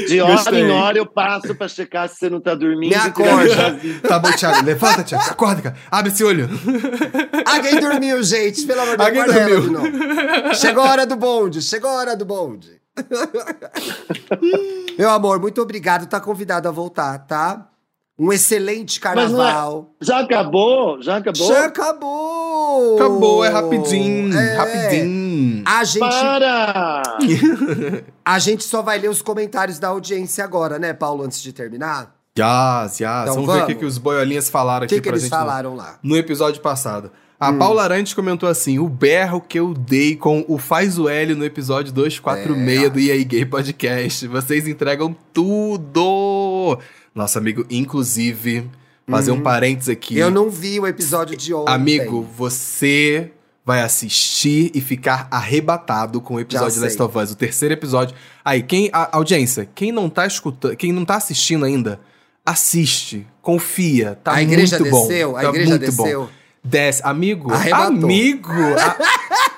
de 0.08 0.22
hora 0.22 0.34
Gostei. 0.34 0.62
em 0.62 0.70
hora 0.72 0.98
eu 0.98 1.06
passo 1.08 1.56
pra 1.56 1.68
checar 1.68 2.08
se 2.08 2.16
você 2.18 2.30
não 2.30 2.40
tá 2.40 2.54
dormindo. 2.54 2.90
Me 2.90 2.96
e 2.96 2.96
acorda. 2.96 3.80
Tá 4.08 4.20
bom, 4.20 4.32
Thiago. 4.32 4.64
Levanta, 4.64 5.04
Thiago. 5.04 5.26
Acorda, 5.30 5.62
cara. 5.64 5.76
Abre 5.90 6.12
esse 6.12 6.24
olho. 6.24 6.48
Alguém 7.46 7.80
dormiu, 7.80 8.22
gente. 8.22 8.64
Pelo 8.66 8.82
amor 8.82 8.98
de 8.98 9.12
Deus, 9.12 9.18
Alguém 9.28 9.34
dormiu. 9.48 9.62
de 9.62 9.70
novo. 9.72 10.54
Chegou 10.56 10.84
a 10.84 10.90
hora 10.92 11.06
do 11.06 11.16
bonde. 11.16 11.62
Chegou 11.62 11.90
a 11.90 11.94
hora 11.94 12.16
do 12.16 12.26
bonde. 12.26 12.80
Meu 14.98 15.10
amor, 15.10 15.40
muito 15.40 15.62
obrigado. 15.62 16.06
Tá 16.08 16.20
convidado 16.20 16.68
a 16.68 16.72
voltar, 16.72 17.18
tá? 17.20 17.68
Um 18.24 18.32
excelente 18.32 19.00
é- 19.00 19.02
carnaval. 19.02 19.96
Já 20.00 20.20
acabou? 20.20 21.02
Já 21.02 21.18
acabou? 21.18 21.48
Já 21.48 21.66
acabou! 21.66 22.96
Acabou, 22.96 23.44
é 23.44 23.50
rapidinho. 23.50 24.38
É. 24.38 24.56
Rapidinho. 24.56 25.64
A 25.66 25.84
gente, 25.84 26.00
Para! 26.00 27.02
a 28.24 28.40
gente 28.40 28.64
só 28.64 28.82
vai 28.84 29.00
ler 29.00 29.10
os 29.10 29.22
comentários 29.24 29.80
da 29.80 29.88
audiência 29.88 30.44
agora, 30.44 30.78
né, 30.78 30.94
Paulo, 30.94 31.24
antes 31.24 31.42
de 31.42 31.52
terminar? 31.52 32.16
Yas, 32.38 33.00
yas. 33.00 33.24
Então 33.30 33.44
vamos, 33.44 33.48
ver 33.54 33.64
o 33.64 33.66
que, 33.66 33.74
vamos. 33.74 33.80
que 33.80 33.86
os 33.86 33.98
boiolinhas 33.98 34.50
falaram 34.50 34.84
O 34.84 34.86
aqui 34.86 34.96
que, 34.96 35.02
que 35.02 35.08
pra 35.10 35.14
eles 35.14 35.24
gente. 35.24 35.32
falaram 35.32 35.76
lá? 35.76 35.98
No 36.04 36.16
episódio 36.16 36.62
passado. 36.62 37.12
A 37.40 37.50
Hum. 37.50 37.58
Paula 37.58 37.84
Arantes 37.84 38.14
comentou 38.14 38.48
assim: 38.48 38.78
o 38.78 38.88
berro 38.88 39.42
que 39.42 39.60
eu 39.60 39.74
dei 39.74 40.16
com 40.16 40.46
o 40.48 40.60
Faz 40.60 41.00
o 41.00 41.10
L 41.10 41.34
no 41.34 41.44
episódio 41.44 41.92
246 41.92 42.84
É. 42.84 42.90
do 42.90 43.00
EA 43.00 43.24
Gay 43.26 43.46
Podcast. 43.46 44.28
Vocês 44.28 44.68
entregam 44.68 45.16
tudo! 45.34 46.78
Nosso 47.14 47.38
amigo, 47.38 47.66
inclusive, 47.70 48.70
fazer 49.10 49.32
um 49.32 49.42
parênteses 49.42 49.90
aqui. 49.90 50.18
Eu 50.18 50.32
não 50.32 50.50
vi 50.50 50.80
o 50.80 50.88
episódio 50.88 51.36
de 51.36 51.54
ontem. 51.54 51.72
Amigo, 51.74 52.22
você 52.38 53.32
vai 53.66 53.82
assistir 53.82 54.72
e 54.74 54.82
ficar 54.82 55.28
arrebatado 55.30 56.20
com 56.22 56.36
o 56.36 56.40
episódio 56.40 56.74
de. 56.74 56.80
Last 56.80 57.02
of 57.02 57.18
Us, 57.18 57.32
o 57.32 57.36
terceiro 57.36 57.74
episódio. 57.74 58.16
Aí, 58.44 58.64
quem, 58.64 58.90
a, 58.94 59.16
audiência, 59.18 59.70
quem 59.76 59.92
não 59.92 60.10
tá 60.10 60.26
escutando, 60.26 60.76
quem 60.76 60.92
não 60.92 61.06
tá 61.06 61.16
assistindo 61.18 61.66
ainda, 61.66 62.00
assiste, 62.46 63.28
confia, 63.42 64.18
tá 64.24 64.34
a 64.34 64.42
igreja 64.42 64.80
muito 64.80 64.92
bom. 64.92 65.08
desceu? 65.08 65.38
A 65.38 65.42
tá 65.42 65.50
igreja 65.50 65.70
muito 65.70 65.86
desceu? 65.86 66.22
bom. 66.24 66.30
Desce, 66.64 67.02
amigo, 67.04 67.52
Arrebatou. 67.52 67.88
amigo, 67.88 68.52
a- 68.54 68.98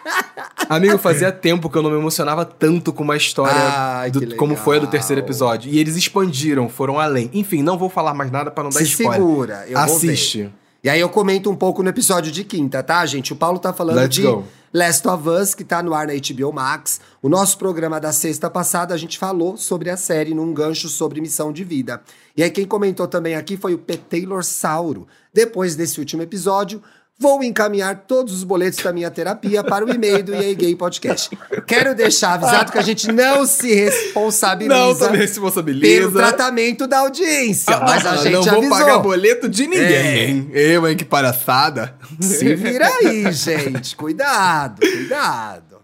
amigo, 0.69 0.97
fazia 0.97 1.31
tempo 1.31 1.69
que 1.69 1.77
eu 1.77 1.81
não 1.83 1.89
me 1.91 1.97
emocionava 1.97 2.45
tanto 2.45 2.91
com 2.93 3.03
uma 3.03 3.15
história 3.17 4.09
do- 4.11 4.35
como 4.35 4.55
foi 4.55 4.77
a 4.77 4.79
do 4.79 4.87
terceiro 4.87 5.21
episódio. 5.21 5.71
E 5.71 5.79
eles 5.79 5.95
expandiram, 5.95 6.67
foram 6.69 6.99
além. 6.99 7.29
Enfim, 7.33 7.61
não 7.61 7.77
vou 7.77 7.89
falar 7.89 8.13
mais 8.13 8.31
nada 8.31 8.51
pra 8.51 8.63
não 8.63 8.69
dar 8.69 8.79
Se 8.79 8.85
spoiler. 8.85 9.13
segura, 9.15 9.65
eu. 9.67 9.77
Assiste. 9.77 10.51
E 10.83 10.89
aí 10.89 10.99
eu 10.99 11.07
comento 11.07 11.49
um 11.49 11.55
pouco 11.55 11.81
no 11.81 11.89
episódio 11.89 12.29
de 12.31 12.43
quinta, 12.43 12.83
tá, 12.83 13.05
gente? 13.05 13.31
O 13.31 13.35
Paulo 13.37 13.57
tá 13.57 13.71
falando 13.71 13.95
Let's 13.95 14.15
de 14.15 14.23
go. 14.23 14.43
Last 14.73 15.07
of 15.07 15.29
Us, 15.29 15.53
que 15.53 15.63
tá 15.63 15.81
no 15.81 15.93
ar 15.93 16.07
na 16.07 16.13
HBO 16.13 16.51
Max. 16.51 16.99
O 17.21 17.29
nosso 17.29 17.57
programa 17.57 18.01
da 18.01 18.11
sexta 18.11 18.49
passada, 18.49 18.93
a 18.93 18.97
gente 18.97 19.17
falou 19.17 19.55
sobre 19.55 19.89
a 19.89 19.95
série 19.95 20.33
num 20.33 20.51
gancho 20.53 20.89
sobre 20.89 21.21
missão 21.21 21.53
de 21.53 21.63
vida. 21.63 22.01
E 22.35 22.43
aí 22.43 22.49
quem 22.49 22.65
comentou 22.65 23.07
também 23.07 23.35
aqui 23.35 23.55
foi 23.55 23.73
o 23.73 23.77
P. 23.77 23.95
Taylor 23.95 24.43
Sauro. 24.43 25.07
Depois 25.33 25.75
desse 25.75 25.99
último 25.99 26.21
episódio, 26.23 26.81
vou 27.19 27.41
encaminhar 27.43 28.03
todos 28.07 28.33
os 28.33 28.43
boletos 28.43 28.79
da 28.83 28.91
minha 28.91 29.09
terapia 29.09 29.63
para 29.63 29.85
o 29.85 29.89
e-mail 29.93 30.23
do 30.23 30.33
EA 30.33 30.53
Gay 30.53 30.75
Podcast. 30.75 31.29
Quero 31.65 31.95
deixar 31.95 32.33
avisado 32.33 32.71
que 32.71 32.77
a 32.77 32.81
gente 32.81 33.11
não 33.11 33.45
se 33.45 33.73
responsabiliza 33.73 34.75
Não, 34.75 34.93
tô 34.95 35.05
me 35.05 35.11
pelo 35.11 35.21
responsabiliza. 35.21 36.11
tratamento 36.11 36.85
da 36.87 36.99
audiência, 36.99 37.79
mas 37.79 38.05
a 38.05 38.11
Ah, 38.11 38.15
gente 38.17 38.33
não 38.33 38.43
vou 38.43 38.57
avisou. 38.57 38.77
pagar 38.77 38.99
boleto 38.99 39.47
de 39.47 39.67
ninguém, 39.67 40.49
É. 40.53 40.75
Eu, 40.75 40.87
hein? 40.87 40.97
Que 40.97 41.05
palhaçada. 41.05 41.95
Se 42.19 42.55
vira 42.55 42.87
aí, 42.87 43.31
gente. 43.31 43.95
Cuidado, 43.95 44.79
cuidado. 44.81 45.77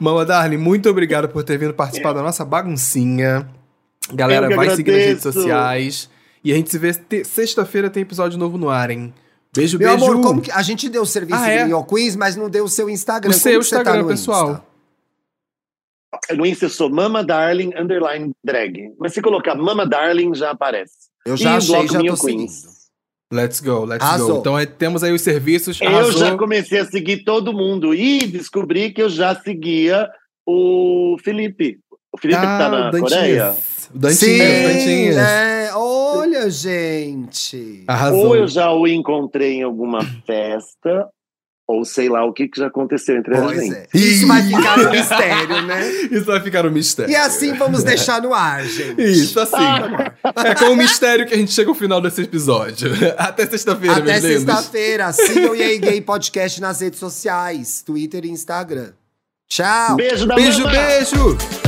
Mama 0.00 0.24
Darling, 0.24 0.56
muito 0.58 0.88
obrigado 0.88 1.28
por 1.28 1.42
ter 1.44 1.56
vindo 1.58 1.72
participar 1.74 2.12
da 2.12 2.22
nossa 2.22 2.44
baguncinha. 2.44 3.48
Galera, 4.12 4.54
vai 4.54 4.74
seguir 4.76 4.90
nas 4.92 5.00
redes 5.00 5.26
agradeço. 5.26 5.32
sociais. 5.32 6.10
E 6.44 6.52
a 6.52 6.56
gente 6.56 6.70
se 6.70 6.78
vê 6.78 6.92
sexta-feira 7.24 7.88
tem 7.88 8.02
episódio 8.02 8.36
novo 8.36 8.58
no 8.58 8.68
ar, 8.68 8.90
hein? 8.90 9.14
Beijo, 9.54 9.78
Meu 9.78 9.90
beijo. 9.90 10.04
amor, 10.04 10.22
como 10.22 10.40
que 10.40 10.50
a 10.50 10.62
gente 10.62 10.88
deu 10.88 11.02
o 11.02 11.06
serviço 11.06 11.38
Ah, 11.38 11.48
é? 11.48 11.66
do 11.68 12.16
mas 12.16 12.36
não 12.36 12.48
deu 12.48 12.64
o 12.64 12.68
seu 12.68 12.88
Instagram. 12.88 13.30
O 13.30 13.32
Como 13.32 13.42
seu 13.42 13.60
que 13.60 13.66
você 13.66 13.74
tá 13.76 13.80
Instagram, 13.82 14.02
no 14.02 14.08
pessoal. 14.08 14.50
Insta? 14.50 16.34
No 16.36 16.46
Insta 16.46 16.64
eu 16.66 16.70
sou 16.70 16.88
Mama 16.90 17.22
Darling 17.22 17.72
underline 17.76 18.32
drag. 18.44 18.92
Mas 18.98 19.12
se 19.12 19.20
colocar 19.20 19.54
Mama 19.54 19.86
Darling 19.86 20.34
já 20.34 20.50
aparece. 20.50 20.92
Eu 21.26 21.34
E 21.34 21.38
já 21.38 21.54
o 21.54 21.56
achei, 21.58 21.88
já 21.88 21.98
Minho 21.98 22.16
tô 22.16 22.24
Queens. 22.26 22.52
seguindo. 22.52 22.72
Let's 23.32 23.60
go, 23.60 23.84
let's 23.84 24.04
Arrasou. 24.04 24.34
go. 24.34 24.38
Então 24.40 24.58
é, 24.58 24.66
temos 24.66 25.02
aí 25.02 25.12
os 25.12 25.22
serviços. 25.22 25.80
Eu 25.80 25.88
arrasou. 25.88 26.12
já 26.18 26.36
comecei 26.36 26.80
a 26.80 26.84
seguir 26.86 27.24
todo 27.24 27.52
mundo 27.52 27.94
e 27.94 28.26
descobri 28.26 28.90
que 28.92 29.02
eu 29.02 29.08
já 29.08 29.34
seguia 29.34 30.08
o 30.46 31.16
Felipe. 31.22 31.78
O 32.12 32.18
Felipe 32.18 32.40
que 32.40 32.46
tá 32.46 32.68
na 32.68 32.88
Ah, 32.88 32.90
Dantinhas. 32.90 33.56
Dantinhas, 33.94 34.18
Sim, 34.18 34.66
Dantinhas. 34.68 35.16
é, 35.16 35.70
olha, 35.74 36.50
gente. 36.50 37.84
Arrasou. 37.86 38.26
Ou 38.28 38.36
eu 38.36 38.48
já 38.48 38.72
o 38.72 38.86
encontrei 38.86 39.54
em 39.54 39.62
alguma 39.62 40.00
festa, 40.26 41.08
ou 41.66 41.84
sei 41.84 42.08
lá 42.08 42.24
o 42.24 42.32
que, 42.32 42.48
que 42.48 42.58
já 42.60 42.66
aconteceu 42.66 43.16
entre 43.16 43.36
a 43.36 43.42
Pois 43.42 43.60
gente. 43.60 43.74
é. 43.74 43.86
Isso 43.94 44.26
vai 44.26 44.42
ficar 44.42 44.76
no 44.78 44.90
mistério, 44.90 45.62
né? 45.62 45.90
Isso 46.10 46.24
vai 46.24 46.40
ficar 46.40 46.66
um 46.66 46.70
mistério. 46.70 47.10
E 47.12 47.16
assim 47.16 47.54
vamos 47.54 47.82
deixar 47.84 48.20
no 48.20 48.34
ar, 48.34 48.64
gente. 48.64 49.00
Isso, 49.02 49.38
assim. 49.40 49.56
É 50.44 50.54
com 50.54 50.66
o 50.72 50.76
mistério 50.76 51.26
que 51.26 51.34
a 51.34 51.36
gente 51.36 51.52
chega 51.52 51.70
ao 51.70 51.74
final 51.74 52.00
desse 52.00 52.22
episódio. 52.22 52.90
Até 53.16 53.46
sexta-feira, 53.46 53.96
Até 53.96 54.20
sexta-feira. 54.20 55.12
Sigam 55.12 55.52
o 55.52 55.54
EA 55.54 55.78
Gay 55.78 56.00
Podcast 56.00 56.60
nas 56.60 56.80
redes 56.80 56.98
sociais, 56.98 57.82
Twitter 57.82 58.24
e 58.24 58.30
Instagram. 58.30 58.92
Tchau. 59.48 59.96
Beijo 59.96 60.26
da 60.26 60.34
Beijo, 60.34 60.60
Mama! 60.64 60.72
beijo! 60.72 61.61